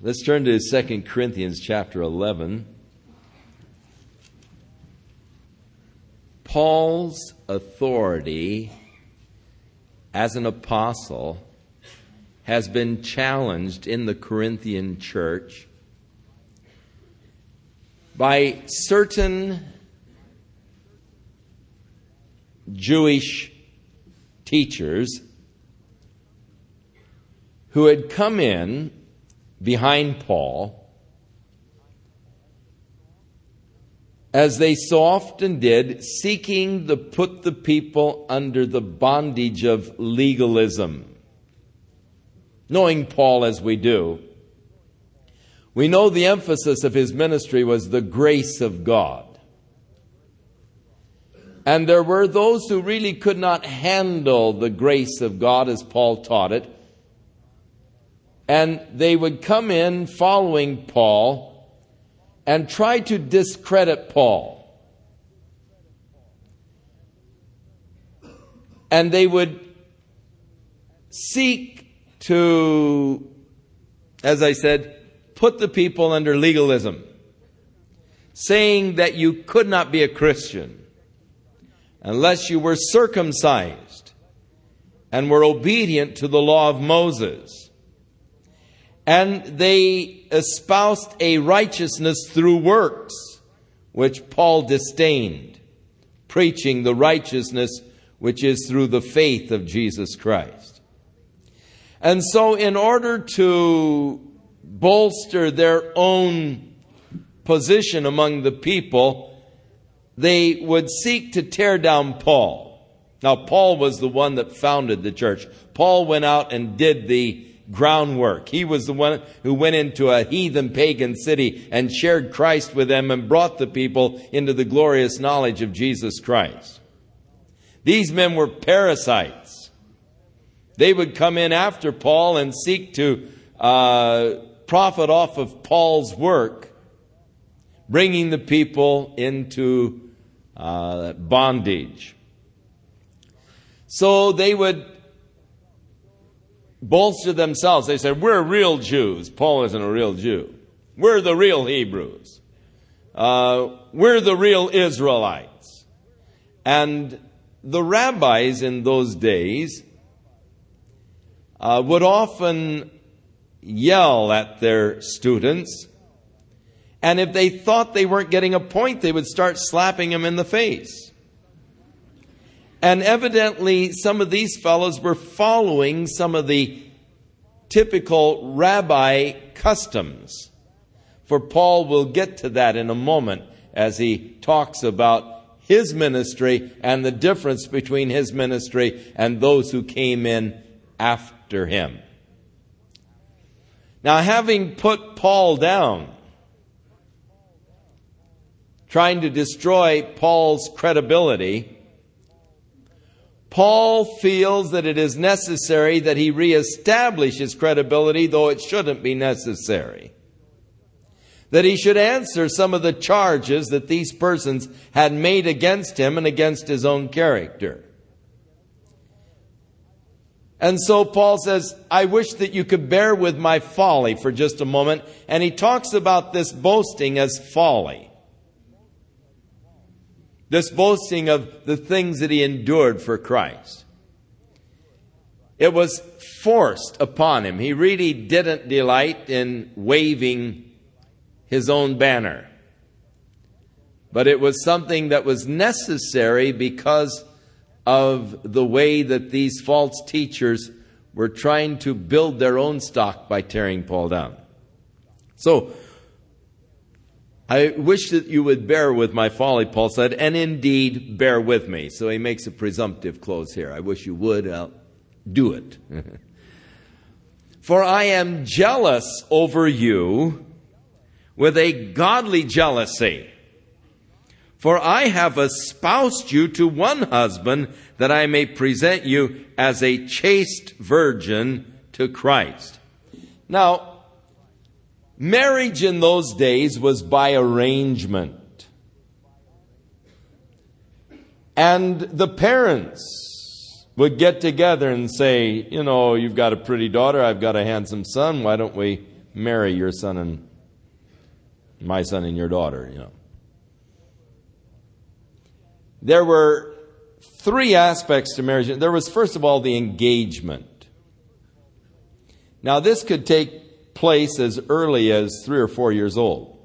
Let's 0.00 0.22
turn 0.22 0.44
to 0.44 0.60
2 0.60 1.02
Corinthians 1.02 1.58
chapter 1.58 2.02
11. 2.02 2.64
Paul's 6.44 7.34
authority 7.48 8.70
as 10.14 10.36
an 10.36 10.46
apostle 10.46 11.44
has 12.44 12.68
been 12.68 13.02
challenged 13.02 13.88
in 13.88 14.06
the 14.06 14.14
Corinthian 14.14 15.00
church 15.00 15.66
by 18.16 18.62
certain 18.68 19.66
Jewish 22.72 23.50
teachers 24.44 25.22
who 27.70 27.86
had 27.86 28.08
come 28.08 28.38
in 28.38 28.92
behind 29.62 30.20
Paul, 30.20 30.88
as 34.32 34.58
they 34.58 34.74
so 34.74 35.02
often 35.02 35.58
did, 35.58 36.04
seeking 36.04 36.86
to 36.86 36.96
put 36.96 37.42
the 37.42 37.52
people 37.52 38.26
under 38.28 38.66
the 38.66 38.80
bondage 38.80 39.64
of 39.64 39.98
legalism. 39.98 41.16
Knowing 42.68 43.06
Paul 43.06 43.44
as 43.44 43.60
we 43.62 43.76
do, 43.76 44.20
we 45.74 45.88
know 45.88 46.10
the 46.10 46.26
emphasis 46.26 46.84
of 46.84 46.92
his 46.92 47.12
ministry 47.12 47.64
was 47.64 47.88
the 47.88 48.02
grace 48.02 48.60
of 48.60 48.84
God. 48.84 49.24
And 51.64 51.88
there 51.88 52.02
were 52.02 52.26
those 52.26 52.68
who 52.68 52.82
really 52.82 53.14
could 53.14 53.38
not 53.38 53.64
handle 53.64 54.52
the 54.52 54.70
grace 54.70 55.20
of 55.20 55.38
God 55.38 55.68
as 55.68 55.82
Paul 55.82 56.22
taught 56.22 56.52
it 56.52 56.77
and 58.48 58.80
they 58.94 59.14
would 59.14 59.42
come 59.42 59.70
in 59.70 60.06
following 60.06 60.86
Paul 60.86 61.54
and 62.46 62.66
try 62.66 63.00
to 63.00 63.18
discredit 63.18 64.08
Paul. 64.08 64.56
And 68.90 69.12
they 69.12 69.26
would 69.26 69.60
seek 71.10 71.94
to, 72.20 73.30
as 74.24 74.42
I 74.42 74.52
said, 74.52 74.96
put 75.34 75.58
the 75.58 75.68
people 75.68 76.10
under 76.10 76.34
legalism, 76.34 77.04
saying 78.32 78.94
that 78.94 79.14
you 79.14 79.34
could 79.34 79.68
not 79.68 79.92
be 79.92 80.02
a 80.02 80.08
Christian 80.08 80.86
unless 82.00 82.48
you 82.48 82.58
were 82.58 82.76
circumcised 82.76 84.12
and 85.12 85.30
were 85.30 85.44
obedient 85.44 86.16
to 86.16 86.28
the 86.28 86.40
law 86.40 86.70
of 86.70 86.80
Moses 86.80 87.67
and 89.08 89.42
they 89.58 90.26
espoused 90.30 91.14
a 91.18 91.38
righteousness 91.38 92.28
through 92.28 92.58
works, 92.58 93.14
which 93.92 94.28
Paul 94.28 94.60
disdained, 94.62 95.58
preaching 96.28 96.82
the 96.82 96.94
righteousness 96.94 97.70
which 98.18 98.44
is 98.44 98.66
through 98.68 98.88
the 98.88 99.00
faith 99.00 99.50
of 99.50 99.64
Jesus 99.64 100.14
Christ. 100.14 100.82
And 102.02 102.22
so, 102.22 102.54
in 102.54 102.76
order 102.76 103.18
to 103.36 104.20
bolster 104.62 105.50
their 105.50 105.90
own 105.96 106.74
position 107.44 108.04
among 108.04 108.42
the 108.42 108.52
people, 108.52 109.42
they 110.18 110.56
would 110.56 110.90
seek 110.90 111.32
to 111.32 111.42
tear 111.42 111.78
down 111.78 112.18
Paul. 112.18 112.86
Now, 113.22 113.36
Paul 113.36 113.78
was 113.78 114.00
the 114.00 114.08
one 114.08 114.34
that 114.34 114.54
founded 114.54 115.02
the 115.02 115.12
church. 115.12 115.46
Paul 115.72 116.04
went 116.04 116.26
out 116.26 116.52
and 116.52 116.76
did 116.76 117.08
the 117.08 117.47
groundwork. 117.70 118.48
He 118.48 118.64
was 118.64 118.86
the 118.86 118.92
one 118.92 119.22
who 119.42 119.54
went 119.54 119.76
into 119.76 120.10
a 120.10 120.24
heathen 120.24 120.70
pagan 120.70 121.14
city 121.16 121.68
and 121.70 121.92
shared 121.92 122.32
Christ 122.32 122.74
with 122.74 122.88
them 122.88 123.10
and 123.10 123.28
brought 123.28 123.58
the 123.58 123.66
people 123.66 124.20
into 124.32 124.52
the 124.52 124.64
glorious 124.64 125.18
knowledge 125.18 125.62
of 125.62 125.72
Jesus 125.72 126.20
Christ. 126.20 126.80
These 127.84 128.12
men 128.12 128.34
were 128.34 128.48
parasites. 128.48 129.70
They 130.76 130.92
would 130.92 131.14
come 131.14 131.36
in 131.36 131.52
after 131.52 131.92
Paul 131.92 132.36
and 132.36 132.54
seek 132.54 132.94
to 132.94 133.28
uh, 133.58 134.34
profit 134.66 135.10
off 135.10 135.38
of 135.38 135.62
Paul's 135.62 136.14
work, 136.14 136.70
bringing 137.88 138.30
the 138.30 138.38
people 138.38 139.14
into 139.16 140.10
uh, 140.56 141.14
bondage. 141.14 142.14
So 143.86 144.32
they 144.32 144.54
would 144.54 144.86
bolster 146.82 147.32
themselves. 147.32 147.86
They 147.86 147.98
said, 147.98 148.20
We're 148.20 148.42
real 148.42 148.78
Jews. 148.78 149.30
Paul 149.30 149.64
isn't 149.64 149.80
a 149.80 149.90
real 149.90 150.14
Jew. 150.14 150.54
We're 150.96 151.20
the 151.20 151.36
real 151.36 151.66
Hebrews. 151.66 152.40
Uh, 153.14 153.76
we're 153.92 154.20
the 154.20 154.36
real 154.36 154.70
Israelites. 154.72 155.84
And 156.64 157.18
the 157.64 157.82
rabbis 157.82 158.62
in 158.62 158.82
those 158.82 159.14
days 159.14 159.82
uh, 161.60 161.82
would 161.84 162.02
often 162.02 162.90
yell 163.60 164.32
at 164.32 164.60
their 164.60 165.00
students. 165.00 165.88
And 167.02 167.20
if 167.20 167.32
they 167.32 167.48
thought 167.48 167.94
they 167.94 168.06
weren't 168.06 168.30
getting 168.30 168.54
a 168.54 168.60
point, 168.60 169.00
they 169.00 169.12
would 169.12 169.26
start 169.26 169.56
slapping 169.58 170.10
them 170.10 170.24
in 170.24 170.36
the 170.36 170.44
face. 170.44 171.07
And 172.80 173.02
evidently, 173.02 173.92
some 173.92 174.20
of 174.20 174.30
these 174.30 174.56
fellows 174.60 175.00
were 175.00 175.14
following 175.14 176.06
some 176.06 176.34
of 176.34 176.46
the 176.46 176.82
typical 177.68 178.54
rabbi 178.54 179.32
customs. 179.54 180.50
For 181.24 181.40
Paul 181.40 181.86
will 181.86 182.06
get 182.06 182.38
to 182.38 182.48
that 182.50 182.76
in 182.76 182.88
a 182.88 182.94
moment 182.94 183.42
as 183.74 183.98
he 183.98 184.36
talks 184.40 184.82
about 184.82 185.38
his 185.58 185.92
ministry 185.92 186.72
and 186.80 187.04
the 187.04 187.12
difference 187.12 187.66
between 187.66 188.08
his 188.08 188.32
ministry 188.32 189.12
and 189.14 189.40
those 189.40 189.70
who 189.70 189.82
came 189.82 190.24
in 190.24 190.62
after 190.98 191.66
him. 191.66 191.98
Now, 194.02 194.18
having 194.22 194.76
put 194.76 195.16
Paul 195.16 195.56
down, 195.56 196.14
trying 198.88 199.20
to 199.20 199.30
destroy 199.30 200.02
Paul's 200.16 200.70
credibility, 200.74 201.77
Paul 203.50 204.04
feels 204.04 204.72
that 204.72 204.86
it 204.86 204.98
is 204.98 205.16
necessary 205.16 206.00
that 206.00 206.16
he 206.16 206.30
reestablish 206.30 207.38
his 207.38 207.54
credibility, 207.54 208.26
though 208.26 208.48
it 208.48 208.60
shouldn't 208.60 209.02
be 209.02 209.14
necessary. 209.14 210.12
That 211.50 211.64
he 211.64 211.76
should 211.76 211.96
answer 211.96 212.48
some 212.48 212.74
of 212.74 212.82
the 212.82 212.92
charges 212.92 213.68
that 213.68 213.88
these 213.88 214.12
persons 214.12 214.68
had 214.90 215.12
made 215.14 215.46
against 215.46 215.98
him 215.98 216.18
and 216.18 216.26
against 216.26 216.68
his 216.68 216.84
own 216.84 217.08
character. 217.08 217.84
And 220.60 220.78
so 220.80 221.04
Paul 221.04 221.38
says, 221.38 221.74
I 221.90 222.06
wish 222.06 222.34
that 222.34 222.52
you 222.52 222.64
could 222.64 222.88
bear 222.88 223.14
with 223.14 223.38
my 223.38 223.60
folly 223.60 224.16
for 224.16 224.32
just 224.32 224.60
a 224.60 224.64
moment. 224.64 225.04
And 225.28 225.42
he 225.42 225.52
talks 225.52 225.92
about 225.92 226.32
this 226.32 226.52
boasting 226.52 227.18
as 227.18 227.38
folly. 227.52 228.07
This 230.50 230.70
boasting 230.70 231.28
of 231.28 231.66
the 231.66 231.76
things 231.76 232.20
that 232.20 232.30
he 232.30 232.42
endured 232.42 233.02
for 233.02 233.18
Christ. 233.18 233.84
It 235.58 235.72
was 235.72 236.00
forced 236.40 236.96
upon 237.00 237.44
him. 237.44 237.58
He 237.58 237.72
really 237.72 238.12
didn't 238.12 238.68
delight 238.68 239.28
in 239.28 239.70
waving 239.74 240.70
his 241.46 241.68
own 241.68 241.98
banner. 241.98 242.48
But 244.12 244.26
it 244.26 244.40
was 244.40 244.64
something 244.64 245.08
that 245.08 245.24
was 245.24 245.46
necessary 245.46 246.52
because 246.52 247.24
of 247.86 248.40
the 248.42 248.64
way 248.64 249.02
that 249.02 249.30
these 249.30 249.60
false 249.60 250.02
teachers 250.06 250.70
were 251.12 251.28
trying 251.28 251.78
to 251.78 251.94
build 251.94 252.38
their 252.38 252.58
own 252.58 252.80
stock 252.80 253.28
by 253.28 253.42
tearing 253.42 253.82
Paul 253.82 254.08
down. 254.08 254.36
So, 255.36 255.72
I 257.48 257.68
wish 257.68 258.10
that 258.10 258.26
you 258.26 258.42
would 258.42 258.66
bear 258.66 258.92
with 258.92 259.14
my 259.14 259.30
folly, 259.30 259.64
Paul 259.64 259.88
said, 259.88 260.12
and 260.12 260.36
indeed 260.36 261.16
bear 261.16 261.40
with 261.40 261.66
me. 261.66 261.88
So 261.88 262.10
he 262.10 262.18
makes 262.18 262.46
a 262.46 262.50
presumptive 262.50 263.22
close 263.22 263.54
here. 263.54 263.72
I 263.72 263.80
wish 263.80 264.04
you 264.04 264.14
would. 264.14 264.46
I'll 264.46 264.72
do 265.30 265.54
it. 265.54 265.78
For 267.62 267.82
I 267.82 268.04
am 268.04 268.44
jealous 268.44 269.24
over 269.30 269.66
you 269.66 270.44
with 271.36 271.56
a 271.56 271.92
godly 271.92 272.44
jealousy. 272.44 273.30
For 274.58 274.78
I 274.78 275.08
have 275.08 275.38
espoused 275.38 276.32
you 276.32 276.48
to 276.48 276.66
one 276.66 277.02
husband 277.02 277.68
that 277.98 278.10
I 278.10 278.26
may 278.26 278.44
present 278.44 279.04
you 279.04 279.44
as 279.56 279.82
a 279.82 280.06
chaste 280.06 280.76
virgin 280.78 281.78
to 281.92 282.08
Christ. 282.08 282.78
Now, 283.48 283.87
Marriage 285.18 285.82
in 285.82 285.98
those 285.98 286.32
days 286.34 286.78
was 286.78 287.02
by 287.02 287.34
arrangement. 287.34 288.66
And 291.56 292.00
the 292.00 292.28
parents 292.28 293.86
would 293.96 294.16
get 294.16 294.40
together 294.40 294.88
and 294.88 295.10
say, 295.12 295.66
you 295.72 295.82
know, 295.82 296.14
you've 296.14 296.36
got 296.36 296.52
a 296.52 296.56
pretty 296.56 296.88
daughter, 296.88 297.20
I've 297.20 297.40
got 297.40 297.56
a 297.56 297.64
handsome 297.64 298.04
son, 298.04 298.44
why 298.44 298.54
don't 298.54 298.76
we 298.76 299.04
marry 299.34 299.72
your 299.72 299.90
son 299.90 300.16
and 300.18 300.48
my 301.80 302.02
son 302.02 302.24
and 302.24 302.36
your 302.36 302.48
daughter, 302.48 302.88
you 302.92 302.98
know. 302.98 303.10
There 306.00 306.24
were 306.24 306.76
three 307.20 307.74
aspects 307.74 308.36
to 308.36 308.44
marriage. 308.44 308.68
There 308.68 308.92
was, 308.92 309.08
first 309.08 309.34
of 309.34 309.44
all, 309.44 309.60
the 309.60 309.76
engagement. 309.76 310.86
Now, 312.62 312.78
this 312.78 313.02
could 313.02 313.26
take 313.26 313.67
place 313.98 314.38
as 314.38 314.60
early 314.68 315.10
as 315.10 315.42
three 315.44 315.58
or 315.58 315.66
four 315.66 315.90
years 315.90 316.16
old. 316.16 316.56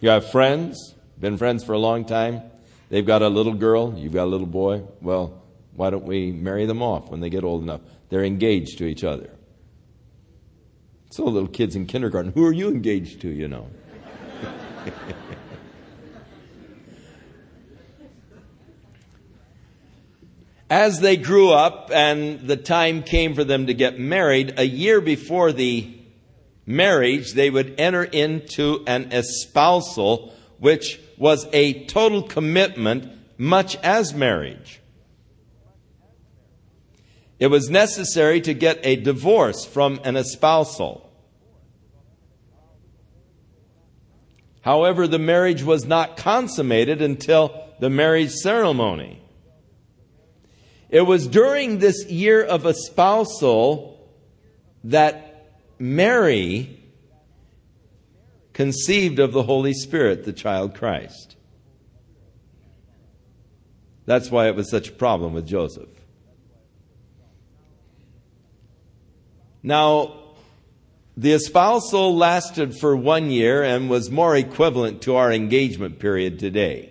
You 0.00 0.08
have 0.08 0.30
friends, 0.30 0.94
been 1.18 1.36
friends 1.36 1.64
for 1.64 1.74
a 1.74 1.78
long 1.78 2.06
time. 2.06 2.40
They've 2.88 3.06
got 3.06 3.20
a 3.20 3.28
little 3.28 3.52
girl, 3.52 3.94
you've 3.98 4.14
got 4.14 4.24
a 4.24 4.32
little 4.32 4.46
boy. 4.46 4.84
Well, 5.02 5.42
why 5.76 5.90
don't 5.90 6.04
we 6.04 6.32
marry 6.32 6.64
them 6.64 6.82
off 6.82 7.10
when 7.10 7.20
they 7.20 7.28
get 7.28 7.44
old 7.44 7.62
enough? 7.62 7.82
They're 8.08 8.24
engaged 8.24 8.78
to 8.78 8.86
each 8.86 9.04
other. 9.04 9.30
So, 11.10 11.24
little 11.24 11.48
kids 11.48 11.76
in 11.76 11.86
kindergarten, 11.86 12.32
who 12.32 12.46
are 12.46 12.52
you 12.52 12.68
engaged 12.68 13.20
to, 13.20 13.28
you 13.28 13.48
know? 13.48 13.68
As 20.70 21.00
they 21.00 21.16
grew 21.16 21.50
up 21.50 21.90
and 21.92 22.46
the 22.46 22.56
time 22.56 23.02
came 23.02 23.34
for 23.34 23.42
them 23.42 23.66
to 23.66 23.74
get 23.74 23.98
married, 23.98 24.54
a 24.56 24.64
year 24.64 25.00
before 25.00 25.50
the 25.50 25.92
marriage, 26.64 27.32
they 27.32 27.50
would 27.50 27.74
enter 27.80 28.04
into 28.04 28.84
an 28.86 29.10
espousal, 29.10 30.32
which 30.58 31.00
was 31.18 31.48
a 31.52 31.84
total 31.86 32.22
commitment, 32.22 33.10
much 33.36 33.74
as 33.82 34.14
marriage. 34.14 34.80
It 37.40 37.48
was 37.48 37.68
necessary 37.68 38.40
to 38.42 38.54
get 38.54 38.78
a 38.84 38.94
divorce 38.94 39.64
from 39.64 39.98
an 40.04 40.14
espousal. 40.14 41.10
However, 44.60 45.08
the 45.08 45.18
marriage 45.18 45.64
was 45.64 45.84
not 45.84 46.16
consummated 46.16 47.02
until 47.02 47.64
the 47.80 47.90
marriage 47.90 48.30
ceremony. 48.30 49.20
It 50.90 51.02
was 51.02 51.28
during 51.28 51.78
this 51.78 52.04
year 52.06 52.42
of 52.42 52.66
espousal 52.66 54.10
that 54.84 55.52
Mary 55.78 56.80
conceived 58.52 59.20
of 59.20 59.32
the 59.32 59.44
Holy 59.44 59.72
Spirit, 59.72 60.24
the 60.24 60.32
child 60.32 60.74
Christ. 60.74 61.36
That's 64.04 64.30
why 64.30 64.48
it 64.48 64.56
was 64.56 64.68
such 64.68 64.88
a 64.88 64.92
problem 64.92 65.32
with 65.32 65.46
Joseph. 65.46 65.88
Now, 69.62 70.16
the 71.16 71.32
espousal 71.32 72.16
lasted 72.16 72.76
for 72.76 72.96
one 72.96 73.30
year 73.30 73.62
and 73.62 73.88
was 73.88 74.10
more 74.10 74.34
equivalent 74.34 75.02
to 75.02 75.14
our 75.14 75.30
engagement 75.30 76.00
period 76.00 76.40
today 76.40 76.89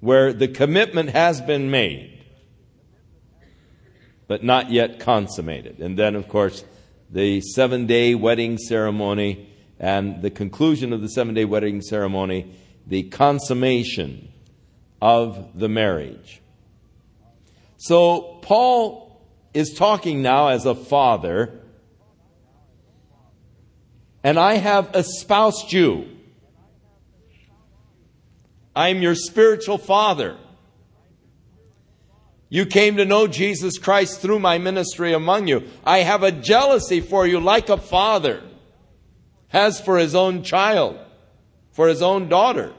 where 0.00 0.32
the 0.32 0.48
commitment 0.48 1.10
has 1.10 1.40
been 1.40 1.70
made, 1.70 2.24
but 4.26 4.44
not 4.44 4.70
yet 4.70 5.00
consummated. 5.00 5.80
And 5.80 5.98
then, 5.98 6.14
of 6.14 6.28
course, 6.28 6.64
the 7.10 7.40
seven 7.40 7.86
day 7.86 8.14
wedding 8.14 8.58
ceremony 8.58 9.48
and 9.80 10.22
the 10.22 10.30
conclusion 10.30 10.92
of 10.92 11.00
the 11.00 11.08
seven 11.08 11.34
day 11.34 11.44
wedding 11.44 11.80
ceremony, 11.80 12.54
the 12.86 13.04
consummation 13.04 14.32
of 15.00 15.58
the 15.58 15.68
marriage. 15.68 16.40
So, 17.76 18.38
Paul 18.42 19.08
is 19.54 19.72
talking 19.74 20.20
now 20.20 20.48
as 20.48 20.66
a 20.66 20.74
father, 20.74 21.60
and 24.22 24.38
I 24.38 24.54
have 24.54 24.90
espoused 24.94 25.72
you. 25.72 26.17
I'm 28.78 29.02
your 29.02 29.16
spiritual 29.16 29.76
father. 29.76 30.36
You 32.48 32.64
came 32.64 32.96
to 32.98 33.04
know 33.04 33.26
Jesus 33.26 33.76
Christ 33.76 34.20
through 34.20 34.38
my 34.38 34.58
ministry 34.58 35.12
among 35.12 35.48
you. 35.48 35.64
I 35.82 35.98
have 35.98 36.22
a 36.22 36.30
jealousy 36.30 37.00
for 37.00 37.26
you 37.26 37.40
like 37.40 37.70
a 37.70 37.76
father 37.76 38.40
has 39.48 39.80
for 39.80 39.98
his 39.98 40.14
own 40.14 40.44
child, 40.44 40.96
for 41.72 41.88
his 41.88 42.02
own 42.02 42.28
daughter. 42.28 42.72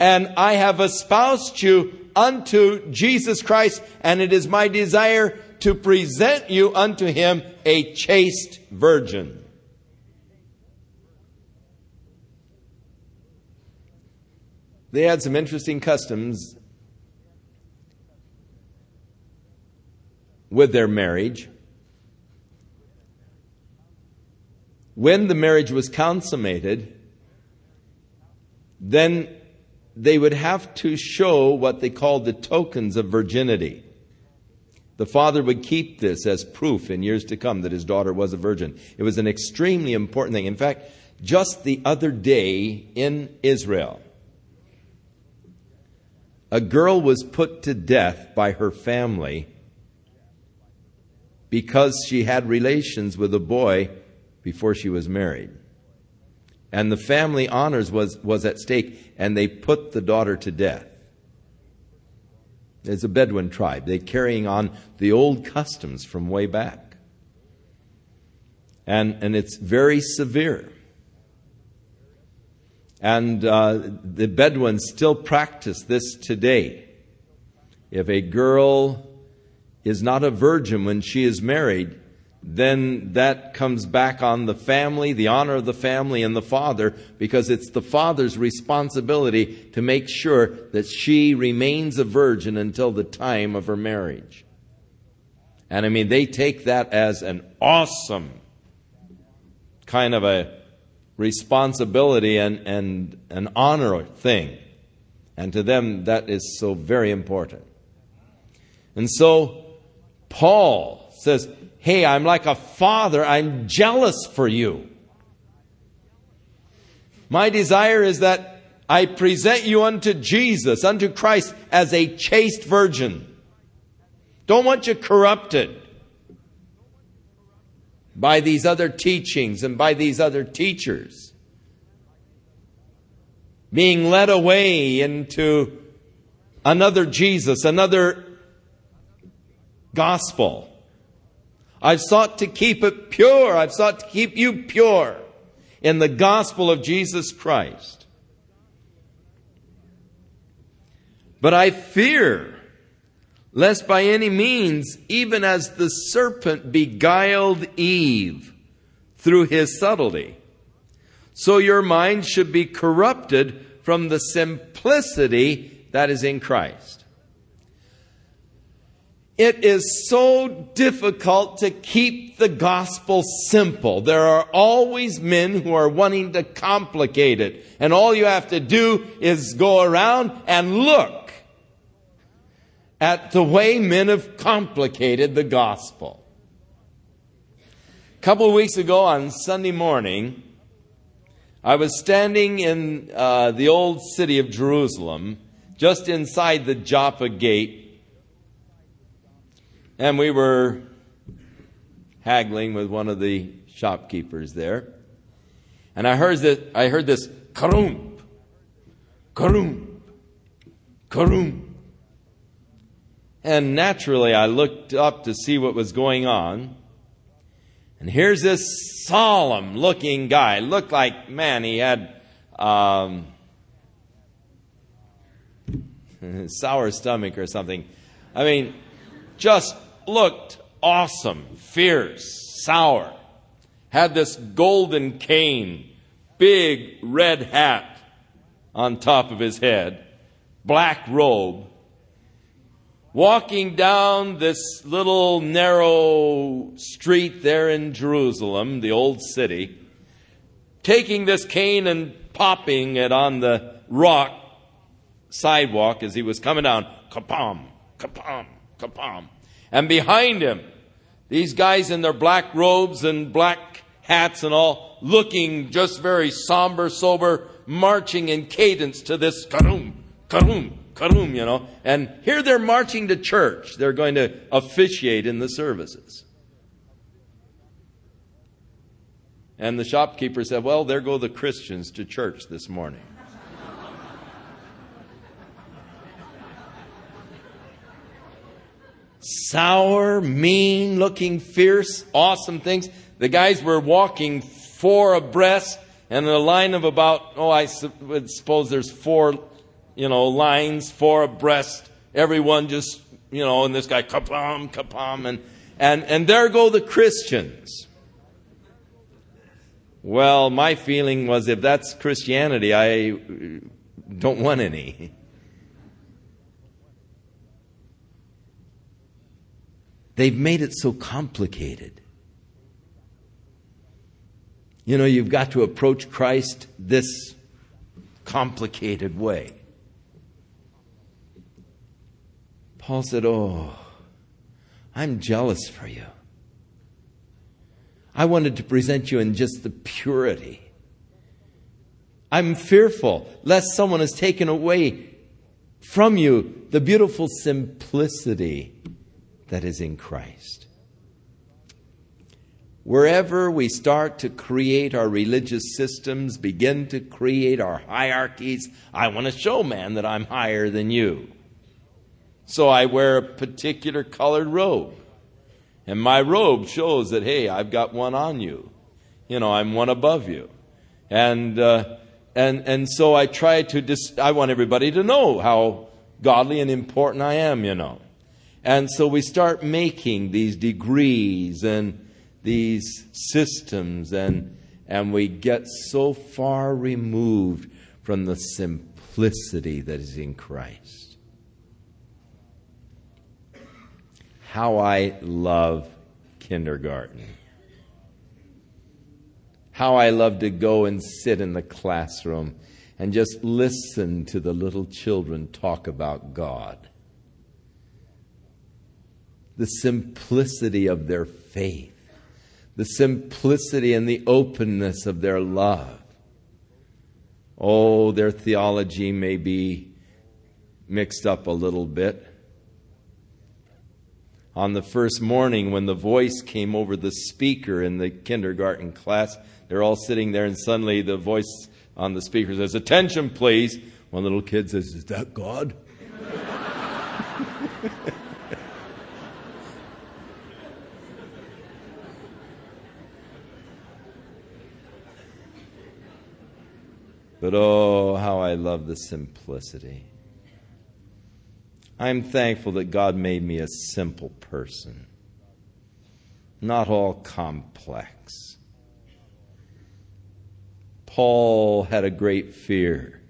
And 0.00 0.32
I 0.38 0.54
have 0.54 0.80
espoused 0.80 1.60
you 1.60 2.08
unto 2.16 2.90
Jesus 2.90 3.42
Christ, 3.42 3.82
and 4.00 4.22
it 4.22 4.32
is 4.32 4.48
my 4.48 4.68
desire 4.68 5.38
to 5.60 5.74
present 5.74 6.48
you 6.48 6.74
unto 6.74 7.04
him 7.04 7.42
a 7.66 7.92
chaste 7.92 8.58
virgin. 8.70 9.45
They 14.92 15.02
had 15.02 15.22
some 15.22 15.36
interesting 15.36 15.80
customs 15.80 16.56
with 20.50 20.72
their 20.72 20.88
marriage. 20.88 21.48
When 24.94 25.28
the 25.28 25.34
marriage 25.34 25.70
was 25.70 25.88
consummated, 25.88 26.98
then 28.80 29.28
they 29.96 30.18
would 30.18 30.34
have 30.34 30.74
to 30.76 30.96
show 30.96 31.50
what 31.50 31.80
they 31.80 31.90
called 31.90 32.24
the 32.24 32.32
tokens 32.32 32.96
of 32.96 33.06
virginity. 33.06 33.82
The 34.96 35.06
father 35.06 35.42
would 35.42 35.62
keep 35.62 36.00
this 36.00 36.26
as 36.26 36.44
proof 36.44 36.90
in 36.90 37.02
years 37.02 37.24
to 37.26 37.36
come 37.36 37.62
that 37.62 37.72
his 37.72 37.84
daughter 37.84 38.12
was 38.12 38.32
a 38.32 38.38
virgin. 38.38 38.78
It 38.96 39.02
was 39.02 39.18
an 39.18 39.26
extremely 39.26 39.92
important 39.92 40.34
thing. 40.34 40.46
In 40.46 40.56
fact, 40.56 40.90
just 41.20 41.64
the 41.64 41.82
other 41.84 42.10
day 42.10 42.88
in 42.94 43.34
Israel, 43.42 44.00
a 46.50 46.60
girl 46.60 47.00
was 47.00 47.22
put 47.24 47.62
to 47.64 47.74
death 47.74 48.34
by 48.34 48.52
her 48.52 48.70
family 48.70 49.48
because 51.50 52.04
she 52.08 52.24
had 52.24 52.48
relations 52.48 53.16
with 53.18 53.34
a 53.34 53.40
boy 53.40 53.90
before 54.42 54.74
she 54.74 54.88
was 54.88 55.08
married. 55.08 55.50
And 56.72 56.90
the 56.90 56.96
family 56.96 57.48
honors 57.48 57.90
was, 57.90 58.18
was 58.18 58.44
at 58.44 58.58
stake, 58.58 59.14
and 59.16 59.36
they 59.36 59.48
put 59.48 59.92
the 59.92 60.00
daughter 60.00 60.36
to 60.36 60.50
death. 60.50 60.86
It's 62.84 63.04
a 63.04 63.08
Bedouin 63.08 63.50
tribe. 63.50 63.86
They're 63.86 63.98
carrying 63.98 64.46
on 64.46 64.76
the 64.98 65.12
old 65.12 65.44
customs 65.44 66.04
from 66.04 66.28
way 66.28 66.46
back. 66.46 66.96
And, 68.86 69.22
and 69.22 69.34
it's 69.34 69.56
very 69.56 70.00
severe. 70.00 70.70
And 73.06 73.44
uh, 73.44 73.82
the 74.02 74.26
Bedouins 74.26 74.88
still 74.88 75.14
practice 75.14 75.84
this 75.84 76.16
today. 76.16 76.88
If 77.92 78.08
a 78.08 78.20
girl 78.20 79.06
is 79.84 80.02
not 80.02 80.24
a 80.24 80.30
virgin 80.32 80.84
when 80.84 81.02
she 81.02 81.22
is 81.22 81.40
married, 81.40 82.00
then 82.42 83.12
that 83.12 83.54
comes 83.54 83.86
back 83.86 84.24
on 84.24 84.46
the 84.46 84.56
family, 84.56 85.12
the 85.12 85.28
honor 85.28 85.54
of 85.54 85.66
the 85.66 85.72
family, 85.72 86.24
and 86.24 86.34
the 86.34 86.42
father, 86.42 86.96
because 87.16 87.48
it's 87.48 87.70
the 87.70 87.80
father's 87.80 88.36
responsibility 88.36 89.54
to 89.74 89.80
make 89.80 90.08
sure 90.08 90.48
that 90.72 90.88
she 90.88 91.32
remains 91.32 92.00
a 92.00 92.04
virgin 92.04 92.56
until 92.56 92.90
the 92.90 93.04
time 93.04 93.54
of 93.54 93.68
her 93.68 93.76
marriage. 93.76 94.44
And 95.70 95.86
I 95.86 95.90
mean, 95.90 96.08
they 96.08 96.26
take 96.26 96.64
that 96.64 96.92
as 96.92 97.22
an 97.22 97.44
awesome 97.60 98.40
kind 99.86 100.12
of 100.12 100.24
a 100.24 100.65
responsibility 101.16 102.38
and, 102.38 102.66
and 102.66 103.18
an 103.30 103.48
honor 103.56 104.04
thing. 104.04 104.58
And 105.36 105.52
to 105.52 105.62
them, 105.62 106.04
that 106.04 106.28
is 106.28 106.58
so 106.58 106.74
very 106.74 107.10
important. 107.10 107.64
And 108.94 109.10
so, 109.10 109.64
Paul 110.28 111.12
says, 111.18 111.48
Hey, 111.78 112.04
I'm 112.04 112.24
like 112.24 112.46
a 112.46 112.54
father. 112.54 113.24
I'm 113.24 113.68
jealous 113.68 114.26
for 114.26 114.48
you. 114.48 114.88
My 117.28 117.50
desire 117.50 118.02
is 118.02 118.20
that 118.20 118.62
I 118.88 119.06
present 119.06 119.64
you 119.64 119.82
unto 119.82 120.14
Jesus, 120.14 120.84
unto 120.84 121.08
Christ, 121.08 121.54
as 121.70 121.92
a 121.92 122.16
chaste 122.16 122.64
virgin. 122.64 123.36
Don't 124.46 124.64
want 124.64 124.86
you 124.86 124.94
corrupted 124.94 125.82
by 128.18 128.40
these 128.40 128.64
other 128.64 128.88
teachings 128.88 129.62
and 129.62 129.76
by 129.76 129.92
these 129.92 130.18
other 130.18 130.42
teachers. 130.42 131.34
Being 133.72 134.08
led 134.08 134.30
away 134.30 135.00
into 135.00 135.82
another 136.64 137.04
Jesus, 137.04 137.64
another 137.64 138.24
gospel. 139.94 140.72
I've 141.82 142.00
sought 142.00 142.38
to 142.38 142.46
keep 142.46 142.82
it 142.82 143.10
pure. 143.10 143.54
I've 143.54 143.72
sought 143.72 144.00
to 144.00 144.06
keep 144.06 144.36
you 144.36 144.62
pure 144.62 145.18
in 145.82 145.98
the 145.98 146.08
gospel 146.08 146.70
of 146.70 146.82
Jesus 146.82 147.32
Christ. 147.32 148.06
But 151.40 151.52
I 151.52 151.70
fear 151.70 152.55
lest 153.56 153.88
by 153.88 154.04
any 154.04 154.28
means, 154.28 154.98
even 155.08 155.42
as 155.42 155.76
the 155.76 155.88
serpent 155.88 156.70
beguiled 156.70 157.66
Eve 157.78 158.52
through 159.16 159.46
his 159.46 159.80
subtlety, 159.80 160.36
so 161.32 161.56
your 161.56 161.80
mind 161.80 162.26
should 162.26 162.52
be 162.52 162.66
corrupted 162.66 163.64
from 163.82 164.08
the 164.08 164.18
simplicity 164.18 165.86
that 165.92 166.10
is 166.10 166.22
in 166.22 166.38
Christ. 166.38 167.04
It 169.38 169.64
is 169.64 170.06
so 170.08 170.68
difficult 170.74 171.58
to 171.58 171.70
keep 171.70 172.36
the 172.36 172.48
gospel 172.50 173.22
simple. 173.48 174.02
There 174.02 174.26
are 174.26 174.44
always 174.52 175.18
men 175.18 175.62
who 175.62 175.72
are 175.72 175.88
wanting 175.88 176.32
to 176.32 176.42
complicate 176.42 177.40
it. 177.40 177.64
And 177.80 177.92
all 177.92 178.14
you 178.14 178.24
have 178.26 178.48
to 178.48 178.60
do 178.60 179.06
is 179.20 179.54
go 179.54 179.82
around 179.82 180.32
and 180.46 180.78
look 180.78 181.25
at 183.00 183.30
the 183.32 183.42
way 183.42 183.78
men 183.78 184.08
have 184.08 184.36
complicated 184.36 185.34
the 185.34 185.44
gospel. 185.44 186.24
A 188.16 188.20
couple 188.22 188.46
of 188.46 188.54
weeks 188.54 188.76
ago 188.76 189.00
on 189.00 189.30
Sunday 189.30 189.72
morning, 189.72 190.42
I 191.62 191.76
was 191.76 191.98
standing 191.98 192.58
in 192.58 193.10
uh, 193.14 193.50
the 193.52 193.68
old 193.68 194.00
city 194.14 194.38
of 194.38 194.50
Jerusalem, 194.50 195.38
just 195.76 196.08
inside 196.08 196.64
the 196.64 196.74
Joppa 196.74 197.28
gate 197.28 197.86
and 199.98 200.18
we 200.18 200.30
were 200.30 200.82
haggling 202.20 202.74
with 202.74 202.88
one 202.88 203.08
of 203.08 203.20
the 203.20 203.50
shopkeepers 203.68 204.52
there. 204.52 204.92
And 205.94 206.06
I 206.06 206.16
heard 206.16 206.38
this, 206.38 206.58
I 206.74 206.88
heard 206.88 207.06
this 207.06 207.26
karum, 207.54 208.18
karum, 209.34 210.00
karum. 211.10 211.62
And 213.46 213.76
naturally, 213.76 214.34
I 214.34 214.46
looked 214.46 214.92
up 214.92 215.22
to 215.22 215.32
see 215.32 215.56
what 215.56 215.72
was 215.72 215.92
going 215.92 216.26
on. 216.26 216.74
And 218.00 218.10
here's 218.10 218.42
this 218.42 219.04
solemn 219.06 219.76
looking 219.76 220.26
guy. 220.26 220.58
Looked 220.58 220.90
like, 220.90 221.30
man, 221.30 221.62
he 221.62 221.78
had 221.78 222.20
um, 222.58 223.28
sour 226.48 226.90
stomach 226.90 227.38
or 227.38 227.46
something. 227.46 227.84
I 228.34 228.42
mean, 228.42 228.74
just 229.36 229.76
looked 230.08 230.58
awesome, 230.82 231.46
fierce, 231.54 232.24
sour, 232.64 233.14
had 233.90 234.12
this 234.12 234.34
golden 234.34 235.20
cane, 235.20 235.92
big 236.36 236.96
red 237.00 237.44
hat 237.44 237.96
on 238.74 238.98
top 238.98 239.30
of 239.30 239.38
his 239.38 239.58
head, 239.58 240.04
black 240.64 241.06
robe, 241.06 241.68
walking 243.16 243.74
down 243.74 244.36
this 244.36 244.58
little 244.84 245.40
narrow 245.40 246.70
street 246.76 247.42
there 247.42 247.70
in 247.70 247.94
Jerusalem, 247.94 248.80
the 248.82 248.92
old 248.92 249.22
city, 249.22 249.78
taking 250.82 251.24
this 251.24 251.46
cane 251.46 251.86
and 251.86 252.12
popping 252.34 252.96
it 252.96 253.12
on 253.12 253.40
the 253.40 253.80
rock 253.88 254.38
sidewalk 255.30 256.02
as 256.02 256.14
he 256.14 256.20
was 256.20 256.38
coming 256.38 256.64
down. 256.64 256.86
Kapam, 257.10 257.68
kapam, 257.98 258.44
kapam. 258.78 259.28
And 259.72 259.88
behind 259.88 260.42
him, 260.42 260.60
these 261.30 261.54
guys 261.54 261.90
in 261.90 262.02
their 262.02 262.12
black 262.12 262.54
robes 262.54 263.02
and 263.02 263.32
black 263.32 263.82
hats 264.02 264.42
and 264.42 264.52
all, 264.52 264.98
looking 265.00 265.70
just 265.70 266.02
very 266.02 266.30
somber, 266.30 266.90
sober, 266.90 267.48
marching 267.64 268.28
in 268.28 268.44
cadence 268.44 269.00
to 269.00 269.16
this 269.16 269.46
karum, 269.46 269.94
karum, 270.28 270.76
karum, 270.96 271.34
you 271.34 271.44
know. 271.44 271.68
And 271.84 272.10
here 272.22 272.42
they're 272.42 272.58
marching 272.58 273.08
to 273.08 273.16
church. 273.16 273.76
They're 273.76 273.92
going 273.92 274.16
to 274.16 274.40
officiate 274.50 275.26
in 275.26 275.38
the 275.38 275.48
services. 275.48 276.24
And 279.58 279.78
the 279.78 279.84
shopkeeper 279.84 280.44
said, 280.44 280.64
Well, 280.64 280.84
there 280.84 281.00
go 281.00 281.18
the 281.18 281.28
Christians 281.28 281.90
to 281.92 282.04
church 282.04 282.48
this 282.48 282.68
morning. 282.68 283.02
sour, 289.26 290.20
mean 290.20 290.98
looking, 290.98 291.40
fierce, 291.40 292.04
awesome 292.12 292.60
things. 292.60 292.88
The 293.18 293.28
guys 293.28 293.62
were 293.62 293.80
walking 293.80 294.42
four 294.42 295.14
abreast 295.14 295.78
and 296.10 296.26
in 296.26 296.32
a 296.32 296.38
line 296.38 296.74
of 296.74 296.84
about, 296.84 297.32
oh, 297.36 297.50
I 297.50 297.66
suppose 297.66 298.70
there's 298.70 298.90
four, 298.90 299.42
you 299.96 300.08
know, 300.08 300.28
lines, 300.28 300.90
four 300.90 301.24
abreast. 301.24 301.90
Everyone 302.14 302.68
just, 302.68 303.00
you 303.32 303.44
know, 303.44 303.64
and 303.64 303.74
this 303.74 303.86
guy, 303.86 304.02
kapam, 304.02 304.72
kapam, 304.72 305.26
and, 305.26 305.42
and, 305.78 306.04
and 306.04 306.26
there 306.28 306.48
go 306.48 306.70
the 306.70 306.80
Christians. 306.80 307.88
Well, 310.02 310.50
my 310.50 310.76
feeling 310.76 311.26
was 311.26 311.48
if 311.48 311.60
that's 311.60 311.94
Christianity, 311.94 312.72
I 312.72 313.10
don't 314.18 314.40
want 314.40 314.60
any. 314.60 315.12
They've 320.14 320.36
made 320.36 320.62
it 320.62 320.74
so 320.74 320.92
complicated. 320.92 322.00
You 324.84 324.96
know, 324.96 325.04
you've 325.04 325.28
got 325.28 325.50
to 325.52 325.62
approach 325.62 326.10
Christ 326.10 326.68
this 326.78 327.34
complicated 328.24 329.18
way. 329.18 329.55
Paul 332.86 333.02
said, 333.02 333.24
Oh, 333.24 333.74
I'm 334.94 335.18
jealous 335.18 335.68
for 335.68 335.88
you. 335.88 336.04
I 338.14 338.26
wanted 338.26 338.56
to 338.58 338.62
present 338.62 339.10
you 339.10 339.18
in 339.18 339.34
just 339.34 339.64
the 339.64 339.70
purity. 339.70 340.70
I'm 342.30 342.54
fearful 342.54 343.28
lest 343.42 343.74
someone 343.74 343.98
has 343.98 344.12
taken 344.12 344.48
away 344.48 345.16
from 345.80 346.16
you 346.16 346.64
the 346.70 346.80
beautiful 346.80 347.26
simplicity 347.26 348.80
that 349.48 349.64
is 349.64 349.80
in 349.80 349.96
Christ. 349.96 350.68
Wherever 352.84 353.50
we 353.50 353.68
start 353.68 354.20
to 354.20 354.28
create 354.28 354.94
our 354.94 355.08
religious 355.08 355.74
systems, 355.76 356.38
begin 356.38 356.86
to 356.86 357.00
create 357.00 357.58
our 357.58 357.78
hierarchies, 357.78 358.68
I 358.94 359.08
want 359.08 359.26
to 359.26 359.32
show 359.32 359.64
man 359.64 359.94
that 359.94 360.06
I'm 360.06 360.26
higher 360.26 360.70
than 360.70 360.92
you. 360.92 361.32
So 362.46 362.68
I 362.68 362.86
wear 362.86 363.16
a 363.16 363.22
particular 363.22 364.04
colored 364.04 364.48
robe. 364.48 364.94
And 365.86 366.00
my 366.00 366.20
robe 366.20 366.66
shows 366.66 367.10
that, 367.10 367.22
hey, 367.22 367.48
I've 367.48 367.70
got 367.70 367.92
one 367.92 368.14
on 368.14 368.40
you. 368.40 368.70
You 369.28 369.40
know, 369.40 369.52
I'm 369.52 369.74
one 369.74 369.88
above 369.88 370.28
you. 370.28 370.48
And, 371.10 371.58
uh, 371.58 371.98
and, 372.34 372.66
and 372.66 372.88
so 372.88 373.14
I 373.14 373.26
try 373.26 373.62
to, 373.62 373.80
dis- 373.80 374.18
I 374.18 374.32
want 374.32 374.50
everybody 374.50 374.90
to 374.92 375.02
know 375.02 375.38
how 375.40 375.88
godly 376.22 376.60
and 376.60 376.70
important 376.70 377.22
I 377.22 377.34
am, 377.34 377.64
you 377.64 377.74
know. 377.74 378.00
And 378.64 378.90
so 378.90 379.06
we 379.06 379.22
start 379.22 379.62
making 379.62 380.32
these 380.32 380.56
degrees 380.56 381.62
and 381.62 382.08
these 382.42 383.06
systems, 383.12 384.12
and, 384.12 384.56
and 384.88 385.12
we 385.12 385.28
get 385.28 385.66
so 385.66 386.12
far 386.14 386.74
removed 386.74 387.70
from 388.02 388.24
the 388.24 388.34
simplicity 388.34 389.80
that 389.82 390.00
is 390.00 390.16
in 390.16 390.34
Christ. 390.34 391.05
How 394.56 394.78
I 394.78 395.12
love 395.20 395.86
kindergarten. 396.38 397.26
How 399.70 399.96
I 399.96 400.08
love 400.08 400.38
to 400.38 400.48
go 400.48 400.86
and 400.86 401.02
sit 401.04 401.42
in 401.42 401.52
the 401.52 401.60
classroom 401.60 402.54
and 402.98 403.12
just 403.12 403.44
listen 403.44 404.24
to 404.24 404.40
the 404.40 404.54
little 404.54 404.86
children 404.86 405.48
talk 405.48 405.86
about 405.86 406.32
God 406.32 406.88
the 409.58 409.66
simplicity 409.66 410.86
of 410.86 411.06
their 411.06 411.26
faith, 411.26 411.92
the 412.76 412.84
simplicity 412.84 413.92
and 413.92 414.08
the 414.08 414.24
openness 414.26 415.04
of 415.04 415.20
their 415.20 415.38
love. 415.38 416.00
Oh, 417.58 418.10
their 418.10 418.30
theology 418.30 419.12
may 419.12 419.36
be 419.36 419.92
mixed 420.88 421.26
up 421.26 421.46
a 421.46 421.50
little 421.50 421.84
bit. 421.84 422.35
On 424.56 424.72
the 424.72 424.82
first 424.82 425.20
morning, 425.20 425.70
when 425.70 425.84
the 425.84 425.94
voice 425.94 426.40
came 426.40 426.74
over 426.74 426.96
the 426.96 427.12
speaker 427.12 427.82
in 427.82 427.98
the 427.98 428.08
kindergarten 428.08 428.90
class, 428.90 429.36
they're 429.68 429.82
all 429.82 429.96
sitting 429.96 430.32
there, 430.32 430.46
and 430.46 430.58
suddenly 430.58 431.02
the 431.02 431.18
voice 431.18 431.68
on 431.94 432.14
the 432.14 432.22
speaker 432.22 432.54
says, 432.54 432.74
Attention, 432.74 433.28
please. 433.28 433.78
One 434.08 434.22
little 434.22 434.40
kid 434.40 434.70
says, 434.70 434.86
Is 434.94 435.04
that 435.04 435.34
God? 435.34 435.74
But 447.38 447.54
oh, 447.54 448.16
how 448.16 448.40
I 448.40 448.54
love 448.54 448.86
the 448.86 448.96
simplicity. 448.96 450.06
I'm 451.98 452.22
thankful 452.22 452.72
that 452.72 452.90
God 452.90 453.16
made 453.16 453.42
me 453.42 453.58
a 453.58 453.68
simple 453.68 454.28
person, 454.28 455.06
not 456.60 456.88
all 456.88 457.14
complex. 457.14 458.56
Paul 461.06 461.84
had 461.84 462.04
a 462.04 462.10
great 462.10 462.54
fear 462.54 463.22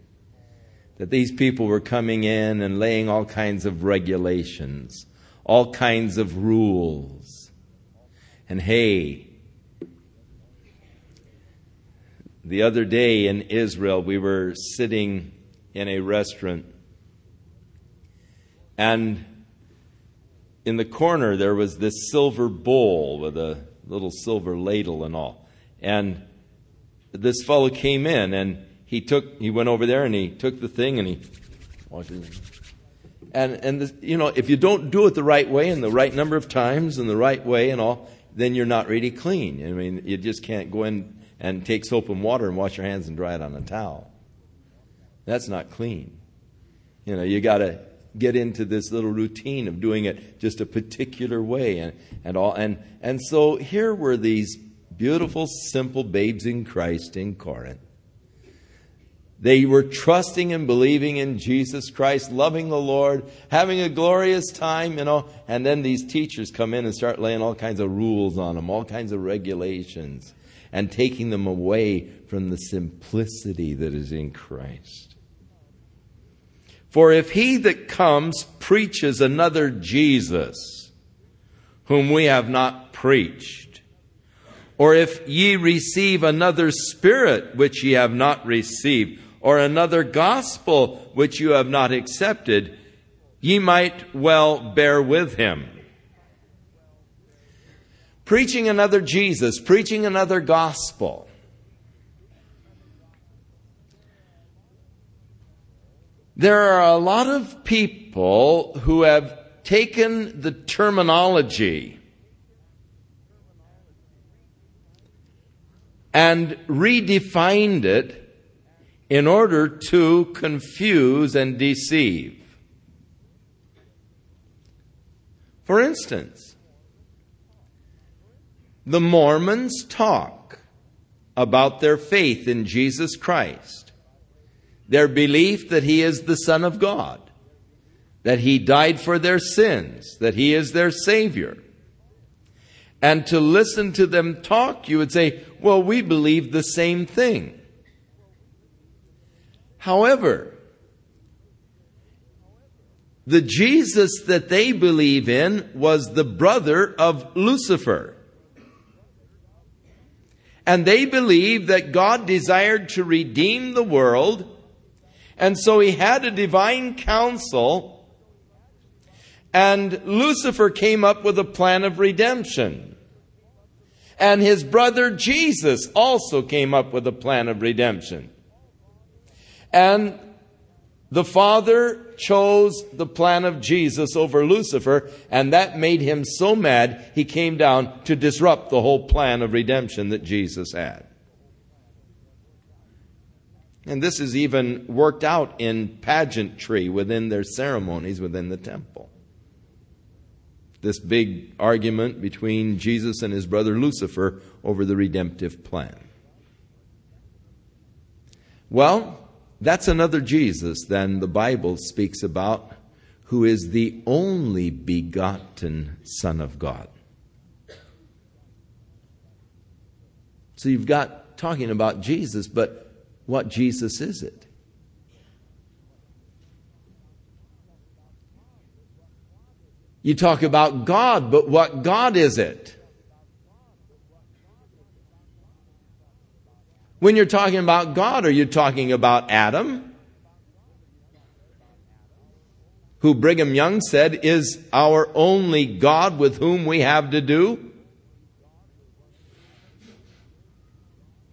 that 0.96 1.10
these 1.10 1.30
people 1.30 1.66
were 1.66 1.80
coming 1.80 2.24
in 2.24 2.60
and 2.60 2.80
laying 2.80 3.08
all 3.08 3.24
kinds 3.24 3.66
of 3.66 3.84
regulations, 3.84 5.06
all 5.44 5.72
kinds 5.72 6.16
of 6.16 6.38
rules. 6.38 7.50
And 8.48 8.60
hey, 8.60 9.28
the 12.44 12.62
other 12.62 12.84
day 12.84 13.26
in 13.26 13.42
Israel, 13.42 14.02
we 14.02 14.18
were 14.18 14.54
sitting 14.54 15.32
in 15.74 15.88
a 15.88 16.00
restaurant, 16.00 16.64
and 18.76 19.24
in 20.64 20.76
the 20.76 20.84
corner 20.84 21.36
there 21.36 21.54
was 21.54 21.78
this 21.78 22.10
silver 22.10 22.48
bowl 22.48 23.20
with 23.20 23.36
a 23.36 23.58
little 23.86 24.10
silver 24.10 24.56
ladle 24.56 25.04
and 25.04 25.14
all. 25.14 25.46
And 25.80 26.22
this 27.12 27.42
fellow 27.44 27.70
came 27.70 28.06
in 28.06 28.34
and 28.34 28.64
he 28.84 29.00
took 29.00 29.40
he 29.40 29.50
went 29.50 29.68
over 29.68 29.86
there 29.86 30.04
and 30.04 30.14
he 30.14 30.28
took 30.28 30.60
the 30.60 30.68
thing 30.68 30.98
and 30.98 31.08
he. 31.08 31.22
And 33.32 33.54
and 33.64 33.80
this, 33.80 33.92
you 34.00 34.16
know, 34.16 34.28
if 34.28 34.50
you 34.50 34.56
don't 34.56 34.90
do 34.90 35.06
it 35.06 35.14
the 35.14 35.22
right 35.24 35.48
way 35.48 35.68
and 35.70 35.82
the 35.82 35.90
right 35.90 36.12
number 36.12 36.36
of 36.36 36.48
times 36.48 36.98
and 36.98 37.08
the 37.08 37.16
right 37.16 37.44
way 37.44 37.70
and 37.70 37.80
all, 37.80 38.10
then 38.34 38.54
you're 38.54 38.66
not 38.66 38.88
really 38.88 39.10
clean. 39.10 39.66
I 39.66 39.72
mean, 39.72 40.02
you 40.04 40.16
just 40.16 40.42
can't 40.42 40.70
go 40.70 40.84
in 40.84 41.16
and 41.38 41.64
take 41.64 41.84
soap 41.84 42.08
and 42.08 42.22
water 42.22 42.48
and 42.48 42.56
wash 42.56 42.76
your 42.76 42.86
hands 42.86 43.08
and 43.08 43.16
dry 43.16 43.34
it 43.34 43.42
on 43.42 43.54
a 43.54 43.60
towel. 43.60 44.10
That's 45.26 45.48
not 45.48 45.70
clean. 45.70 46.18
You 47.04 47.16
know, 47.16 47.22
you 47.22 47.40
got 47.40 47.58
to 47.58 47.80
get 48.18 48.36
into 48.36 48.64
this 48.64 48.90
little 48.90 49.10
routine 49.10 49.68
of 49.68 49.80
doing 49.80 50.04
it 50.04 50.38
just 50.38 50.60
a 50.60 50.66
particular 50.66 51.42
way 51.42 51.78
and, 51.78 51.92
and 52.24 52.36
all 52.36 52.52
and 52.52 52.78
and 53.02 53.20
so 53.22 53.56
here 53.56 53.94
were 53.94 54.16
these 54.16 54.56
beautiful 54.96 55.46
simple 55.46 56.04
babes 56.04 56.46
in 56.46 56.64
Christ 56.64 57.16
in 57.16 57.34
Corinth 57.34 57.80
they 59.38 59.66
were 59.66 59.82
trusting 59.82 60.52
and 60.52 60.66
believing 60.66 61.18
in 61.18 61.38
Jesus 61.38 61.90
Christ, 61.90 62.32
loving 62.32 62.70
the 62.70 62.80
Lord, 62.80 63.30
having 63.50 63.80
a 63.80 63.88
glorious 63.88 64.50
time, 64.50 64.98
you 64.98 65.04
know. 65.04 65.28
And 65.46 65.64
then 65.64 65.82
these 65.82 66.06
teachers 66.06 66.50
come 66.50 66.72
in 66.72 66.86
and 66.86 66.94
start 66.94 67.18
laying 67.18 67.42
all 67.42 67.54
kinds 67.54 67.80
of 67.80 67.90
rules 67.90 68.38
on 68.38 68.54
them, 68.54 68.70
all 68.70 68.84
kinds 68.84 69.12
of 69.12 69.20
regulations, 69.20 70.34
and 70.72 70.90
taking 70.90 71.30
them 71.30 71.46
away 71.46 72.08
from 72.28 72.48
the 72.48 72.56
simplicity 72.56 73.74
that 73.74 73.92
is 73.92 74.10
in 74.10 74.30
Christ. 74.30 75.15
For 76.96 77.12
if 77.12 77.32
he 77.32 77.58
that 77.58 77.88
comes 77.88 78.44
preaches 78.58 79.20
another 79.20 79.68
Jesus, 79.68 80.92
whom 81.84 82.08
we 82.08 82.24
have 82.24 82.48
not 82.48 82.94
preached, 82.94 83.82
or 84.78 84.94
if 84.94 85.28
ye 85.28 85.56
receive 85.56 86.22
another 86.22 86.70
spirit 86.70 87.54
which 87.54 87.84
ye 87.84 87.92
have 87.92 88.14
not 88.14 88.46
received, 88.46 89.20
or 89.42 89.58
another 89.58 90.04
gospel 90.04 91.10
which 91.12 91.38
you 91.38 91.50
have 91.50 91.68
not 91.68 91.92
accepted, 91.92 92.78
ye 93.42 93.58
might 93.58 94.14
well 94.14 94.58
bear 94.58 95.02
with 95.02 95.34
him. 95.34 95.68
Preaching 98.24 98.70
another 98.70 99.02
Jesus, 99.02 99.60
preaching 99.60 100.06
another 100.06 100.40
gospel. 100.40 101.28
There 106.36 106.60
are 106.60 106.94
a 106.94 106.98
lot 106.98 107.28
of 107.28 107.64
people 107.64 108.78
who 108.80 109.02
have 109.02 109.62
taken 109.64 110.40
the 110.40 110.52
terminology 110.52 111.98
and 116.12 116.50
redefined 116.66 117.84
it 117.84 118.22
in 119.08 119.26
order 119.26 119.68
to 119.68 120.26
confuse 120.26 121.34
and 121.34 121.58
deceive. 121.58 122.42
For 125.64 125.80
instance, 125.80 126.54
the 128.84 129.00
Mormons 129.00 129.84
talk 129.84 130.60
about 131.36 131.80
their 131.80 131.96
faith 131.96 132.46
in 132.46 132.64
Jesus 132.64 133.16
Christ, 133.16 133.85
their 134.88 135.08
belief 135.08 135.68
that 135.68 135.82
He 135.82 136.02
is 136.02 136.22
the 136.22 136.36
Son 136.36 136.64
of 136.64 136.78
God, 136.78 137.20
that 138.22 138.40
He 138.40 138.58
died 138.58 139.00
for 139.00 139.18
their 139.18 139.38
sins, 139.38 140.18
that 140.18 140.34
He 140.34 140.54
is 140.54 140.72
their 140.72 140.90
Savior. 140.90 141.58
And 143.02 143.26
to 143.26 143.40
listen 143.40 143.92
to 143.94 144.06
them 144.06 144.42
talk, 144.42 144.88
you 144.88 144.98
would 144.98 145.12
say, 145.12 145.44
well, 145.60 145.82
we 145.82 146.02
believe 146.02 146.50
the 146.50 146.62
same 146.62 147.06
thing. 147.06 147.60
However, 149.78 150.56
the 153.26 153.40
Jesus 153.40 154.22
that 154.26 154.48
they 154.48 154.72
believe 154.72 155.28
in 155.28 155.70
was 155.74 156.14
the 156.14 156.24
brother 156.24 156.94
of 156.98 157.36
Lucifer. 157.36 158.16
And 160.64 160.84
they 160.84 161.04
believe 161.04 161.68
that 161.68 161.92
God 161.92 162.26
desired 162.26 162.88
to 162.90 163.04
redeem 163.04 163.74
the 163.74 163.84
world, 163.84 164.55
and 165.36 165.58
so 165.58 165.80
he 165.80 165.92
had 165.92 166.24
a 166.24 166.30
divine 166.30 166.94
council, 166.94 168.08
and 169.52 170.02
Lucifer 170.04 170.70
came 170.70 171.04
up 171.04 171.24
with 171.24 171.38
a 171.38 171.44
plan 171.44 171.84
of 171.84 171.98
redemption. 171.98 172.96
And 174.18 174.40
his 174.40 174.64
brother 174.64 175.10
Jesus 175.10 175.88
also 175.94 176.42
came 176.42 176.72
up 176.72 176.92
with 176.92 177.06
a 177.06 177.12
plan 177.12 177.48
of 177.48 177.60
redemption. 177.60 178.30
And 179.72 180.18
the 181.10 181.24
Father 181.24 182.14
chose 182.16 182.82
the 182.92 183.06
plan 183.06 183.44
of 183.44 183.60
Jesus 183.60 184.16
over 184.16 184.44
Lucifer, 184.44 185.10
and 185.30 185.52
that 185.52 185.78
made 185.78 186.00
him 186.00 186.24
so 186.24 186.56
mad 186.56 187.10
he 187.14 187.24
came 187.24 187.56
down 187.56 188.02
to 188.04 188.16
disrupt 188.16 188.70
the 188.70 188.80
whole 188.80 189.06
plan 189.06 189.42
of 189.42 189.52
redemption 189.52 190.08
that 190.08 190.24
Jesus 190.24 190.72
had. 190.72 191.06
And 193.86 194.02
this 194.02 194.18
is 194.18 194.36
even 194.36 194.84
worked 194.88 195.22
out 195.22 195.54
in 195.60 195.98
pageantry 196.02 196.88
within 196.88 197.28
their 197.28 197.44
ceremonies 197.44 198.20
within 198.20 198.48
the 198.48 198.56
temple. 198.56 199.08
This 200.82 200.98
big 200.98 201.54
argument 201.58 202.20
between 202.20 202.78
Jesus 202.78 203.22
and 203.22 203.32
his 203.32 203.46
brother 203.46 203.78
Lucifer 203.78 204.42
over 204.64 204.84
the 204.84 204.96
redemptive 204.96 205.62
plan. 205.64 206.08
Well, 208.68 209.28
that's 209.60 209.88
another 209.88 210.20
Jesus 210.20 210.84
than 210.86 211.20
the 211.20 211.28
Bible 211.28 211.76
speaks 211.76 212.22
about, 212.22 212.72
who 213.24 213.44
is 213.44 213.70
the 213.70 214.02
only 214.06 214.70
begotten 214.70 215.96
Son 216.02 216.40
of 216.40 216.58
God. 216.58 216.88
So 220.56 220.68
you've 220.68 220.86
got 220.86 221.38
talking 221.38 221.70
about 221.70 222.00
Jesus, 222.00 222.48
but 222.48 222.85
what 223.26 223.48
Jesus 223.48 224.00
is 224.00 224.22
it? 224.22 224.46
You 230.02 230.14
talk 230.14 230.44
about 230.44 230.84
God, 230.84 231.32
but 231.32 231.48
what 231.48 231.82
God 231.82 232.16
is 232.16 232.38
it? 232.38 232.76
When 237.00 237.16
you're 237.16 237.26
talking 237.26 237.58
about 237.58 237.94
God, 237.94 238.24
are 238.24 238.30
you 238.30 238.46
talking 238.46 238.92
about 238.92 239.30
Adam? 239.32 239.96
Who 243.00 243.14
Brigham 243.14 243.54
Young 243.54 243.80
said 243.80 244.20
is 244.22 244.64
our 244.72 245.08
only 245.14 245.66
God 245.66 246.18
with 246.18 246.38
whom 246.38 246.66
we 246.66 246.80
have 246.80 247.10
to 247.10 247.20
do? 247.20 247.72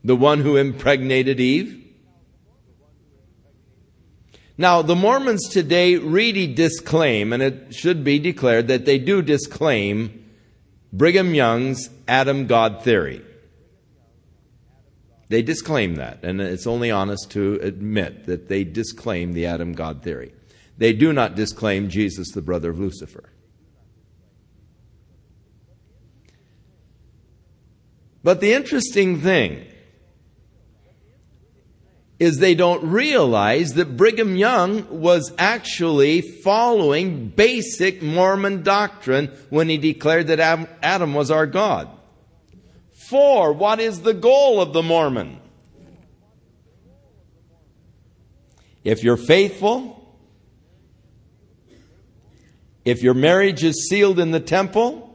The 0.04 0.16
one 0.16 0.40
who 0.40 0.58
impregnated 0.58 1.40
Eve? 1.40 1.83
Now, 4.58 4.84
the 4.84 4.96
Mormons 4.96 5.50
today 5.50 5.96
really 5.96 6.54
disclaim, 6.54 7.34
and 7.34 7.42
it 7.42 7.74
should 7.74 8.04
be 8.04 8.20
declared 8.20 8.68
that 8.68 8.86
they 8.86 9.00
do 9.00 9.22
disclaim 9.22 10.26
Brigham 10.92 11.34
Young's 11.34 11.90
Adam 12.08 12.46
God 12.46 12.84
theory. 12.84 13.24
They 15.30 15.42
disclaim 15.42 15.96
that, 15.96 16.24
and 16.24 16.40
it's 16.40 16.68
only 16.68 16.92
honest 16.92 17.32
to 17.32 17.56
admit 17.64 18.26
that 18.26 18.48
they 18.48 18.64
disclaim 18.64 19.34
the 19.34 19.48
Adam 19.48 19.74
God 19.74 20.04
theory. 20.04 20.34
They 20.78 20.94
do 20.94 21.12
not 21.12 21.36
disclaim 21.36 21.90
Jesus, 21.90 22.32
the 22.32 22.42
brother 22.42 22.70
of 22.70 22.80
Lucifer. 22.80 23.32
But 28.24 28.40
the 28.40 28.54
interesting 28.54 29.20
thing 29.20 29.66
is 32.20 32.38
they 32.38 32.56
don't 32.56 32.84
realize 32.84 33.74
that 33.74 33.98
Brigham 33.98 34.36
Young 34.36 35.02
was 35.02 35.34
actually 35.38 36.22
following 36.22 37.28
basic 37.28 38.02
Mormon 38.02 38.64
doctrine 38.64 39.28
when 39.50 39.68
he 39.68 39.78
declared 39.78 40.28
that 40.28 40.40
Adam 40.82 41.14
was 41.14 41.32
our 41.32 41.48
God. 41.48 41.90
For 43.10 43.52
what 43.52 43.80
is 43.80 44.02
the 44.02 44.14
goal 44.14 44.62
of 44.62 44.74
the 44.74 44.84
Mormon? 44.84 45.40
If 48.84 49.04
you're 49.04 49.18
faithful, 49.18 50.00
if 52.86 53.02
your 53.02 53.14
marriage 53.14 53.64
is 53.64 53.88
sealed 53.90 54.20
in 54.20 54.32
the 54.32 54.40
temple, 54.40 55.10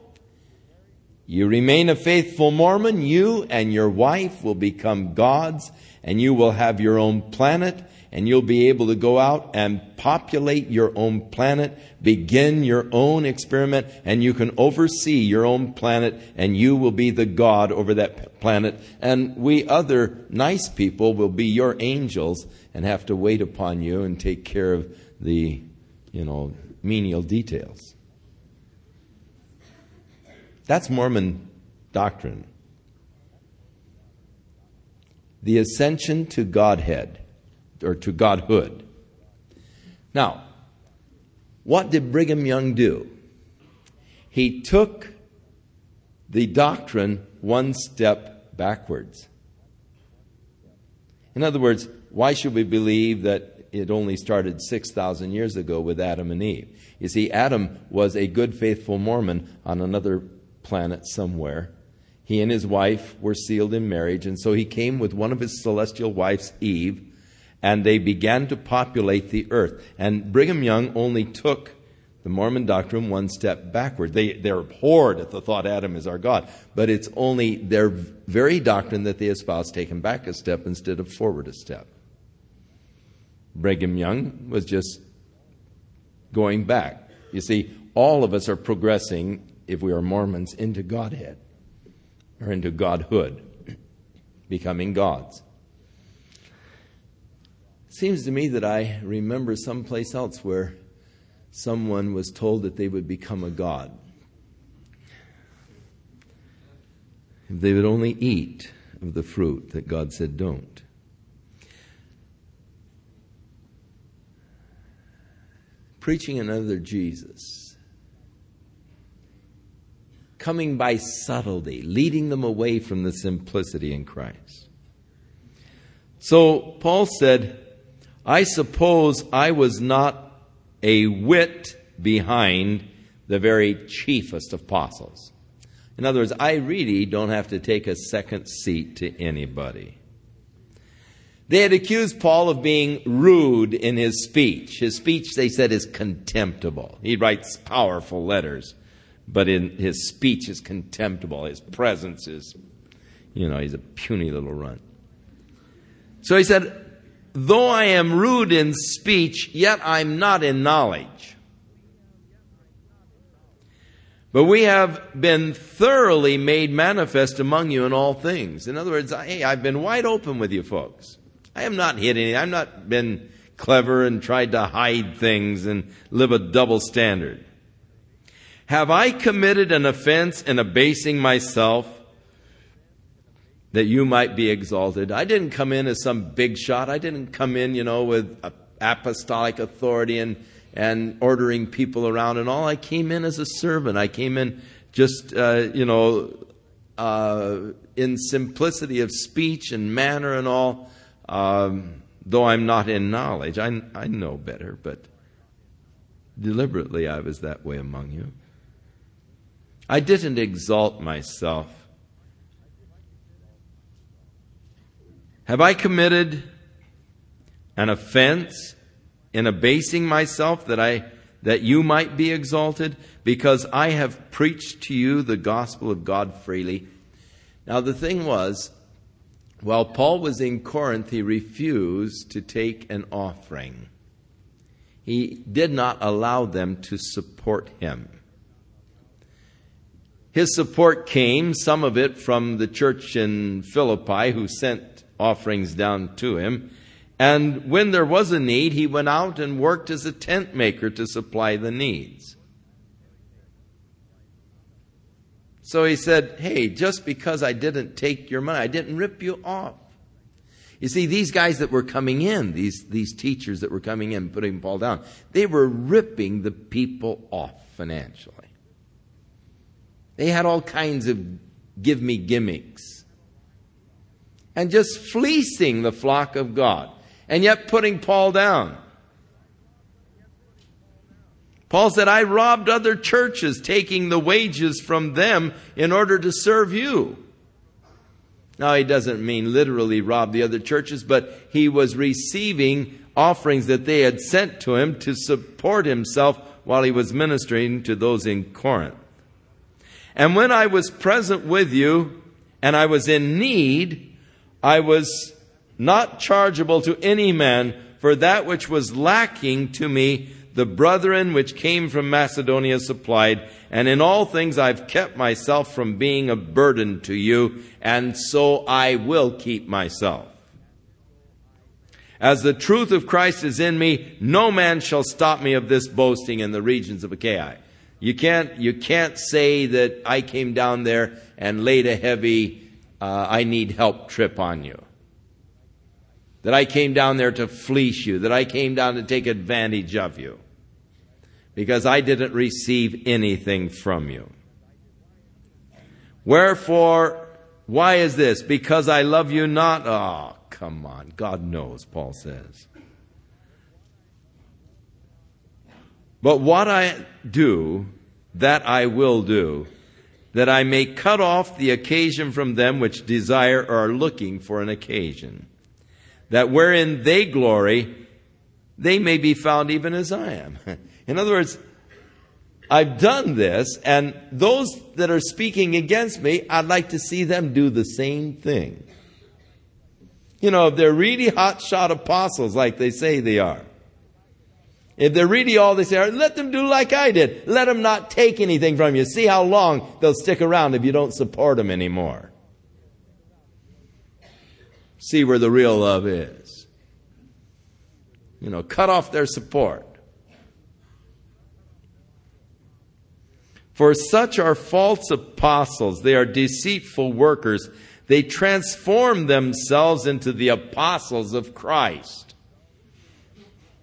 you 1.26 1.46
remain 1.46 1.90
a 1.90 1.96
faithful 1.96 2.50
Mormon, 2.50 3.02
you 3.02 3.46
and 3.50 3.72
your 3.72 3.90
wife 3.90 4.42
will 4.42 4.54
become 4.54 5.12
gods, 5.12 5.70
and 6.02 6.20
you 6.20 6.34
will 6.34 6.52
have 6.52 6.80
your 6.80 6.98
own 6.98 7.22
planet, 7.30 7.84
and 8.10 8.26
you'll 8.26 8.40
be 8.40 8.68
able 8.68 8.86
to 8.86 8.94
go 8.94 9.18
out 9.18 9.50
and 9.54 9.80
populate 9.98 10.68
your 10.70 10.92
own 10.96 11.28
planet, 11.28 11.78
begin 12.00 12.64
your 12.64 12.86
own 12.90 13.26
experiment, 13.26 13.86
and 14.04 14.22
you 14.24 14.32
can 14.32 14.50
oversee 14.56 15.18
your 15.18 15.44
own 15.44 15.74
planet, 15.74 16.18
and 16.34 16.56
you 16.56 16.74
will 16.74 16.90
be 16.92 17.10
the 17.10 17.26
God 17.26 17.70
over 17.70 17.92
that 17.94 18.40
planet. 18.40 18.80
And 19.02 19.36
we 19.36 19.68
other 19.68 20.24
nice 20.30 20.68
people 20.68 21.12
will 21.12 21.28
be 21.28 21.46
your 21.46 21.76
angels 21.80 22.46
and 22.72 22.84
have 22.84 23.04
to 23.06 23.16
wait 23.16 23.42
upon 23.42 23.82
you 23.82 24.02
and 24.04 24.18
take 24.18 24.44
care 24.44 24.72
of 24.72 24.96
the, 25.20 25.62
you 26.12 26.24
know, 26.24 26.54
menial 26.82 27.22
details. 27.22 27.94
That's 30.66 30.88
Mormon 30.88 31.48
doctrine. 31.92 32.46
The 35.42 35.58
ascension 35.58 36.26
to 36.28 36.44
Godhead, 36.44 37.20
or 37.82 37.94
to 37.94 38.12
Godhood. 38.12 38.84
Now, 40.14 40.44
what 41.64 41.90
did 41.90 42.12
Brigham 42.12 42.46
Young 42.46 42.74
do? 42.74 43.08
He 44.28 44.60
took 44.60 45.14
the 46.28 46.46
doctrine 46.46 47.26
one 47.40 47.74
step 47.74 48.56
backwards. 48.56 49.28
In 51.34 51.42
other 51.42 51.60
words, 51.60 51.88
why 52.10 52.34
should 52.34 52.54
we 52.54 52.64
believe 52.64 53.22
that 53.22 53.58
it 53.72 53.90
only 53.90 54.16
started 54.16 54.62
6,000 54.62 55.32
years 55.32 55.56
ago 55.56 55.80
with 55.80 56.00
Adam 56.00 56.30
and 56.30 56.42
Eve. 56.42 56.68
You 56.98 57.08
see, 57.08 57.30
Adam 57.30 57.78
was 57.90 58.16
a 58.16 58.26
good, 58.26 58.54
faithful 58.54 58.98
Mormon 58.98 59.56
on 59.64 59.80
another 59.80 60.22
planet 60.62 61.06
somewhere. 61.06 61.70
He 62.28 62.42
and 62.42 62.50
his 62.50 62.66
wife 62.66 63.18
were 63.22 63.32
sealed 63.32 63.72
in 63.72 63.88
marriage, 63.88 64.26
and 64.26 64.38
so 64.38 64.52
he 64.52 64.66
came 64.66 64.98
with 64.98 65.14
one 65.14 65.32
of 65.32 65.40
his 65.40 65.62
celestial 65.62 66.12
wives, 66.12 66.52
Eve, 66.60 67.02
and 67.62 67.84
they 67.84 67.96
began 67.96 68.46
to 68.48 68.56
populate 68.56 69.30
the 69.30 69.46
earth. 69.50 69.82
And 69.96 70.30
Brigham 70.30 70.62
Young 70.62 70.94
only 70.94 71.24
took 71.24 71.70
the 72.24 72.28
Mormon 72.28 72.66
doctrine 72.66 73.08
one 73.08 73.30
step 73.30 73.72
backward. 73.72 74.12
They, 74.12 74.34
they're 74.34 74.58
abhorred 74.58 75.20
at 75.20 75.30
the 75.30 75.40
thought 75.40 75.66
Adam 75.66 75.96
is 75.96 76.06
our 76.06 76.18
God, 76.18 76.50
but 76.74 76.90
it's 76.90 77.08
only 77.16 77.56
their 77.56 77.88
very 77.88 78.60
doctrine 78.60 79.04
that 79.04 79.16
they 79.16 79.28
espouse 79.28 79.70
taken 79.70 80.02
back 80.02 80.26
a 80.26 80.34
step 80.34 80.66
instead 80.66 81.00
of 81.00 81.10
forward 81.10 81.48
a 81.48 81.54
step. 81.54 81.86
Brigham 83.54 83.96
Young 83.96 84.50
was 84.50 84.66
just 84.66 85.00
going 86.34 86.64
back. 86.64 87.08
You 87.32 87.40
see, 87.40 87.74
all 87.94 88.22
of 88.22 88.34
us 88.34 88.50
are 88.50 88.56
progressing, 88.56 89.50
if 89.66 89.80
we 89.80 89.92
are 89.92 90.02
Mormons, 90.02 90.52
into 90.52 90.82
Godhead 90.82 91.38
or 92.40 92.52
into 92.52 92.70
Godhood, 92.70 93.42
becoming 94.48 94.92
gods. 94.92 95.42
It 97.88 97.94
seems 97.94 98.24
to 98.24 98.30
me 98.30 98.48
that 98.48 98.64
I 98.64 99.00
remember 99.02 99.56
someplace 99.56 100.14
else 100.14 100.44
where 100.44 100.74
someone 101.50 102.14
was 102.14 102.30
told 102.30 102.62
that 102.62 102.76
they 102.76 102.88
would 102.88 103.08
become 103.08 103.42
a 103.42 103.50
god. 103.50 103.96
If 107.50 107.60
they 107.60 107.72
would 107.72 107.84
only 107.84 108.12
eat 108.12 108.72
of 109.00 109.14
the 109.14 109.22
fruit 109.22 109.70
that 109.70 109.88
God 109.88 110.12
said 110.12 110.36
don't. 110.36 110.82
preaching 116.08 116.38
another 116.38 116.78
Jesus, 116.78 117.67
coming 120.38 120.76
by 120.76 120.96
subtlety, 120.96 121.82
leading 121.82 122.28
them 122.28 122.44
away 122.44 122.78
from 122.78 123.02
the 123.02 123.12
simplicity 123.12 123.92
in 123.92 124.04
Christ. 124.04 124.68
So 126.18 126.76
Paul 126.80 127.06
said, 127.06 127.58
I 128.24 128.44
suppose 128.44 129.24
I 129.32 129.52
was 129.52 129.80
not 129.80 130.32
a 130.82 131.06
whit 131.06 131.76
behind 132.00 132.88
the 133.26 133.38
very 133.38 133.86
chiefest 133.86 134.52
apostles. 134.52 135.32
In 135.96 136.04
other 136.04 136.20
words, 136.20 136.32
I 136.38 136.54
really 136.54 137.06
don't 137.06 137.30
have 137.30 137.48
to 137.48 137.58
take 137.58 137.86
a 137.86 137.96
second 137.96 138.48
seat 138.48 138.96
to 138.96 139.20
anybody. 139.20 139.98
They 141.48 141.60
had 141.60 141.72
accused 141.72 142.20
Paul 142.20 142.50
of 142.50 142.62
being 142.62 143.02
rude 143.06 143.72
in 143.72 143.96
his 143.96 144.24
speech. 144.24 144.78
His 144.80 144.96
speech, 144.96 145.34
they 145.34 145.48
said, 145.48 145.72
is 145.72 145.86
contemptible. 145.86 146.98
He 147.02 147.16
writes 147.16 147.56
powerful 147.56 148.24
letters, 148.24 148.74
but 149.30 149.48
in 149.48 149.76
his 149.76 150.08
speech 150.08 150.48
is 150.48 150.60
contemptible. 150.60 151.44
His 151.44 151.60
presence 151.60 152.26
is, 152.26 152.56
you 153.34 153.48
know, 153.48 153.58
he's 153.58 153.74
a 153.74 153.78
puny 153.78 154.30
little 154.30 154.52
runt. 154.52 154.80
So 156.22 156.36
he 156.36 156.44
said, 156.44 156.86
Though 157.34 157.68
I 157.68 157.84
am 157.84 158.18
rude 158.18 158.52
in 158.52 158.72
speech, 158.74 159.50
yet 159.52 159.80
I'm 159.84 160.18
not 160.18 160.42
in 160.42 160.62
knowledge. 160.62 161.36
But 164.32 164.44
we 164.44 164.62
have 164.62 165.00
been 165.18 165.54
thoroughly 165.54 166.36
made 166.36 166.70
manifest 166.70 167.38
among 167.38 167.70
you 167.70 167.86
in 167.86 167.92
all 167.92 168.14
things. 168.14 168.66
In 168.66 168.76
other 168.76 168.90
words, 168.90 169.12
hey, 169.12 169.42
I've 169.42 169.62
been 169.62 169.82
wide 169.82 170.04
open 170.04 170.38
with 170.38 170.52
you 170.52 170.62
folks. 170.62 171.16
I 171.54 171.62
am 171.62 171.76
not 171.76 171.96
hidden. 171.96 172.34
I've 172.34 172.48
not 172.48 172.88
been 172.88 173.30
clever 173.56 174.04
and 174.04 174.22
tried 174.22 174.52
to 174.52 174.62
hide 174.62 175.16
things 175.16 175.66
and 175.66 175.92
live 176.10 176.32
a 176.32 176.38
double 176.38 176.80
standard. 176.80 177.44
Have 178.68 178.90
I 178.90 179.12
committed 179.12 179.72
an 179.72 179.86
offense 179.86 180.42
in 180.42 180.58
abasing 180.58 181.18
myself 181.18 181.86
that 183.72 183.84
you 183.84 184.04
might 184.04 184.36
be 184.36 184.50
exalted? 184.50 185.10
I 185.10 185.24
didn't 185.24 185.52
come 185.52 185.72
in 185.72 185.86
as 185.86 186.02
some 186.02 186.32
big 186.32 186.58
shot. 186.58 186.90
I 186.90 186.98
didn't 186.98 187.28
come 187.28 187.56
in, 187.56 187.74
you 187.74 187.82
know, 187.82 188.04
with 188.04 188.44
apostolic 188.78 189.58
authority 189.58 190.18
and, 190.18 190.36
and 190.74 191.16
ordering 191.22 191.66
people 191.66 192.06
around 192.06 192.36
and 192.36 192.46
all. 192.46 192.66
I 192.66 192.76
came 192.76 193.10
in 193.10 193.24
as 193.24 193.38
a 193.38 193.46
servant. 193.46 193.96
I 193.96 194.06
came 194.06 194.36
in 194.36 194.60
just, 194.92 195.34
uh, 195.34 195.70
you 195.72 195.86
know, 195.86 196.36
uh, 196.98 197.72
in 197.96 198.18
simplicity 198.18 199.00
of 199.00 199.10
speech 199.10 199.72
and 199.72 199.94
manner 199.94 200.34
and 200.34 200.46
all. 200.46 200.90
Um, 201.26 202.02
though 202.26 202.44
I'm 202.44 202.66
not 202.66 202.90
in 202.90 203.10
knowledge, 203.10 203.58
I, 203.58 203.80
I 203.94 204.08
know 204.08 204.36
better, 204.36 204.78
but 204.82 205.06
deliberately 206.38 207.08
I 207.08 207.20
was 207.20 207.40
that 207.40 207.64
way 207.64 207.78
among 207.78 208.10
you. 208.10 208.32
I 209.88 210.00
didn't 210.00 210.38
exalt 210.38 211.00
myself. 211.00 211.66
Have 215.44 215.60
I 215.60 215.72
committed 215.72 216.42
an 217.76 217.88
offense 217.88 218.74
in 219.32 219.46
abasing 219.46 220.04
myself 220.04 220.66
that 220.66 220.78
I 220.78 221.04
that 221.42 221.62
you 221.62 221.82
might 221.82 222.16
be 222.16 222.32
exalted 222.32 222.96
because 223.22 223.64
I 223.72 223.90
have 223.90 224.30
preached 224.30 224.82
to 224.84 224.94
you 224.94 225.22
the 225.22 225.36
gospel 225.36 225.90
of 225.90 226.04
God 226.04 226.34
freely. 226.34 226.88
Now 227.66 227.80
the 227.80 227.94
thing 227.94 228.26
was 228.26 228.70
while 229.60 229.84
Paul 229.84 230.20
was 230.20 230.40
in 230.40 230.60
Corinth, 230.60 231.10
he 231.10 231.22
refused 231.22 232.30
to 232.32 232.40
take 232.40 232.90
an 232.90 233.04
offering. 233.10 233.88
He 235.02 235.42
did 235.50 235.72
not 235.72 235.98
allow 236.00 236.44
them 236.44 236.80
to 236.82 236.96
support 236.96 237.70
him. 237.80 238.08
His 240.32 240.54
support 240.54 241.06
came, 241.06 241.54
some 241.54 241.84
of 241.84 241.96
it 241.96 242.18
from 242.18 242.58
the 242.58 242.66
church 242.66 243.16
in 243.16 243.62
Philippi, 243.62 244.32
who 244.32 244.46
sent 244.46 245.04
offerings 245.18 245.74
down 245.74 246.14
to 246.16 246.36
him. 246.36 246.70
And 247.18 247.68
when 247.68 247.90
there 247.90 248.04
was 248.04 248.30
a 248.30 248.38
need, 248.38 248.72
he 248.72 248.86
went 248.86 249.08
out 249.08 249.38
and 249.38 249.58
worked 249.58 249.90
as 249.90 250.04
a 250.04 250.12
tent 250.12 250.54
maker 250.54 250.90
to 250.90 251.06
supply 251.06 251.56
the 251.56 251.72
needs. 251.72 252.36
So 255.62 255.84
he 255.84 255.96
said, 255.96 256.36
Hey, 256.38 256.68
just 256.68 257.04
because 257.04 257.42
I 257.42 257.52
didn't 257.52 257.96
take 257.96 258.30
your 258.30 258.40
money, 258.40 258.58
I 258.58 258.68
didn't 258.68 258.96
rip 258.96 259.22
you 259.22 259.40
off. 259.44 259.74
You 260.80 260.88
see, 260.88 261.06
these 261.06 261.32
guys 261.32 261.58
that 261.58 261.72
were 261.72 261.82
coming 261.82 262.22
in, 262.22 262.52
these, 262.52 262.86
these 262.88 263.12
teachers 263.12 263.60
that 263.60 263.72
were 263.72 263.80
coming 263.80 264.12
in, 264.12 264.30
putting 264.30 264.60
Paul 264.60 264.78
down, 264.78 265.04
they 265.32 265.46
were 265.46 265.66
ripping 265.66 266.42
the 266.42 266.52
people 266.52 267.26
off 267.32 267.52
financially. 267.76 268.36
They 270.18 270.26
had 270.26 270.44
all 270.44 270.60
kinds 270.60 271.06
of 271.06 271.18
give 271.80 272.02
me 272.02 272.18
gimmicks. 272.18 273.04
and 274.56 274.72
just 274.72 274.98
fleecing 274.98 275.82
the 275.82 275.92
flock 275.92 276.34
of 276.34 276.52
God, 276.56 276.90
and 277.28 277.44
yet 277.44 277.68
putting 277.68 278.00
Paul 278.00 278.32
down. 278.32 278.76
Paul 281.68 281.90
said, 281.90 282.08
I 282.08 282.24
robbed 282.24 282.68
other 282.68 282.96
churches, 282.96 283.60
taking 283.60 284.08
the 284.08 284.18
wages 284.18 284.80
from 284.80 285.14
them 285.14 285.54
in 285.76 285.92
order 285.92 286.18
to 286.18 286.32
serve 286.32 286.72
you. 286.72 287.24
Now, 288.58 288.74
he 288.74 288.82
doesn't 288.82 289.24
mean 289.24 289.52
literally 289.52 290.00
rob 290.00 290.32
the 290.32 290.42
other 290.42 290.58
churches, 290.58 291.04
but 291.04 291.38
he 291.50 291.68
was 291.68 291.94
receiving 291.94 292.98
offerings 293.16 293.68
that 293.68 293.84
they 293.84 294.00
had 294.00 294.18
sent 294.18 294.60
to 294.62 294.74
him 294.74 294.98
to 294.98 295.14
support 295.14 295.86
himself 295.86 296.36
while 296.64 296.82
he 296.82 296.90
was 296.90 297.12
ministering 297.12 297.84
to 297.84 297.94
those 297.94 298.26
in 298.26 298.46
Corinth. 298.46 298.96
And 300.14 300.34
when 300.34 300.50
I 300.50 300.66
was 300.66 300.90
present 300.90 301.46
with 301.46 301.72
you 301.72 302.22
and 302.62 302.76
I 302.76 302.86
was 302.86 303.08
in 303.08 303.38
need, 303.38 304.16
I 304.62 304.80
was 304.80 305.34
not 305.78 306.18
chargeable 306.18 306.82
to 306.82 306.98
any 307.02 307.32
man 307.32 307.74
for 307.98 308.14
that 308.16 308.46
which 308.46 308.68
was 308.68 308.96
lacking 308.96 309.72
to 309.72 309.88
me 309.88 310.34
the 310.58 310.66
brethren 310.66 311.34
which 311.34 311.54
came 311.54 311.88
from 311.88 312.10
Macedonia 312.10 312.80
supplied, 312.80 313.48
and 313.70 313.86
in 313.86 314.00
all 314.00 314.24
things 314.26 314.58
I've 314.58 314.88
kept 314.88 315.16
myself 315.16 315.72
from 315.72 315.98
being 315.98 316.28
a 316.28 316.34
burden 316.34 317.00
to 317.02 317.14
you, 317.14 317.62
and 317.80 318.16
so 318.16 318.64
I 318.66 318.96
will 318.96 319.30
keep 319.30 319.68
myself. 319.68 320.26
As 322.20 322.42
the 322.42 322.54
truth 322.54 322.90
of 322.90 323.06
Christ 323.06 323.44
is 323.44 323.60
in 323.60 323.78
me, 323.78 324.16
no 324.20 324.50
man 324.50 324.80
shall 324.80 325.04
stop 325.04 325.40
me 325.40 325.52
of 325.52 325.68
this 325.68 325.86
boasting 325.86 326.40
in 326.40 326.50
the 326.50 326.60
regions 326.60 327.04
of 327.04 327.12
Achaia. 327.12 327.58
You 328.00 328.14
can't, 328.14 328.56
you 328.58 328.74
can't 328.74 329.18
say 329.18 329.66
that 329.66 330.02
I 330.06 330.20
came 330.20 330.54
down 330.54 330.84
there 330.84 331.18
and 331.36 331.64
laid 331.64 331.86
a 331.86 331.96
heavy, 331.96 332.70
uh, 333.00 333.26
I 333.28 333.44
need 333.44 333.72
help 333.72 334.08
trip 334.08 334.38
on 334.38 334.64
you. 334.64 334.80
That 336.42 336.54
I 336.54 336.64
came 336.64 336.94
down 336.94 337.16
there 337.16 337.32
to 337.32 337.48
fleece 337.48 338.06
you. 338.06 338.20
That 338.20 338.32
I 338.32 338.44
came 338.44 338.74
down 338.74 338.94
to 338.94 339.02
take 339.02 339.26
advantage 339.26 339.96
of 339.96 340.18
you 340.18 340.38
because 341.54 341.84
I 341.84 342.00
didn't 342.00 342.32
receive 342.32 343.02
anything 343.04 343.68
from 343.68 344.08
you. 344.08 344.30
Wherefore, 346.24 347.26
why 347.66 347.96
is 347.96 348.14
this? 348.14 348.42
Because 348.42 348.88
I 348.88 349.02
love 349.02 349.32
you 349.32 349.46
not? 349.46 349.86
Oh, 349.86 350.36
come 350.50 350.86
on. 350.86 351.12
God 351.16 351.42
knows, 351.42 351.84
Paul 351.84 352.12
says. 352.12 352.68
But 356.22 356.40
what 356.40 356.68
I 356.68 357.04
do, 357.28 357.86
that 358.34 358.66
I 358.66 358.86
will 358.86 359.22
do, 359.22 359.66
that 360.32 360.48
I 360.48 360.64
may 360.64 360.86
cut 360.86 361.20
off 361.20 361.56
the 361.56 361.70
occasion 361.70 362.32
from 362.32 362.54
them 362.54 362.80
which 362.80 363.06
desire 363.06 363.62
or 363.62 363.84
are 363.84 363.92
looking 363.92 364.40
for 364.40 364.60
an 364.60 364.68
occasion, 364.68 365.46
that 366.30 366.50
wherein 366.50 367.02
they 367.02 367.24
glory, 367.24 368.06
they 368.76 368.98
may 368.98 369.18
be 369.18 369.34
found 369.34 369.70
even 369.70 369.94
as 369.94 370.12
I 370.12 370.32
am. 370.32 370.58
In 371.06 371.18
other 371.18 371.32
words, 371.32 371.58
I've 372.70 372.98
done 372.98 373.34
this, 373.34 373.78
and 373.78 374.14
those 374.30 374.68
that 374.96 375.10
are 375.10 375.20
speaking 375.20 375.74
against 375.74 376.20
me, 376.20 376.46
I'd 376.50 376.66
like 376.66 376.90
to 376.90 376.98
see 376.98 377.24
them 377.24 377.54
do 377.54 377.70
the 377.70 377.84
same 377.84 378.34
thing. 378.34 378.84
You 380.40 380.50
know, 380.50 380.68
if 380.68 380.76
they're 380.76 380.92
really 380.92 381.28
hot 381.28 381.62
shot 381.62 381.90
apostles 381.90 382.54
like 382.54 382.76
they 382.76 382.90
say 382.90 383.20
they 383.20 383.38
are, 383.38 383.62
if 384.98 385.14
they're 385.14 385.28
really 385.28 385.56
all 385.56 385.76
they 385.76 385.84
say 385.84 386.10
let 386.10 386.36
them 386.36 386.50
do 386.50 386.66
like 386.66 386.92
I 386.92 387.12
did. 387.12 387.46
Let 387.46 387.66
them 387.66 387.80
not 387.82 388.10
take 388.10 388.40
anything 388.40 388.76
from 388.76 388.96
you. 388.96 389.04
See 389.04 389.26
how 389.26 389.44
long 389.44 389.96
they'll 390.00 390.12
stick 390.12 390.42
around 390.42 390.74
if 390.74 390.84
you 390.84 390.92
don't 390.92 391.14
support 391.14 391.56
them 391.56 391.70
anymore. 391.70 392.32
See 394.98 395.22
where 395.22 395.38
the 395.38 395.50
real 395.50 395.78
love 395.78 396.06
is. 396.06 396.66
You 398.40 398.50
know, 398.50 398.62
cut 398.62 398.90
off 398.90 399.12
their 399.12 399.26
support. 399.26 399.86
For 403.72 403.94
such 403.94 404.40
are 404.40 404.56
false 404.56 405.08
apostles. 405.12 406.02
They 406.02 406.16
are 406.16 406.24
deceitful 406.24 407.12
workers. 407.12 407.70
They 408.08 408.24
transform 408.24 409.28
themselves 409.28 410.06
into 410.06 410.32
the 410.32 410.48
apostles 410.48 411.32
of 411.32 411.54
Christ. 411.54 412.34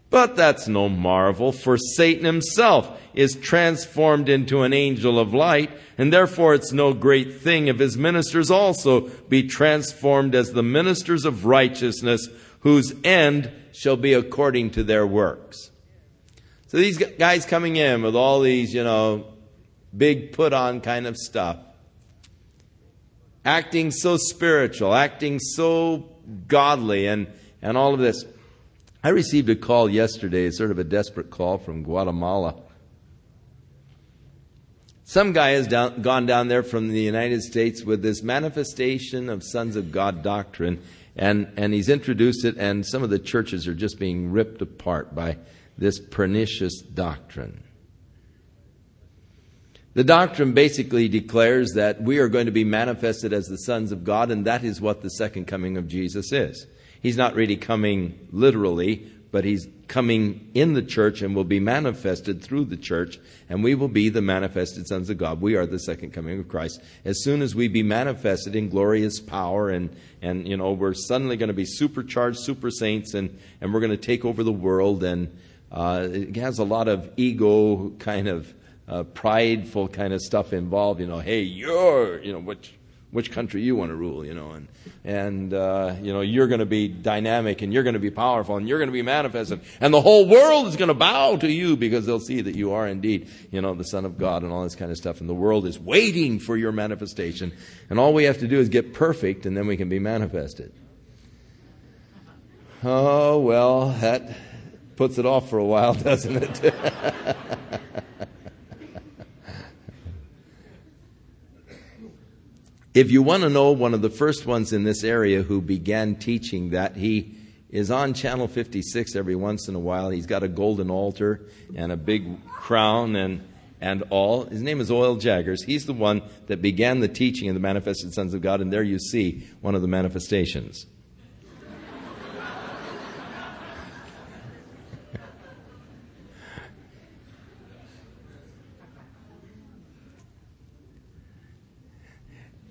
But 0.09 0.35
that's 0.35 0.67
no 0.67 0.87
marvel, 0.87 1.51
for 1.51 1.77
Satan 1.77 2.25
himself 2.25 3.01
is 3.13 3.35
transformed 3.35 4.29
into 4.29 4.61
an 4.61 4.71
angel 4.73 5.19
of 5.19 5.33
light, 5.33 5.71
and 5.97 6.13
therefore 6.13 6.53
it's 6.53 6.71
no 6.71 6.93
great 6.93 7.41
thing 7.41 7.67
if 7.67 7.79
his 7.79 7.97
ministers 7.97 8.51
also 8.51 9.01
be 9.29 9.43
transformed 9.43 10.35
as 10.35 10.51
the 10.51 10.63
ministers 10.63 11.25
of 11.25 11.45
righteousness, 11.45 12.27
whose 12.59 12.93
end 13.03 13.51
shall 13.71 13.97
be 13.97 14.13
according 14.13 14.71
to 14.71 14.83
their 14.83 15.05
works. 15.05 15.71
So 16.67 16.77
these 16.77 16.97
guys 16.97 17.45
coming 17.45 17.75
in 17.75 18.01
with 18.01 18.15
all 18.15 18.41
these, 18.41 18.73
you 18.73 18.83
know, 18.83 19.25
big 19.95 20.33
put 20.33 20.53
on 20.53 20.81
kind 20.81 21.07
of 21.07 21.17
stuff. 21.17 21.57
Acting 23.43 23.91
so 23.91 24.17
spiritual, 24.17 24.93
acting 24.93 25.39
so 25.39 26.09
godly, 26.47 27.07
and, 27.07 27.27
and 27.61 27.77
all 27.77 27.93
of 27.93 27.99
this. 27.99 28.25
I 29.05 29.09
received 29.09 29.47
a 29.49 29.55
call 29.55 29.87
yesterday, 29.87 30.49
sort 30.49 30.71
of 30.71 30.79
a 30.79 30.83
desperate 30.83 31.29
call 31.29 31.59
from 31.59 31.83
Guatemala. 31.83 32.55
Some 35.03 35.31
guy 35.31 35.51
has 35.51 35.67
down, 35.67 36.01
gone 36.01 36.25
down 36.25 36.47
there 36.47 36.63
from 36.63 36.87
the 36.87 37.01
United 37.01 37.43
States 37.43 37.83
with 37.83 38.01
this 38.01 38.23
manifestation 38.23 39.29
of 39.29 39.43
sons 39.43 39.75
of 39.75 39.91
God 39.91 40.23
doctrine, 40.23 40.81
and, 41.15 41.53
and 41.55 41.71
he's 41.71 41.87
introduced 41.87 42.45
it, 42.45 42.57
and 42.57 42.83
some 42.83 43.03
of 43.03 43.11
the 43.11 43.19
churches 43.19 43.67
are 43.67 43.75
just 43.75 43.99
being 43.99 44.31
ripped 44.31 44.63
apart 44.63 45.13
by 45.13 45.37
this 45.77 45.99
pernicious 45.99 46.81
doctrine. 46.81 47.63
The 49.93 50.03
doctrine 50.03 50.53
basically 50.53 51.09
declares 51.09 51.73
that 51.73 52.01
we 52.01 52.17
are 52.17 52.27
going 52.27 52.47
to 52.47 52.51
be 52.51 52.63
manifested 52.63 53.33
as 53.33 53.45
the 53.45 53.59
sons 53.59 53.91
of 53.91 54.03
God, 54.03 54.31
and 54.31 54.45
that 54.45 54.63
is 54.63 54.81
what 54.81 55.03
the 55.03 55.11
second 55.11 55.45
coming 55.45 55.77
of 55.77 55.87
Jesus 55.87 56.31
is. 56.31 56.65
He's 57.05 57.17
not 57.17 57.35
really 57.35 57.55
coming 57.55 58.17
literally, 58.31 59.07
but 59.29 59.45
he's 59.45 59.67
coming 59.87 60.49
in 60.55 60.73
the 60.73 60.81
church 60.81 61.21
and 61.21 61.35
will 61.35 61.43
be 61.43 61.59
manifested 61.59 62.41
through 62.41 62.65
the 62.65 62.77
church, 62.77 63.19
and 63.47 63.63
we 63.63 63.75
will 63.75 63.89
be 63.89 64.09
the 64.09 64.23
manifested 64.23 64.87
sons 64.87 65.11
of 65.11 65.19
God. 65.19 65.39
We 65.39 65.55
are 65.55 65.67
the 65.67 65.77
second 65.77 66.13
coming 66.13 66.39
of 66.39 66.47
Christ. 66.47 66.81
As 67.05 67.23
soon 67.23 67.43
as 67.43 67.53
we 67.53 67.67
be 67.67 67.83
manifested 67.83 68.55
in 68.55 68.69
glorious 68.69 69.19
power, 69.19 69.69
and, 69.69 69.95
and 70.23 70.47
you 70.47 70.57
know, 70.57 70.71
we're 70.71 70.95
suddenly 70.95 71.37
going 71.37 71.49
to 71.49 71.53
be 71.53 71.67
supercharged 71.67 72.39
super 72.39 72.71
saints, 72.71 73.13
and, 73.13 73.37
and 73.61 73.71
we're 73.71 73.81
going 73.81 73.91
to 73.91 73.97
take 73.97 74.25
over 74.25 74.41
the 74.41 74.51
world, 74.51 75.03
and 75.03 75.31
uh, 75.71 76.07
it 76.11 76.35
has 76.37 76.57
a 76.57 76.63
lot 76.63 76.87
of 76.87 77.11
ego 77.17 77.91
kind 77.99 78.27
of 78.27 78.51
uh, 78.87 79.03
prideful 79.03 79.89
kind 79.89 80.11
of 80.11 80.21
stuff 80.21 80.53
involved. 80.53 80.99
You 81.01 81.05
know, 81.05 81.19
hey, 81.19 81.41
you're, 81.41 82.19
you 82.23 82.33
know, 82.33 82.39
which 82.39 82.73
which 83.11 83.31
country 83.31 83.61
you 83.61 83.75
want 83.75 83.91
to 83.91 83.95
rule, 83.95 84.25
you 84.25 84.33
know, 84.33 84.51
and 84.51 84.67
and 85.03 85.53
uh, 85.53 85.95
you 86.01 86.11
know 86.11 86.21
you're 86.21 86.47
going 86.47 86.59
to 86.59 86.65
be 86.65 86.87
dynamic 86.87 87.61
and 87.61 87.73
you're 87.73 87.83
going 87.83 87.93
to 87.93 87.99
be 87.99 88.11
powerful 88.11 88.57
and 88.57 88.67
you're 88.67 88.77
going 88.77 88.89
to 88.89 88.93
be 88.93 89.01
manifested, 89.01 89.61
and 89.79 89.93
the 89.93 90.01
whole 90.01 90.27
world 90.27 90.67
is 90.67 90.75
going 90.75 90.89
to 90.89 90.93
bow 90.93 91.37
to 91.37 91.49
you 91.49 91.77
because 91.77 92.05
they'll 92.05 92.19
see 92.19 92.41
that 92.41 92.55
you 92.55 92.73
are 92.73 92.87
indeed, 92.87 93.29
you 93.51 93.61
know, 93.61 93.73
the 93.73 93.83
Son 93.83 94.05
of 94.05 94.17
God 94.17 94.43
and 94.43 94.51
all 94.51 94.63
this 94.63 94.75
kind 94.75 94.91
of 94.91 94.97
stuff, 94.97 95.21
and 95.21 95.29
the 95.29 95.33
world 95.33 95.65
is 95.65 95.79
waiting 95.79 96.39
for 96.39 96.57
your 96.57 96.71
manifestation, 96.71 97.53
and 97.89 97.99
all 97.99 98.13
we 98.13 98.25
have 98.25 98.39
to 98.39 98.47
do 98.47 98.59
is 98.59 98.69
get 98.69 98.93
perfect, 98.93 99.45
and 99.45 99.55
then 99.55 99.67
we 99.67 99.77
can 99.77 99.89
be 99.89 99.99
manifested. 99.99 100.73
Oh 102.83 103.39
well, 103.39 103.89
that 104.01 104.29
puts 104.95 105.17
it 105.17 105.25
off 105.25 105.49
for 105.49 105.57
a 105.57 105.65
while, 105.65 105.93
doesn't 105.93 106.61
it? 106.61 106.75
If 112.95 113.12
you 113.12 113.21
want 113.21 113.43
to 113.43 113.49
know 113.49 113.71
one 113.71 113.93
of 113.93 114.01
the 114.01 114.10
first 114.10 114.45
ones 114.45 114.71
in 114.71 114.86
this 114.86 115.03
area 115.03 115.41
who 115.41 115.60
began 115.60 116.15
teaching 116.15 116.69
that, 116.69 116.95
he 116.95 117.36
is 117.69 117.91
on 117.91 118.13
Channel 118.13 118.47
56 118.47 119.17
every 119.17 119.36
once 119.36 119.67
in 119.67 119.75
a 119.75 119.79
while. 119.79 120.12
He's 120.12 120.25
got 120.25 120.43
a 120.43 120.47
golden 120.47 120.89
altar 120.89 121.41
and 121.75 121.91
a 121.91 121.97
big 121.97 122.45
crown 122.45 123.17
and, 123.17 123.45
and 123.81 124.03
all. 124.12 124.45
His 124.45 124.62
name 124.62 124.79
is 124.79 124.89
O.L. 124.89 125.17
Jaggers. 125.17 125.62
He's 125.62 125.86
the 125.86 125.91
one 125.91 126.21
that 126.47 126.62
began 126.62 127.01
the 127.01 127.10
teaching 127.10 127.49
of 127.49 127.53
the 127.53 127.60
manifested 127.60 128.13
sons 128.13 128.34
of 128.34 128.41
God, 128.41 128.62
and 128.62 128.71
there 128.71 128.81
you 128.81 128.97
see 128.97 129.45
one 129.60 129.75
of 129.75 129.81
the 129.81 129.89
manifestations. 129.89 130.86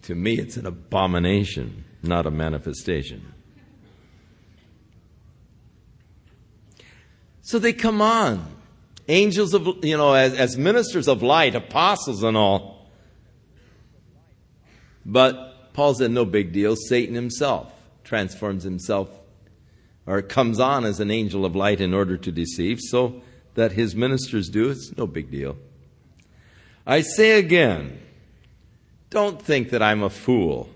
To 0.05 0.15
me, 0.15 0.35
it's 0.35 0.59
an 0.59 0.67
abomination, 0.67 1.85
not 2.03 2.27
a 2.27 2.31
manifestation. 2.31 3.33
So 7.41 7.59
they 7.59 7.73
come 7.73 8.03
on. 8.03 8.47
Angels 9.09 9.55
of, 9.55 9.67
you 9.83 9.97
know, 9.97 10.13
as, 10.13 10.35
as 10.35 10.59
ministers 10.59 11.09
of 11.09 11.23
light, 11.23 11.55
apostles 11.55 12.23
and 12.23 12.37
all. 12.37 12.91
But 15.07 15.73
Paul 15.73 15.95
said, 15.95 16.11
no 16.11 16.27
big 16.27 16.53
deal. 16.53 16.77
Satan 16.77 17.15
himself 17.15 17.73
transforms 18.03 18.63
himself 18.63 19.09
or 20.07 20.21
comes 20.21 20.61
on 20.61 20.85
as 20.85 21.01
an 21.01 21.11
angel 21.11 21.47
of 21.47 21.57
light 21.57 21.81
in 21.81 21.95
order 21.95 22.19
to 22.19 22.31
deceive, 22.31 22.79
so 22.79 23.23
that 23.55 23.73
his 23.73 23.95
ministers 23.95 24.51
do. 24.51 24.69
It's 24.69 24.95
no 24.99 25.07
big 25.07 25.31
deal. 25.31 25.57
I 26.87 27.01
say 27.01 27.39
again, 27.39 28.01
don't 29.15 29.41
think 29.41 29.71
that 29.71 29.83
I'm 29.83 30.03
a 30.03 30.11
fool. 30.11 30.69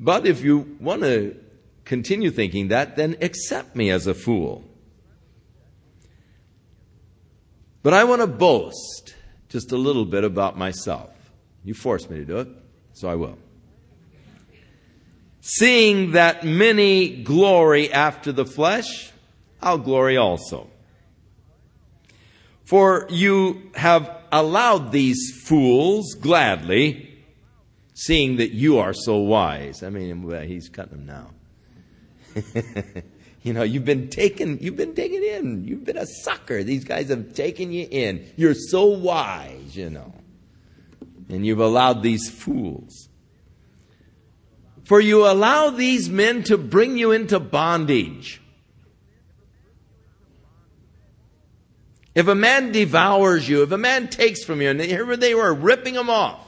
But 0.00 0.26
if 0.26 0.42
you 0.42 0.76
want 0.80 1.02
to 1.02 1.36
continue 1.84 2.30
thinking 2.30 2.68
that, 2.68 2.96
then 2.96 3.16
accept 3.20 3.76
me 3.76 3.90
as 3.90 4.06
a 4.06 4.14
fool. 4.14 4.64
But 7.82 7.92
I 7.92 8.04
want 8.04 8.22
to 8.22 8.26
boast 8.26 9.14
just 9.48 9.70
a 9.70 9.76
little 9.76 10.04
bit 10.04 10.24
about 10.24 10.58
myself. 10.58 11.10
You 11.62 11.74
forced 11.74 12.10
me 12.10 12.18
to 12.18 12.24
do 12.24 12.38
it, 12.38 12.48
so 12.94 13.08
I 13.08 13.14
will. 13.14 13.38
Seeing 15.40 16.12
that 16.12 16.44
many 16.44 17.22
glory 17.22 17.92
after 17.92 18.32
the 18.32 18.46
flesh, 18.46 19.12
I'll 19.60 19.78
glory 19.78 20.16
also. 20.16 20.68
For 22.64 23.06
you 23.10 23.70
have 23.74 24.23
allowed 24.34 24.90
these 24.90 25.42
fools 25.44 26.14
gladly, 26.14 27.24
seeing 27.94 28.36
that 28.36 28.52
you 28.52 28.78
are 28.78 28.92
so 28.92 29.18
wise. 29.18 29.82
I 29.82 29.90
mean, 29.90 30.28
he's 30.46 30.68
cutting 30.68 31.06
them 31.06 31.06
now. 31.06 31.30
you 33.42 33.52
know, 33.52 33.62
you've 33.62 33.84
been 33.84 34.08
taken, 34.08 34.58
you've 34.60 34.76
been 34.76 34.94
taken 34.94 35.22
in. 35.22 35.64
You've 35.64 35.84
been 35.84 35.96
a 35.96 36.06
sucker. 36.06 36.64
These 36.64 36.84
guys 36.84 37.08
have 37.10 37.34
taken 37.34 37.70
you 37.72 37.86
in. 37.88 38.26
You're 38.36 38.54
so 38.54 38.86
wise, 38.86 39.76
you 39.76 39.88
know. 39.88 40.12
And 41.28 41.46
you've 41.46 41.60
allowed 41.60 42.02
these 42.02 42.28
fools. 42.28 43.08
For 44.84 45.00
you 45.00 45.26
allow 45.26 45.70
these 45.70 46.10
men 46.10 46.42
to 46.44 46.58
bring 46.58 46.98
you 46.98 47.12
into 47.12 47.40
bondage. 47.40 48.42
If 52.14 52.28
a 52.28 52.34
man 52.34 52.70
devours 52.70 53.48
you, 53.48 53.62
if 53.62 53.72
a 53.72 53.78
man 53.78 54.08
takes 54.08 54.44
from 54.44 54.62
you, 54.62 54.70
and 54.70 54.80
here 54.80 55.16
they 55.16 55.34
were 55.34 55.52
ripping 55.52 55.94
them 55.94 56.08
off. 56.08 56.40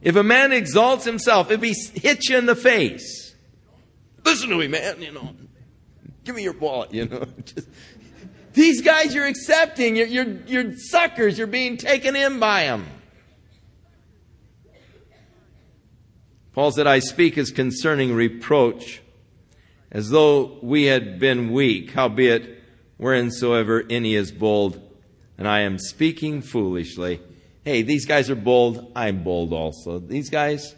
If 0.00 0.16
a 0.16 0.22
man 0.22 0.52
exalts 0.52 1.04
himself, 1.04 1.50
if 1.50 1.62
he 1.62 1.74
hits 2.00 2.28
you 2.28 2.38
in 2.38 2.46
the 2.46 2.56
face, 2.56 3.34
listen 4.24 4.48
to 4.48 4.56
me, 4.56 4.66
man, 4.66 5.00
you 5.00 5.12
know, 5.12 5.34
give 6.24 6.34
me 6.34 6.42
your 6.42 6.54
wallet, 6.54 6.92
you 6.92 7.06
know. 7.06 7.24
Just, 7.44 7.68
these 8.54 8.82
guys 8.82 9.14
you're 9.14 9.26
accepting, 9.26 9.94
you're, 9.96 10.06
you're, 10.06 10.36
you're 10.46 10.76
suckers, 10.76 11.38
you're 11.38 11.46
being 11.46 11.76
taken 11.76 12.16
in 12.16 12.40
by 12.40 12.64
them. 12.64 12.86
Paul 16.52 16.70
said, 16.70 16.86
I 16.86 16.98
speak 16.98 17.38
as 17.38 17.50
concerning 17.50 18.12
reproach, 18.12 19.00
as 19.90 20.10
though 20.10 20.58
we 20.62 20.84
had 20.84 21.18
been 21.18 21.52
weak, 21.52 21.92
howbeit 21.92 22.61
whereinsoever 23.02 23.84
any 23.90 24.14
is 24.14 24.30
bold, 24.30 24.80
and 25.36 25.48
I 25.48 25.60
am 25.60 25.78
speaking 25.78 26.40
foolishly. 26.40 27.20
Hey, 27.64 27.82
these 27.82 28.06
guys 28.06 28.30
are 28.30 28.36
bold. 28.36 28.92
I'm 28.94 29.24
bold 29.24 29.52
also. 29.52 29.98
These 29.98 30.30
guys, 30.30 30.76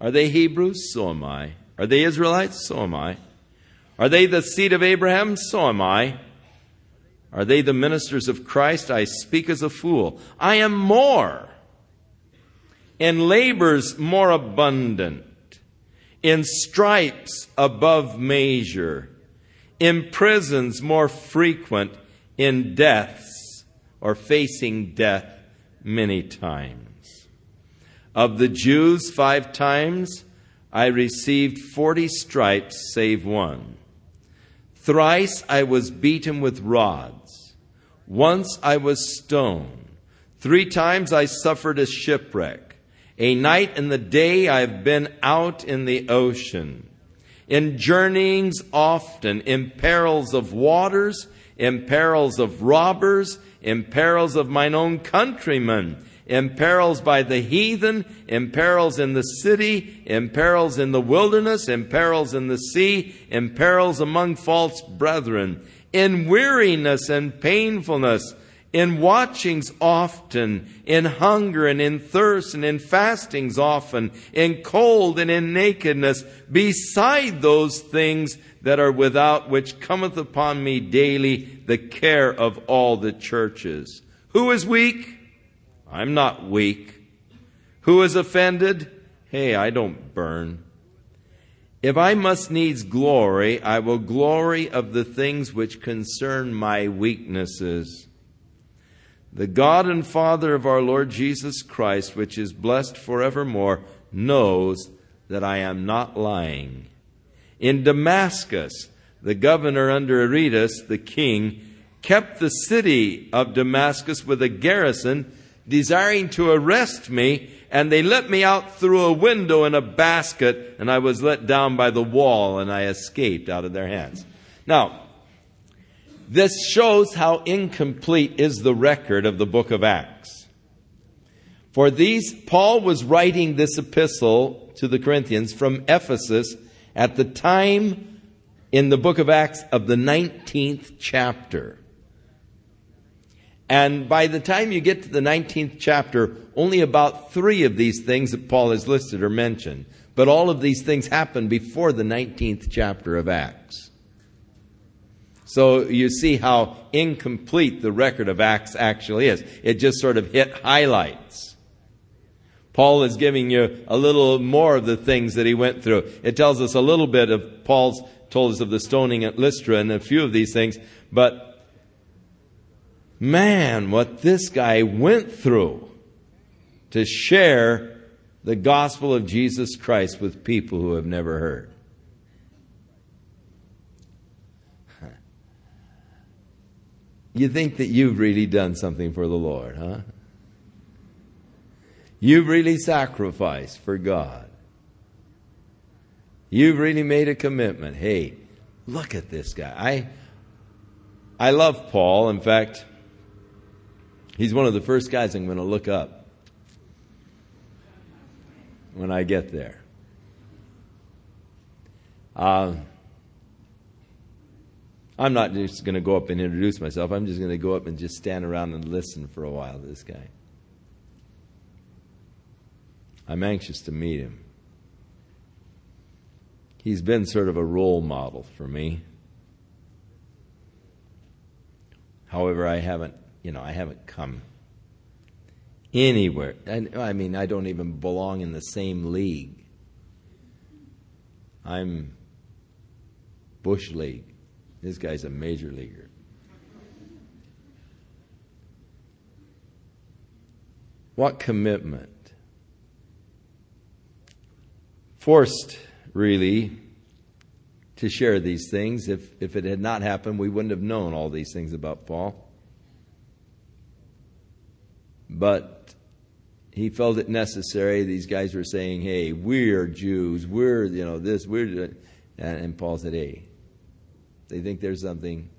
are 0.00 0.10
they 0.10 0.30
Hebrews? 0.30 0.92
So 0.92 1.10
am 1.10 1.22
I. 1.22 1.52
Are 1.76 1.86
they 1.86 2.04
Israelites? 2.04 2.66
So 2.66 2.82
am 2.82 2.94
I. 2.94 3.18
Are 3.98 4.08
they 4.08 4.24
the 4.24 4.42
seed 4.42 4.72
of 4.72 4.82
Abraham? 4.82 5.36
So 5.36 5.68
am 5.68 5.82
I. 5.82 6.18
Are 7.32 7.44
they 7.44 7.60
the 7.60 7.74
ministers 7.74 8.26
of 8.26 8.44
Christ? 8.44 8.90
I 8.90 9.04
speak 9.04 9.50
as 9.50 9.60
a 9.60 9.68
fool. 9.68 10.18
I 10.40 10.54
am 10.56 10.74
more. 10.74 11.50
In 12.98 13.28
labors 13.28 13.98
more 13.98 14.30
abundant. 14.30 15.24
In 16.22 16.44
stripes 16.44 17.48
above 17.58 18.18
measure 18.18 19.10
in 19.80 20.10
prisons 20.10 20.82
more 20.82 21.08
frequent, 21.08 21.92
in 22.36 22.74
deaths 22.74 23.64
or 24.00 24.14
facing 24.14 24.94
death 24.94 25.26
many 25.82 26.22
times. 26.22 27.26
Of 28.14 28.38
the 28.38 28.48
Jews, 28.48 29.10
five 29.10 29.52
times 29.52 30.24
I 30.72 30.86
received 30.86 31.58
forty 31.58 32.08
stripes, 32.08 32.92
save 32.92 33.24
one. 33.24 33.76
Thrice 34.74 35.44
I 35.48 35.62
was 35.64 35.90
beaten 35.90 36.40
with 36.40 36.60
rods. 36.60 37.54
Once 38.06 38.58
I 38.62 38.78
was 38.78 39.18
stoned. 39.18 39.88
Three 40.38 40.66
times 40.66 41.12
I 41.12 41.26
suffered 41.26 41.78
a 41.78 41.86
shipwreck. 41.86 42.76
A 43.18 43.34
night 43.34 43.76
and 43.76 43.90
the 43.90 43.98
day 43.98 44.48
I 44.48 44.60
have 44.60 44.84
been 44.84 45.12
out 45.22 45.64
in 45.64 45.84
the 45.84 46.08
ocean 46.08 46.88
in 47.48 47.78
journeyings 47.78 48.62
often, 48.72 49.40
in 49.42 49.70
perils 49.70 50.34
of 50.34 50.52
waters, 50.52 51.26
in 51.56 51.86
perils 51.86 52.38
of 52.38 52.62
robbers, 52.62 53.38
in 53.62 53.84
perils 53.84 54.36
of 54.36 54.48
mine 54.48 54.74
own 54.74 54.98
countrymen, 54.98 56.04
in 56.26 56.50
perils 56.50 57.00
by 57.00 57.22
the 57.22 57.40
heathen, 57.40 58.04
in 58.28 58.50
perils 58.50 58.98
in 58.98 59.14
the 59.14 59.22
city, 59.22 60.02
in 60.06 60.28
perils 60.28 60.78
in 60.78 60.92
the 60.92 61.00
wilderness, 61.00 61.68
in 61.68 61.86
perils 61.86 62.34
in 62.34 62.48
the 62.48 62.58
sea, 62.58 63.16
in 63.30 63.54
perils 63.54 64.00
among 64.00 64.36
false 64.36 64.82
brethren, 64.82 65.66
in 65.92 66.28
weariness 66.28 67.08
and 67.08 67.40
painfulness, 67.40 68.34
in 68.78 69.00
watchings 69.00 69.72
often, 69.80 70.72
in 70.86 71.04
hunger 71.04 71.66
and 71.66 71.80
in 71.80 71.98
thirst 71.98 72.54
and 72.54 72.64
in 72.64 72.78
fastings 72.78 73.58
often, 73.58 74.12
in 74.32 74.62
cold 74.62 75.18
and 75.18 75.28
in 75.28 75.52
nakedness, 75.52 76.22
beside 76.52 77.42
those 77.42 77.80
things 77.80 78.38
that 78.62 78.78
are 78.78 78.92
without, 78.92 79.50
which 79.50 79.80
cometh 79.80 80.16
upon 80.16 80.62
me 80.62 80.78
daily, 80.78 81.38
the 81.66 81.76
care 81.76 82.32
of 82.32 82.56
all 82.68 82.96
the 82.96 83.12
churches. 83.12 84.00
Who 84.28 84.52
is 84.52 84.64
weak? 84.64 85.18
I'm 85.90 86.14
not 86.14 86.48
weak. 86.48 87.02
Who 87.80 88.02
is 88.02 88.14
offended? 88.14 88.88
Hey, 89.28 89.56
I 89.56 89.70
don't 89.70 90.14
burn. 90.14 90.62
If 91.82 91.96
I 91.96 92.14
must 92.14 92.52
needs 92.52 92.84
glory, 92.84 93.60
I 93.60 93.80
will 93.80 93.98
glory 93.98 94.70
of 94.70 94.92
the 94.92 95.04
things 95.04 95.52
which 95.52 95.82
concern 95.82 96.54
my 96.54 96.86
weaknesses 96.86 98.07
the 99.32 99.46
God 99.46 99.86
and 99.86 100.06
Father 100.06 100.54
of 100.54 100.66
our 100.66 100.80
Lord 100.80 101.10
Jesus 101.10 101.62
Christ, 101.62 102.16
which 102.16 102.38
is 102.38 102.52
blessed 102.52 102.96
forevermore, 102.96 103.82
knows 104.10 104.90
that 105.28 105.44
I 105.44 105.58
am 105.58 105.84
not 105.86 106.16
lying. 106.16 106.86
In 107.60 107.82
Damascus, 107.84 108.88
the 109.22 109.34
governor 109.34 109.90
under 109.90 110.22
Aretas, 110.22 110.84
the 110.88 110.98
king, 110.98 111.60
kept 112.02 112.38
the 112.38 112.48
city 112.48 113.28
of 113.32 113.54
Damascus 113.54 114.26
with 114.26 114.40
a 114.40 114.48
garrison, 114.48 115.30
desiring 115.66 116.30
to 116.30 116.50
arrest 116.50 117.10
me, 117.10 117.50
and 117.70 117.92
they 117.92 118.02
let 118.02 118.30
me 118.30 118.42
out 118.42 118.76
through 118.76 119.02
a 119.02 119.12
window 119.12 119.64
in 119.64 119.74
a 119.74 119.82
basket, 119.82 120.76
and 120.78 120.90
I 120.90 120.98
was 120.98 121.22
let 121.22 121.46
down 121.46 121.76
by 121.76 121.90
the 121.90 122.02
wall, 122.02 122.58
and 122.58 122.72
I 122.72 122.84
escaped 122.84 123.48
out 123.48 123.64
of 123.64 123.72
their 123.72 123.88
hands. 123.88 124.24
Now, 124.66 125.07
this 126.28 126.52
shows 126.68 127.14
how 127.14 127.38
incomplete 127.44 128.38
is 128.38 128.62
the 128.62 128.74
record 128.74 129.24
of 129.24 129.38
the 129.38 129.46
book 129.46 129.70
of 129.70 129.82
Acts. 129.82 130.46
For 131.72 131.90
these, 131.90 132.34
Paul 132.34 132.80
was 132.80 133.02
writing 133.02 133.56
this 133.56 133.78
epistle 133.78 134.70
to 134.76 134.88
the 134.88 134.98
Corinthians 134.98 135.52
from 135.54 135.84
Ephesus 135.88 136.54
at 136.94 137.16
the 137.16 137.24
time 137.24 138.20
in 138.70 138.90
the 138.90 138.98
book 138.98 139.18
of 139.18 139.30
Acts 139.30 139.62
of 139.72 139.86
the 139.86 139.96
19th 139.96 140.96
chapter. 140.98 141.78
And 143.70 144.08
by 144.08 144.26
the 144.26 144.40
time 144.40 144.72
you 144.72 144.80
get 144.80 145.02
to 145.04 145.08
the 145.08 145.20
19th 145.20 145.76
chapter, 145.78 146.36
only 146.56 146.80
about 146.80 147.32
three 147.32 147.64
of 147.64 147.76
these 147.76 148.02
things 148.04 148.32
that 148.32 148.48
Paul 148.48 148.70
has 148.70 148.88
listed 148.88 149.22
are 149.22 149.30
mentioned. 149.30 149.86
But 150.14 150.28
all 150.28 150.50
of 150.50 150.60
these 150.60 150.82
things 150.82 151.06
happen 151.06 151.48
before 151.48 151.92
the 151.92 152.02
19th 152.02 152.68
chapter 152.70 153.16
of 153.16 153.28
Acts. 153.28 153.87
So 155.48 155.88
you 155.88 156.10
see 156.10 156.36
how 156.36 156.76
incomplete 156.92 157.80
the 157.80 157.90
record 157.90 158.28
of 158.28 158.38
Acts 158.38 158.76
actually 158.76 159.28
is. 159.28 159.42
It 159.62 159.80
just 159.80 159.98
sort 159.98 160.18
of 160.18 160.30
hit 160.30 160.52
highlights. 160.52 161.56
Paul 162.74 163.02
is 163.02 163.16
giving 163.16 163.48
you 163.48 163.82
a 163.88 163.96
little 163.96 164.38
more 164.40 164.76
of 164.76 164.84
the 164.84 164.98
things 164.98 165.36
that 165.36 165.46
he 165.46 165.54
went 165.54 165.82
through. 165.82 166.12
It 166.22 166.36
tells 166.36 166.60
us 166.60 166.74
a 166.74 166.82
little 166.82 167.06
bit 167.06 167.30
of 167.30 167.64
Paul's 167.64 168.02
told 168.28 168.52
us 168.52 168.60
of 168.60 168.68
the 168.68 168.78
stoning 168.78 169.24
at 169.24 169.38
Lystra 169.38 169.76
and 169.76 169.90
a 169.90 169.98
few 169.98 170.22
of 170.22 170.34
these 170.34 170.52
things, 170.52 170.76
but 171.10 171.66
man, 173.18 173.90
what 173.90 174.20
this 174.20 174.50
guy 174.50 174.82
went 174.82 175.32
through 175.32 175.90
to 176.90 177.06
share 177.06 177.96
the 178.44 178.54
gospel 178.54 179.14
of 179.14 179.24
Jesus 179.24 179.76
Christ 179.76 180.20
with 180.20 180.44
people 180.44 180.78
who 180.78 180.92
have 180.92 181.06
never 181.06 181.38
heard. 181.38 181.70
You 187.38 187.48
think 187.48 187.76
that 187.76 187.86
you've 187.86 188.18
really 188.18 188.46
done 188.46 188.74
something 188.74 189.12
for 189.12 189.28
the 189.28 189.36
Lord, 189.36 189.76
huh? 189.76 190.00
You've 192.18 192.48
really 192.48 192.78
sacrificed 192.78 193.78
for 193.78 193.96
God. 193.96 194.50
You've 196.50 196.78
really 196.78 197.04
made 197.04 197.28
a 197.28 197.36
commitment. 197.36 197.96
Hey, 197.96 198.34
look 198.88 199.14
at 199.14 199.30
this 199.30 199.54
guy. 199.54 199.72
I, 201.38 201.46
I 201.48 201.50
love 201.52 201.92
Paul. 201.92 202.30
In 202.30 202.40
fact, 202.40 202.84
he's 204.36 204.52
one 204.52 204.66
of 204.66 204.74
the 204.74 204.80
first 204.80 205.12
guys 205.12 205.36
I'm 205.36 205.44
going 205.44 205.58
to 205.58 205.62
look 205.62 205.86
up 205.86 206.26
when 208.94 209.12
I 209.12 209.22
get 209.22 209.52
there. 209.52 209.80
Uh, 212.34 212.74
I'm 215.18 215.32
not 215.32 215.52
just 215.52 215.84
going 215.84 215.96
to 215.96 216.00
go 216.00 216.16
up 216.16 216.30
and 216.30 216.40
introduce 216.40 216.80
myself. 216.80 217.10
I'm 217.10 217.26
just 217.26 217.40
going 217.40 217.50
to 217.50 217.58
go 217.58 217.74
up 217.74 217.86
and 217.86 217.98
just 217.98 218.14
stand 218.14 218.44
around 218.44 218.72
and 218.74 218.84
listen 218.86 219.26
for 219.26 219.42
a 219.42 219.50
while 219.50 219.78
to 219.80 219.86
this 219.86 220.04
guy. 220.04 220.28
I'm 223.26 223.42
anxious 223.42 223.80
to 223.82 223.92
meet 223.92 224.20
him. 224.20 224.44
He's 226.82 227.02
been 227.02 227.26
sort 227.26 227.48
of 227.48 227.56
a 227.56 227.64
role 227.64 228.00
model 228.00 228.46
for 228.56 228.68
me. 228.68 229.02
However, 232.26 232.66
I 232.66 232.76
haven't, 232.76 233.14
you 233.42 233.50
know, 233.50 233.60
I 233.60 233.72
haven't 233.72 234.06
come 234.06 234.42
anywhere. 235.92 236.54
And 236.64 236.96
I, 236.96 237.12
mean, 237.12 237.34
I 237.34 237.46
don't 237.46 237.66
even 237.66 237.98
belong 237.98 238.40
in 238.40 238.52
the 238.52 238.60
same 238.60 239.12
league. 239.12 239.64
I'm 241.64 242.16
Bush 243.62 243.90
League. 243.90 244.24
This 244.82 244.98
guy's 244.98 245.24
a 245.24 245.30
major 245.30 245.70
leaguer. 245.70 246.08
What 251.14 251.40
commitment? 251.40 252.32
Forced, 255.18 255.76
really, 256.14 256.78
to 257.96 258.08
share 258.08 258.38
these 258.38 258.68
things. 258.70 259.08
If, 259.08 259.42
if 259.42 259.56
it 259.56 259.64
had 259.64 259.80
not 259.80 260.02
happened, 260.02 260.38
we 260.38 260.48
wouldn't 260.48 260.70
have 260.70 260.80
known 260.80 261.14
all 261.14 261.28
these 261.28 261.52
things 261.52 261.72
about 261.72 262.06
Paul. 262.06 262.48
But 265.28 265.92
he 266.72 266.88
felt 266.88 267.18
it 267.18 267.28
necessary. 267.28 268.04
These 268.04 268.26
guys 268.26 268.54
were 268.54 268.62
saying, 268.62 269.02
hey, 269.02 269.32
we're 269.32 269.88
Jews. 269.88 270.46
We're, 270.46 270.84
you 270.84 271.04
know, 271.04 271.18
this, 271.18 271.48
we're. 271.48 271.90
And 272.38 272.78
Paul 272.78 272.98
said, 272.98 273.12
hey, 273.12 273.47
they 274.48 274.60
think 274.60 274.80
there's 274.80 275.02
something. 275.02 275.50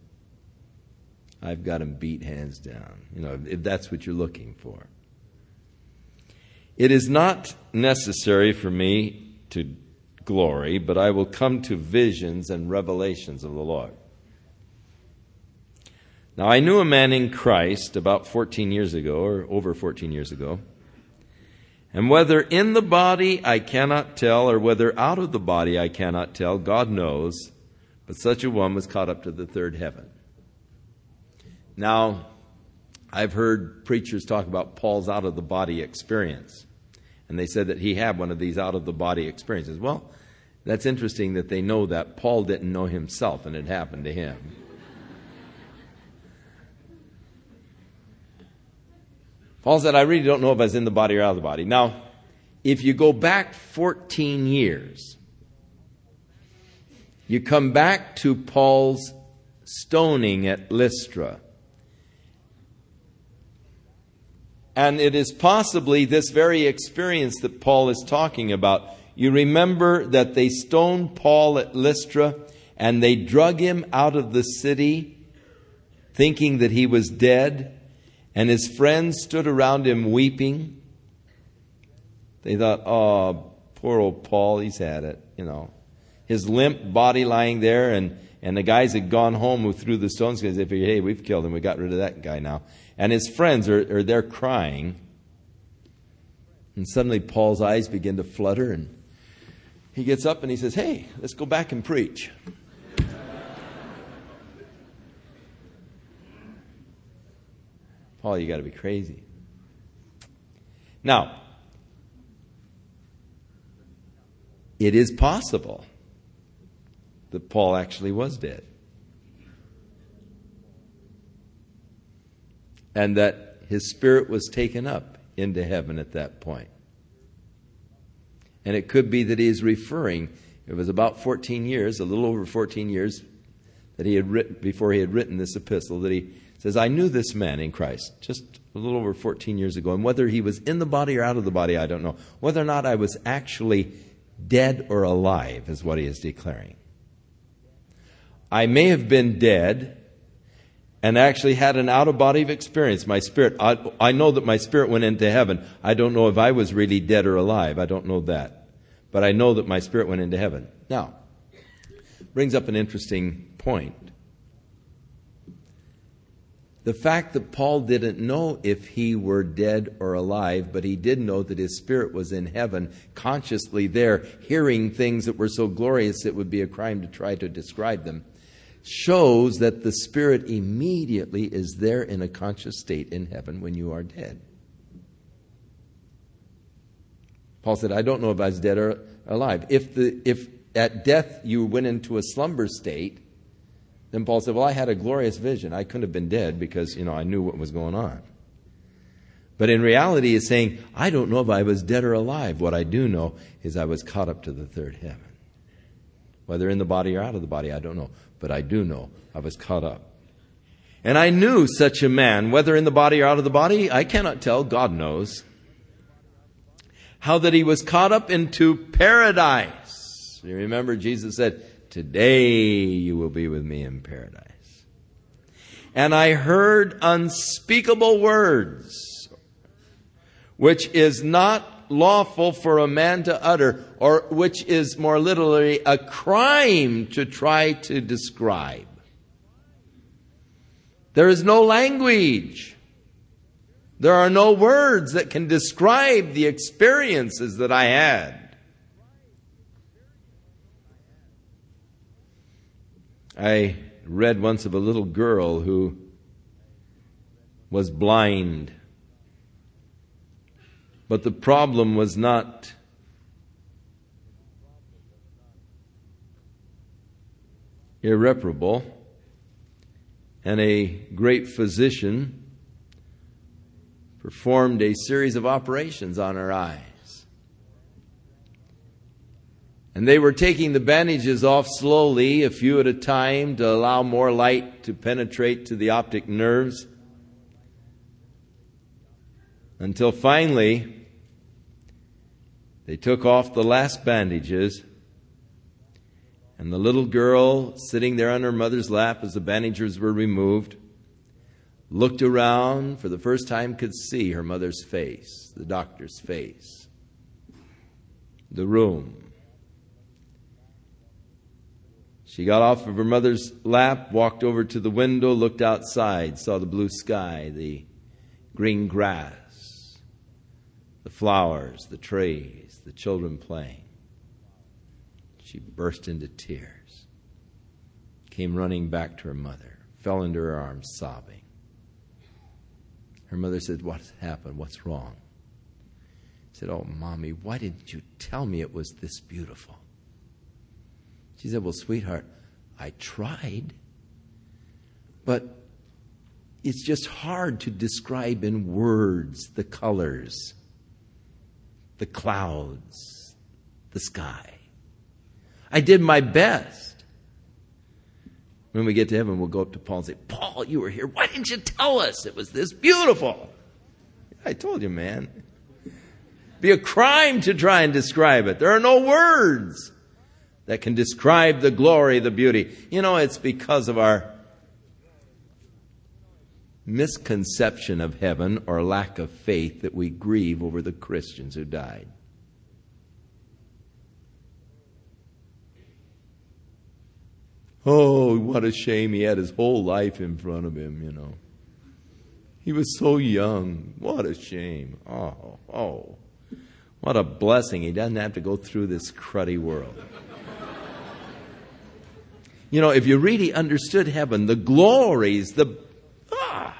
I've 1.41 1.63
got 1.63 1.79
them 1.79 1.93
beat 1.93 2.23
hands 2.23 2.59
down. 2.59 3.05
You 3.15 3.21
know, 3.21 3.39
if 3.45 3.63
that's 3.63 3.91
what 3.91 4.05
you're 4.05 4.15
looking 4.15 4.55
for. 4.55 4.87
It 6.75 6.91
is 6.91 7.09
not 7.09 7.55
necessary 7.73 8.53
for 8.53 8.69
me 8.69 9.35
to 9.51 9.75
glory, 10.25 10.77
but 10.77 10.97
I 10.97 11.11
will 11.11 11.25
come 11.25 11.61
to 11.63 11.75
visions 11.75 12.49
and 12.49 12.69
revelations 12.69 13.43
of 13.43 13.53
the 13.53 13.61
Lord. 13.61 13.91
Now, 16.37 16.47
I 16.47 16.61
knew 16.61 16.79
a 16.79 16.85
man 16.85 17.11
in 17.11 17.31
Christ 17.31 17.97
about 17.97 18.25
14 18.25 18.71
years 18.71 18.93
ago, 18.93 19.17
or 19.17 19.45
over 19.49 19.73
14 19.73 20.11
years 20.11 20.31
ago. 20.31 20.59
And 21.93 22.09
whether 22.09 22.39
in 22.39 22.73
the 22.73 22.81
body 22.81 23.41
I 23.43 23.59
cannot 23.59 24.15
tell, 24.15 24.49
or 24.49 24.57
whether 24.57 24.97
out 24.97 25.19
of 25.19 25.33
the 25.33 25.39
body 25.39 25.77
I 25.77 25.89
cannot 25.89 26.33
tell, 26.33 26.57
God 26.57 26.89
knows. 26.89 27.51
But 28.09 28.15
such 28.15 28.43
a 28.43 28.49
one 28.49 28.73
was 28.73 28.87
caught 28.87 29.07
up 29.07 29.21
to 29.25 29.31
the 29.31 29.45
third 29.45 29.75
heaven. 29.75 30.09
Now, 31.77 32.25
I've 33.13 33.33
heard 33.33 33.85
preachers 33.85 34.25
talk 34.25 34.47
about 34.47 34.75
Paul's 34.75 35.07
out 35.07 35.25
of 35.25 35.35
the 35.35 35.43
body 35.43 35.83
experience. 35.83 36.65
And 37.27 37.37
they 37.37 37.45
said 37.45 37.67
that 37.67 37.77
he 37.77 37.93
had 37.93 38.17
one 38.17 38.31
of 38.31 38.39
these 38.39 38.57
out 38.57 38.73
of 38.73 38.85
the 38.85 38.93
body 38.93 39.27
experiences. 39.27 39.77
Well, 39.77 40.09
that's 40.65 40.87
interesting 40.87 41.35
that 41.35 41.49
they 41.49 41.61
know 41.61 41.85
that. 41.85 42.17
Paul 42.17 42.45
didn't 42.45 42.71
know 42.71 42.87
himself, 42.87 43.45
and 43.45 43.55
it 43.55 43.67
happened 43.67 44.05
to 44.05 44.11
him. 44.11 44.55
Paul 49.61 49.81
said, 49.81 49.93
I 49.93 50.01
really 50.01 50.23
don't 50.23 50.41
know 50.41 50.51
if 50.51 50.59
I 50.59 50.63
was 50.63 50.73
in 50.73 50.83
the 50.83 50.89
body 50.89 51.15
or 51.15 51.21
out 51.21 51.29
of 51.29 51.35
the 51.35 51.43
body. 51.43 51.63
Now, 51.63 52.01
if 52.63 52.83
you 52.83 52.95
go 52.95 53.13
back 53.13 53.53
14 53.53 54.47
years, 54.47 55.18
you 57.29 57.39
come 57.39 57.71
back 57.71 58.15
to 58.15 58.33
Paul's 58.33 59.13
stoning 59.63 60.47
at 60.47 60.71
Lystra. 60.71 61.39
And 64.75 64.99
it 64.99 65.13
is 65.13 65.31
possibly 65.31 66.05
this 66.05 66.31
very 66.31 66.65
experience 66.65 67.39
that 67.41 67.61
Paul 67.61 67.89
is 67.89 68.03
talking 68.07 68.51
about 68.51 68.89
you 69.13 69.29
remember 69.29 70.07
that 70.07 70.33
they 70.33 70.49
stoned 70.49 71.15
Paul 71.15 71.59
at 71.59 71.75
Lystra 71.75 72.33
and 72.75 73.03
they 73.03 73.15
drug 73.15 73.59
him 73.59 73.85
out 73.93 74.15
of 74.15 74.33
the 74.33 74.41
city 74.41 75.19
thinking 76.15 76.57
that 76.57 76.71
he 76.71 76.87
was 76.87 77.09
dead, 77.09 77.79
and 78.33 78.49
his 78.49 78.67
friends 78.67 79.21
stood 79.21 79.45
around 79.45 79.85
him 79.85 80.11
weeping. 80.11 80.81
They 82.41 82.55
thought, 82.55 82.81
oh, 82.87 83.51
poor 83.75 83.99
old 83.99 84.23
Paul, 84.23 84.59
he's 84.59 84.79
had 84.79 85.03
it, 85.03 85.23
you 85.37 85.45
know. 85.45 85.71
His 86.29 86.47
limp 86.47 86.93
body 86.93 87.25
lying 87.25 87.59
there, 87.59 87.91
and, 87.91 88.19
and 88.43 88.55
the 88.55 88.61
guys 88.61 88.93
had 88.93 89.09
gone 89.09 89.33
home 89.33 89.63
who 89.63 89.73
threw 89.73 89.97
the 89.97 90.11
stones 90.11 90.39
because 90.39 90.55
they 90.55 90.63
figured, 90.63 90.87
hey, 90.87 91.01
we've 91.01 91.23
killed 91.23 91.43
him, 91.43 91.51
we 91.51 91.59
got 91.59 91.79
rid 91.79 91.91
of 91.91 91.97
that 91.97 92.21
guy 92.21 92.37
now. 92.37 92.61
And 92.99 93.11
his 93.11 93.27
friends 93.27 93.67
are, 93.67 93.97
are 93.97 94.03
there 94.03 94.21
crying. 94.21 94.95
And 96.75 96.87
suddenly 96.87 97.19
Paul's 97.19 97.61
eyes 97.61 97.87
begin 97.87 98.17
to 98.17 98.23
flutter, 98.23 98.71
and 98.71 98.95
he 99.91 100.03
gets 100.03 100.23
up 100.23 100.43
and 100.43 100.51
he 100.51 100.55
says, 100.55 100.75
Hey, 100.75 101.07
let's 101.17 101.33
go 101.33 101.47
back 101.47 101.71
and 101.71 101.83
preach. 101.83 102.29
Paul, 108.21 108.37
you 108.37 108.47
got 108.47 108.57
to 108.57 108.63
be 108.63 108.69
crazy. 108.69 109.23
Now, 111.03 111.41
it 114.77 114.93
is 114.93 115.11
possible 115.11 115.85
that 117.31 117.49
Paul 117.49 117.75
actually 117.75 118.11
was 118.11 118.37
dead. 118.37 118.63
And 122.95 123.17
that 123.17 123.61
his 123.69 123.89
spirit 123.89 124.29
was 124.29 124.49
taken 124.51 124.87
up 124.87 125.19
into 125.37 125.63
heaven 125.63 125.99
at 125.99 126.13
that 126.13 126.41
point. 126.41 126.69
And 128.65 128.75
it 128.75 128.87
could 128.87 129.09
be 129.09 129.23
that 129.23 129.39
he 129.39 129.47
is 129.47 129.63
referring, 129.63 130.29
it 130.67 130.73
was 130.75 130.89
about 130.89 131.21
14 131.21 131.65
years, 131.65 131.99
a 131.99 132.05
little 132.05 132.25
over 132.25 132.45
14 132.45 132.89
years, 132.89 133.21
that 133.97 134.05
he 134.05 134.15
had 134.15 134.29
written, 134.29 134.57
before 134.59 134.91
he 134.91 134.99
had 134.99 135.13
written 135.13 135.37
this 135.37 135.55
epistle, 135.55 135.99
that 136.01 136.11
he 136.11 136.33
says, 136.57 136.75
I 136.75 136.87
knew 136.87 137.09
this 137.09 137.33
man 137.33 137.59
in 137.59 137.71
Christ 137.71 138.21
just 138.21 138.43
a 138.75 138.79
little 138.79 138.99
over 138.99 139.13
14 139.13 139.57
years 139.57 139.77
ago. 139.77 139.93
And 139.93 140.03
whether 140.03 140.27
he 140.27 140.41
was 140.41 140.59
in 140.59 140.79
the 140.79 140.85
body 140.85 141.17
or 141.17 141.23
out 141.23 141.37
of 141.37 141.45
the 141.45 141.51
body, 141.51 141.77
I 141.77 141.85
don't 141.85 142.03
know. 142.03 142.17
Whether 142.39 142.61
or 142.61 142.65
not 142.65 142.85
I 142.85 142.95
was 142.95 143.17
actually 143.25 143.93
dead 144.45 144.87
or 144.89 145.03
alive 145.03 145.69
is 145.69 145.83
what 145.83 145.97
he 145.97 146.05
is 146.05 146.19
declaring. 146.19 146.75
I 148.51 148.65
may 148.65 148.87
have 148.87 149.07
been 149.07 149.37
dead 149.37 149.97
and 151.01 151.17
actually 151.17 151.55
had 151.55 151.77
an 151.77 151.87
out 151.87 152.07
of 152.07 152.17
body 152.17 152.41
experience. 152.41 153.07
My 153.07 153.19
spirit, 153.19 153.55
I, 153.59 153.77
I, 153.99 154.11
know 154.11 154.31
that 154.31 154.45
my 154.45 154.57
spirit 154.57 154.89
went 154.89 155.03
into 155.03 155.29
heaven. 155.29 155.65
I 155.83 155.93
don't 155.93 156.13
know 156.13 156.27
if 156.27 156.37
I 156.37 156.51
was 156.51 156.73
really 156.73 156.99
dead 156.99 157.25
or 157.25 157.35
alive. 157.35 157.79
I 157.79 157.85
don't 157.85 158.05
know 158.05 158.19
that. 158.21 158.67
But 159.11 159.23
I 159.23 159.31
know 159.31 159.53
that 159.53 159.67
my 159.67 159.79
spirit 159.79 160.07
went 160.07 160.21
into 160.21 160.37
heaven. 160.37 160.67
Now, 160.89 161.13
brings 162.33 162.53
up 162.53 162.67
an 162.67 162.75
interesting 162.75 163.53
point. 163.57 163.95
The 166.83 166.93
fact 166.93 167.33
that 167.33 167.51
Paul 167.51 167.81
didn't 167.81 168.19
know 168.19 168.59
if 168.63 168.87
he 168.87 169.15
were 169.15 169.43
dead 169.43 169.95
or 169.99 170.13
alive, 170.13 170.73
but 170.73 170.83
he 170.83 170.95
did 170.95 171.19
know 171.19 171.43
that 171.43 171.57
his 171.57 171.77
spirit 171.77 172.13
was 172.13 172.31
in 172.31 172.47
heaven, 172.47 172.91
consciously 173.13 173.87
there, 173.87 174.25
hearing 174.41 174.89
things 174.89 175.25
that 175.25 175.37
were 175.37 175.49
so 175.49 175.67
glorious 175.67 176.25
it 176.25 176.35
would 176.35 176.49
be 176.49 176.61
a 176.61 176.67
crime 176.67 177.01
to 177.01 177.07
try 177.07 177.35
to 177.35 177.47
describe 177.47 178.05
them 178.05 178.25
shows 178.83 179.57
that 179.59 179.83
the 179.83 179.91
Spirit 179.91 180.49
immediately 180.49 181.43
is 181.43 181.77
there 181.79 182.01
in 182.01 182.21
a 182.21 182.27
conscious 182.27 182.79
state 182.79 183.11
in 183.13 183.27
heaven 183.27 183.61
when 183.61 183.73
you 183.73 183.91
are 183.91 184.03
dead. 184.03 184.41
Paul 187.61 187.75
said, 187.75 187.91
I 187.91 188.01
don't 188.01 188.21
know 188.21 188.31
if 188.31 188.39
I 188.39 188.47
was 188.47 188.59
dead 188.59 188.77
or 188.77 188.99
alive. 189.27 189.65
If, 189.69 189.95
the, 189.95 190.19
if 190.25 190.47
at 190.75 191.03
death 191.03 191.41
you 191.43 191.65
went 191.65 191.87
into 191.87 192.17
a 192.17 192.23
slumber 192.23 192.67
state, 192.67 193.19
then 194.11 194.25
Paul 194.25 194.41
said, 194.41 194.55
Well, 194.55 194.67
I 194.67 194.71
had 194.71 194.89
a 194.89 194.95
glorious 194.95 195.37
vision. 195.37 195.73
I 195.73 195.83
couldn't 195.83 196.03
have 196.03 196.11
been 196.11 196.29
dead 196.29 196.59
because, 196.59 196.95
you 196.95 197.05
know, 197.05 197.13
I 197.13 197.23
knew 197.23 197.41
what 197.41 197.57
was 197.57 197.71
going 197.71 197.95
on. 197.95 198.23
But 199.57 199.69
in 199.69 199.81
reality, 199.81 200.29
he's 200.29 200.47
saying, 200.47 200.81
I 200.95 201.09
don't 201.09 201.29
know 201.29 201.41
if 201.41 201.49
I 201.49 201.63
was 201.63 201.83
dead 201.83 202.05
or 202.05 202.13
alive. 202.13 202.61
What 202.61 202.73
I 202.73 202.83
do 202.83 203.07
know 203.07 203.35
is 203.61 203.75
I 203.75 203.85
was 203.85 204.01
caught 204.01 204.29
up 204.29 204.43
to 204.43 204.51
the 204.51 204.65
third 204.65 204.95
heaven. 204.95 205.25
Whether 206.45 206.69
in 206.69 206.77
the 206.77 206.85
body 206.85 207.15
or 207.15 207.21
out 207.21 207.35
of 207.35 207.41
the 207.41 207.47
body, 207.47 207.71
I 207.71 207.79
don't 207.79 207.97
know 207.97 208.09
but 208.39 208.51
I 208.51 208.61
do 208.61 208.83
know 208.83 209.09
I 209.33 209.39
was 209.39 209.55
caught 209.55 209.83
up. 209.83 210.01
And 211.03 211.17
I 211.17 211.29
knew 211.29 211.65
such 211.67 212.03
a 212.03 212.09
man, 212.09 212.51
whether 212.51 212.75
in 212.75 212.83
the 212.83 212.91
body 212.91 213.21
or 213.21 213.25
out 213.27 213.37
of 213.37 213.43
the 213.45 213.49
body, 213.49 213.89
I 213.91 214.03
cannot 214.03 214.41
tell, 214.41 214.63
God 214.63 214.91
knows. 214.91 215.43
how 217.19 217.37
that 217.37 217.53
he 217.53 217.63
was 217.63 217.81
caught 217.81 218.11
up 218.11 218.29
into 218.29 218.75
paradise. 218.77 220.39
You 220.43 220.55
remember 220.55 220.95
Jesus 220.95 221.35
said, 221.35 221.63
Today 221.89 222.47
you 222.85 223.17
will 223.17 223.29
be 223.29 223.47
with 223.47 223.63
me 223.63 223.83
in 223.83 224.01
paradise. 224.01 224.45
And 225.93 226.13
I 226.13 226.33
heard 226.33 226.97
unspeakable 227.01 228.19
words, 228.21 229.27
which 230.55 230.87
is 230.89 231.23
not 231.23 231.85
lawful 231.89 232.51
for 232.53 232.77
a 232.77 232.87
man 232.87 233.23
to 233.23 233.43
utter, 233.43 233.83
or 233.99 234.25
which 234.31 234.63
is 234.63 234.97
more 234.97 235.19
literally 235.19 235.81
a 235.85 235.97
crime 235.97 237.05
to 237.07 237.25
try 237.25 237.73
to 237.73 237.99
describe. 237.99 238.87
There 241.13 241.27
is 241.27 241.43
no 241.43 241.63
language. 241.63 242.77
There 243.99 244.13
are 244.13 244.29
no 244.29 244.53
words 244.53 245.11
that 245.11 245.29
can 245.29 245.49
describe 245.49 246.31
the 246.31 246.45
experiences 246.45 247.57
that 247.57 247.73
I 247.73 247.85
had. 247.85 248.55
I 253.37 253.75
read 254.05 254.41
once 254.41 254.65
of 254.65 254.73
a 254.73 254.79
little 254.79 255.03
girl 255.03 255.59
who 255.59 255.97
was 257.69 257.91
blind. 257.91 258.71
But 261.09 261.23
the 261.23 261.31
problem 261.31 261.95
was 261.95 262.15
not 262.15 262.73
irreparable. 268.01 268.83
And 270.43 270.59
a 270.59 270.87
great 271.13 271.47
physician 271.47 272.45
performed 274.19 274.81
a 274.81 274.93
series 274.93 275.35
of 275.35 275.45
operations 275.45 276.17
on 276.19 276.35
her 276.35 276.51
eyes. 276.51 277.25
And 279.95 280.07
they 280.07 280.19
were 280.19 280.31
taking 280.31 280.73
the 280.73 280.79
bandages 280.79 281.43
off 281.43 281.67
slowly, 281.67 282.43
a 282.43 282.49
few 282.49 282.79
at 282.79 282.87
a 282.87 282.93
time, 282.93 283.55
to 283.57 283.67
allow 283.67 284.03
more 284.03 284.31
light 284.31 284.83
to 284.83 284.93
penetrate 284.93 285.65
to 285.67 285.75
the 285.75 285.89
optic 285.89 286.29
nerves. 286.29 286.87
Until 289.77 290.11
finally, 290.11 291.07
they 292.85 292.97
took 292.97 293.25
off 293.25 293.53
the 293.53 293.63
last 293.63 294.05
bandages, 294.05 294.83
and 296.59 296.71
the 296.71 296.77
little 296.77 297.07
girl, 297.07 297.75
sitting 297.77 298.17
there 298.17 298.29
on 298.29 298.43
her 298.43 298.51
mother's 298.51 298.91
lap 298.91 299.23
as 299.23 299.33
the 299.33 299.41
bandages 299.41 299.99
were 299.99 300.13
removed, 300.13 300.75
looked 301.89 302.21
around 302.21 302.99
for 302.99 303.09
the 303.09 303.17
first 303.17 303.47
time, 303.47 303.75
could 303.75 303.95
see 303.95 304.33
her 304.33 304.43
mother's 304.43 304.83
face, 304.83 305.51
the 305.57 305.65
doctor's 305.65 306.19
face, 306.19 306.87
the 308.51 308.67
room 308.67 309.29
she 312.29 312.45
got 312.45 312.61
off 312.61 312.85
of 312.85 312.95
her 312.95 313.03
mother's 313.03 313.51
lap, 313.65 314.11
walked 314.11 314.43
over 314.43 314.63
to 314.63 314.79
the 314.79 314.91
window, 314.91 315.33
looked 315.33 315.63
outside, 315.63 316.37
saw 316.37 316.59
the 316.59 316.67
blue 316.67 316.87
sky, 316.87 317.51
the 317.51 317.83
green 318.55 318.87
grass, 318.87 319.97
the 321.03 321.09
flowers, 321.09 321.87
the 321.87 321.97
trees, 321.97 322.81
the 322.85 322.91
children 322.91 323.39
playing. 323.39 323.78
She 325.49 325.57
burst 325.57 326.07
into 326.07 326.27
tears, 326.27 327.07
came 328.29 328.55
running 328.55 328.89
back 328.89 329.17
to 329.17 329.29
her 329.29 329.33
mother, 329.33 329.79
fell 329.97 330.21
into 330.21 330.37
her 330.37 330.55
arms, 330.55 330.87
sobbing. 330.99 331.41
Her 333.25 333.37
mother 333.37 333.59
said, 333.59 333.81
What's 333.81 334.11
happened? 334.21 334.57
What's 334.57 334.85
wrong? 334.85 335.15
She 336.53 336.59
said, 336.59 336.69
Oh, 336.69 336.85
mommy, 336.87 337.31
why 337.31 337.57
didn't 337.57 337.91
you 337.91 338.03
tell 338.19 338.45
me 338.45 338.61
it 338.61 338.71
was 338.71 338.91
this 339.01 339.19
beautiful? 339.21 339.79
She 341.37 341.49
said, 341.49 341.63
Well, 341.63 341.73
sweetheart, 341.73 342.27
I 342.79 342.91
tried, 342.99 343.73
but 345.25 345.63
it's 346.63 346.85
just 346.85 347.07
hard 347.07 347.61
to 347.61 347.71
describe 347.71 348.43
in 348.43 348.71
words 348.71 349.49
the 349.55 349.63
colors, 349.63 350.53
the 351.97 352.05
clouds, 352.05 353.35
the 353.89 353.99
sky. 353.99 354.58
I 355.71 355.81
did 355.81 356.01
my 356.01 356.21
best. 356.21 357.03
When 358.71 358.85
we 358.85 358.93
get 358.93 359.09
to 359.09 359.17
heaven, 359.17 359.39
we'll 359.39 359.47
go 359.47 359.61
up 359.61 359.73
to 359.73 359.79
Paul 359.79 359.97
and 359.97 360.05
say, 360.05 360.15
Paul, 360.27 360.63
you 360.63 360.79
were 360.79 360.89
here. 360.89 361.07
Why 361.07 361.27
didn't 361.27 361.49
you 361.49 361.57
tell 361.57 361.99
us 361.99 362.25
it 362.25 362.35
was 362.35 362.51
this 362.51 362.71
beautiful? 362.71 363.49
I 364.45 364.53
told 364.53 364.81
you, 364.81 364.89
man. 364.89 365.43
Be 366.61 366.71
a 366.71 366.77
crime 366.77 367.41
to 367.41 367.53
try 367.53 367.83
and 367.83 367.93
describe 367.93 368.47
it. 368.47 368.59
There 368.59 368.71
are 368.71 368.79
no 368.79 369.01
words 369.01 369.91
that 370.65 370.81
can 370.81 370.93
describe 370.93 371.61
the 371.61 371.71
glory, 371.71 372.19
the 372.19 372.31
beauty. 372.31 372.75
You 372.91 373.01
know, 373.01 373.17
it's 373.17 373.37
because 373.37 373.87
of 373.87 373.97
our 373.97 374.31
misconception 376.85 378.01
of 378.01 378.19
heaven 378.19 378.63
or 378.67 378.83
lack 378.83 379.19
of 379.19 379.31
faith 379.31 379.81
that 379.81 379.95
we 379.95 380.09
grieve 380.09 380.61
over 380.61 380.81
the 380.81 380.91
Christians 380.91 381.55
who 381.55 381.65
died. 381.65 382.07
Oh, 387.85 388.37
what 388.37 388.63
a 388.63 388.71
shame 388.71 389.13
he 389.13 389.21
had 389.23 389.37
his 389.37 389.51
whole 389.51 389.83
life 389.83 390.19
in 390.19 390.37
front 390.37 390.65
of 390.65 390.75
him, 390.75 391.01
you 391.01 391.11
know. 391.11 391.35
He 392.59 392.73
was 392.73 392.97
so 392.99 393.17
young. 393.17 393.93
What 393.99 394.25
a 394.25 394.33
shame. 394.33 394.99
Oh, 395.09 395.57
oh. 395.73 396.17
What 396.99 397.15
a 397.15 397.23
blessing. 397.23 397.81
He 397.81 397.91
doesn't 397.91 398.17
have 398.17 398.33
to 398.33 398.41
go 398.41 398.57
through 398.57 398.87
this 398.87 399.11
cruddy 399.11 399.57
world. 399.57 399.95
You 402.71 402.81
know, 402.81 402.91
if 402.91 403.07
you 403.07 403.17
really 403.17 403.51
understood 403.51 404.07
heaven, 404.07 404.45
the 404.45 404.55
glories, 404.55 405.53
the. 405.53 405.75
Ah, 406.31 406.77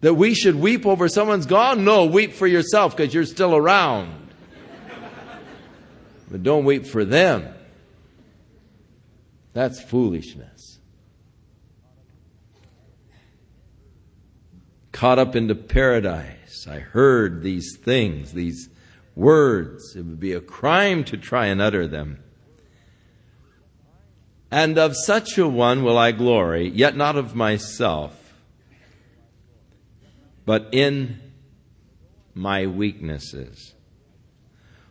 that 0.00 0.14
we 0.14 0.32
should 0.32 0.54
weep 0.54 0.86
over 0.86 1.08
someone's 1.08 1.46
gone? 1.46 1.84
No, 1.84 2.04
weep 2.04 2.34
for 2.34 2.46
yourself 2.46 2.96
because 2.96 3.12
you're 3.12 3.24
still 3.24 3.56
around. 3.56 4.28
but 6.30 6.44
don't 6.44 6.64
weep 6.64 6.86
for 6.86 7.04
them. 7.04 7.52
That's 9.56 9.80
foolishness. 9.80 10.80
Caught 14.92 15.18
up 15.18 15.34
into 15.34 15.54
paradise, 15.54 16.66
I 16.68 16.80
heard 16.80 17.42
these 17.42 17.74
things, 17.78 18.34
these 18.34 18.68
words. 19.14 19.96
It 19.96 20.02
would 20.02 20.20
be 20.20 20.34
a 20.34 20.42
crime 20.42 21.04
to 21.04 21.16
try 21.16 21.46
and 21.46 21.62
utter 21.62 21.86
them. 21.86 22.22
And 24.50 24.76
of 24.76 24.94
such 24.94 25.38
a 25.38 25.48
one 25.48 25.82
will 25.82 25.96
I 25.96 26.12
glory, 26.12 26.68
yet 26.68 26.94
not 26.94 27.16
of 27.16 27.34
myself, 27.34 28.34
but 30.44 30.68
in 30.70 31.18
my 32.34 32.66
weaknesses. 32.66 33.72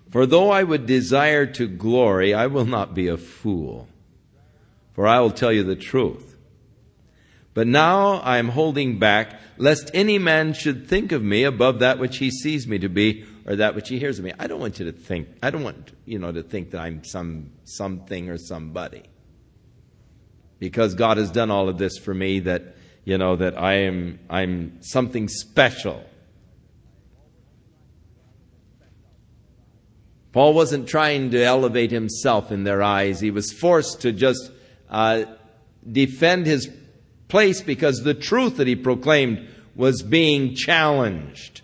For 0.10 0.26
though 0.26 0.50
I 0.50 0.64
would 0.64 0.88
desire 0.88 1.46
to 1.46 1.68
glory, 1.68 2.34
I 2.34 2.48
will 2.48 2.66
not 2.66 2.96
be 2.96 3.08
a 3.08 3.18
fool, 3.18 3.90
for 4.96 5.08
I 5.08 5.20
will 5.20 5.32
tell 5.32 5.52
you 5.52 5.64
the 5.64 5.76
truth. 5.76 6.38
But 7.54 7.68
now 7.68 8.16
I 8.16 8.38
am 8.38 8.50
holding 8.50 9.00
back, 9.00 9.40
lest 9.58 9.92
any 9.94 10.18
man 10.18 10.54
should 10.54 10.88
think 10.88 11.12
of 11.12 11.24
me 11.24 11.44
above 11.44 11.80
that 11.80 12.00
which 12.00 12.18
he 12.18 12.32
sees 12.32 12.68
me 12.68 12.80
to 12.80 12.90
be, 12.90 13.26
or 13.46 13.56
that 13.56 13.76
which 13.76 13.90
he 13.90 14.00
hears 14.00 14.18
of 14.18 14.26
me. 14.26 14.34
I 14.40 14.48
don't 14.48 14.60
want 14.60 14.80
you 14.80 14.86
to 14.86 14.92
think, 14.92 15.30
I 15.44 15.52
don't 15.52 15.64
want, 15.64 15.92
you 16.06 16.20
know, 16.20 16.32
to 16.32 16.44
think 16.44 16.72
that 16.72 16.82
I'm 16.82 17.04
some, 17.04 17.52
something 17.64 18.30
or 18.30 18.38
somebody 18.38 19.04
because 20.60 20.96
God 20.96 21.18
has 21.18 21.30
done 21.32 21.52
all 21.52 21.70
of 21.70 21.78
this 21.78 21.98
for 21.98 22.14
me 22.14 22.40
that, 22.42 22.76
you 23.04 23.18
know, 23.18 23.36
that 23.36 23.58
I 23.58 23.74
am, 23.82 24.20
I'm 24.30 24.82
something 24.82 25.28
special. 25.28 26.04
Paul 30.32 30.54
wasn't 30.54 30.88
trying 30.88 31.32
to 31.32 31.44
elevate 31.44 31.92
himself 31.92 32.52
in 32.52 32.64
their 32.64 32.84
eyes. 32.84 33.20
He 33.20 33.32
was 33.32 33.54
forced 33.54 34.02
to 34.02 34.12
just 34.12 34.52
uh, 34.90 35.26
defend 35.90 36.46
his 36.46 36.70
place 37.28 37.62
because 37.62 38.04
the 38.04 38.14
truth 38.14 38.58
that 38.58 38.68
he 38.68 38.76
proclaimed 38.76 39.48
was 39.76 40.02
being 40.02 40.56
challenged. 40.56 41.62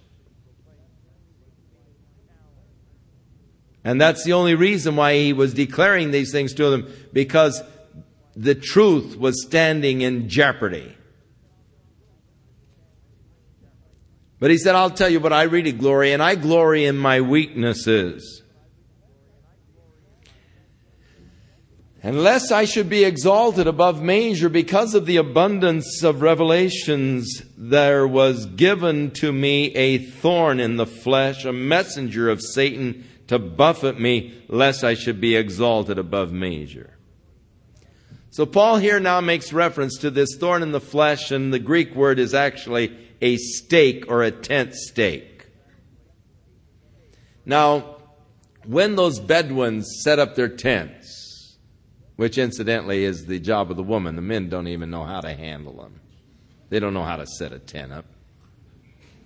And 3.84 4.00
that's 4.00 4.24
the 4.24 4.34
only 4.34 4.56
reason 4.56 4.96
why 4.96 5.16
he 5.16 5.34
was 5.34 5.54
declaring 5.54 6.12
these 6.12 6.32
things 6.32 6.54
to 6.56 6.70
them 6.70 6.94
because 7.14 7.64
the 8.36 8.56
truth 8.56 9.18
was 9.18 9.44
standing 9.44 10.02
in 10.02 10.30
jeopardy. 10.30 10.96
But 14.40 14.52
he 14.52 14.58
said, 14.58 14.76
I'll 14.76 14.90
tell 14.90 15.10
you 15.10 15.20
what 15.20 15.34
I 15.34 15.44
really 15.44 15.72
glory, 15.72 16.14
and 16.14 16.22
I 16.22 16.34
glory 16.36 16.86
in 16.86 16.98
my 16.98 17.22
weaknesses. 17.22 18.41
Unless 22.04 22.52
I 22.52 22.66
should 22.66 22.90
be 22.90 23.04
exalted 23.04 23.68
above 23.68 24.02
measure 24.02 24.50
because 24.50 24.96
of 24.96 25.06
the 25.06 25.18
abundance 25.18 26.02
of 26.04 26.24
revelations, 26.24 27.44
there 27.56 28.08
was 28.08 28.48
given 28.48 29.12
to 29.12 29.32
me 29.32 29.68
a 29.76 30.00
thorn 30.00 30.60
in 30.60 30.78
the 30.78 30.88
flesh, 30.88 31.46
a 31.46 31.54
messenger 31.54 32.28
of 32.28 32.42
Satan 32.42 33.08
to 33.28 33.38
buffet 33.38 34.00
me, 34.00 34.34
lest 34.48 34.84
I 34.84 34.96
should 34.96 35.22
be 35.22 35.36
exalted 35.36 36.00
above 36.00 36.32
measure. 36.32 36.98
So 38.32 38.48
Paul 38.48 38.78
here 38.78 39.00
now 39.00 39.22
makes 39.22 39.54
reference 39.54 40.00
to 40.00 40.10
this 40.10 40.36
thorn 40.38 40.64
in 40.64 40.72
the 40.72 40.82
flesh, 40.82 41.30
and 41.30 41.54
the 41.54 41.60
Greek 41.60 41.94
word 41.94 42.18
is 42.18 42.34
actually 42.34 42.98
a 43.22 43.38
stake 43.38 44.06
or 44.08 44.24
a 44.24 44.32
tent 44.32 44.74
stake. 44.74 45.46
Now, 47.46 47.98
when 48.66 48.96
those 48.96 49.20
Bedouins 49.20 50.02
set 50.04 50.18
up 50.18 50.34
their 50.36 50.50
tents, 50.50 51.21
which 52.16 52.38
incidentally 52.38 53.04
is 53.04 53.26
the 53.26 53.40
job 53.40 53.72
of 53.72 53.78
the 53.78 53.84
woman. 53.84 54.16
The 54.16 54.22
men 54.22 54.50
don't 54.50 54.68
even 54.68 54.90
know 54.90 55.04
how 55.04 55.22
to 55.22 55.34
handle 55.34 55.74
them. 55.74 56.00
They 56.70 56.80
don't 56.80 56.94
know 56.94 57.04
how 57.04 57.18
to 57.18 57.26
set 57.26 57.52
a 57.52 57.60
tent 57.60 57.92
up. 57.92 58.06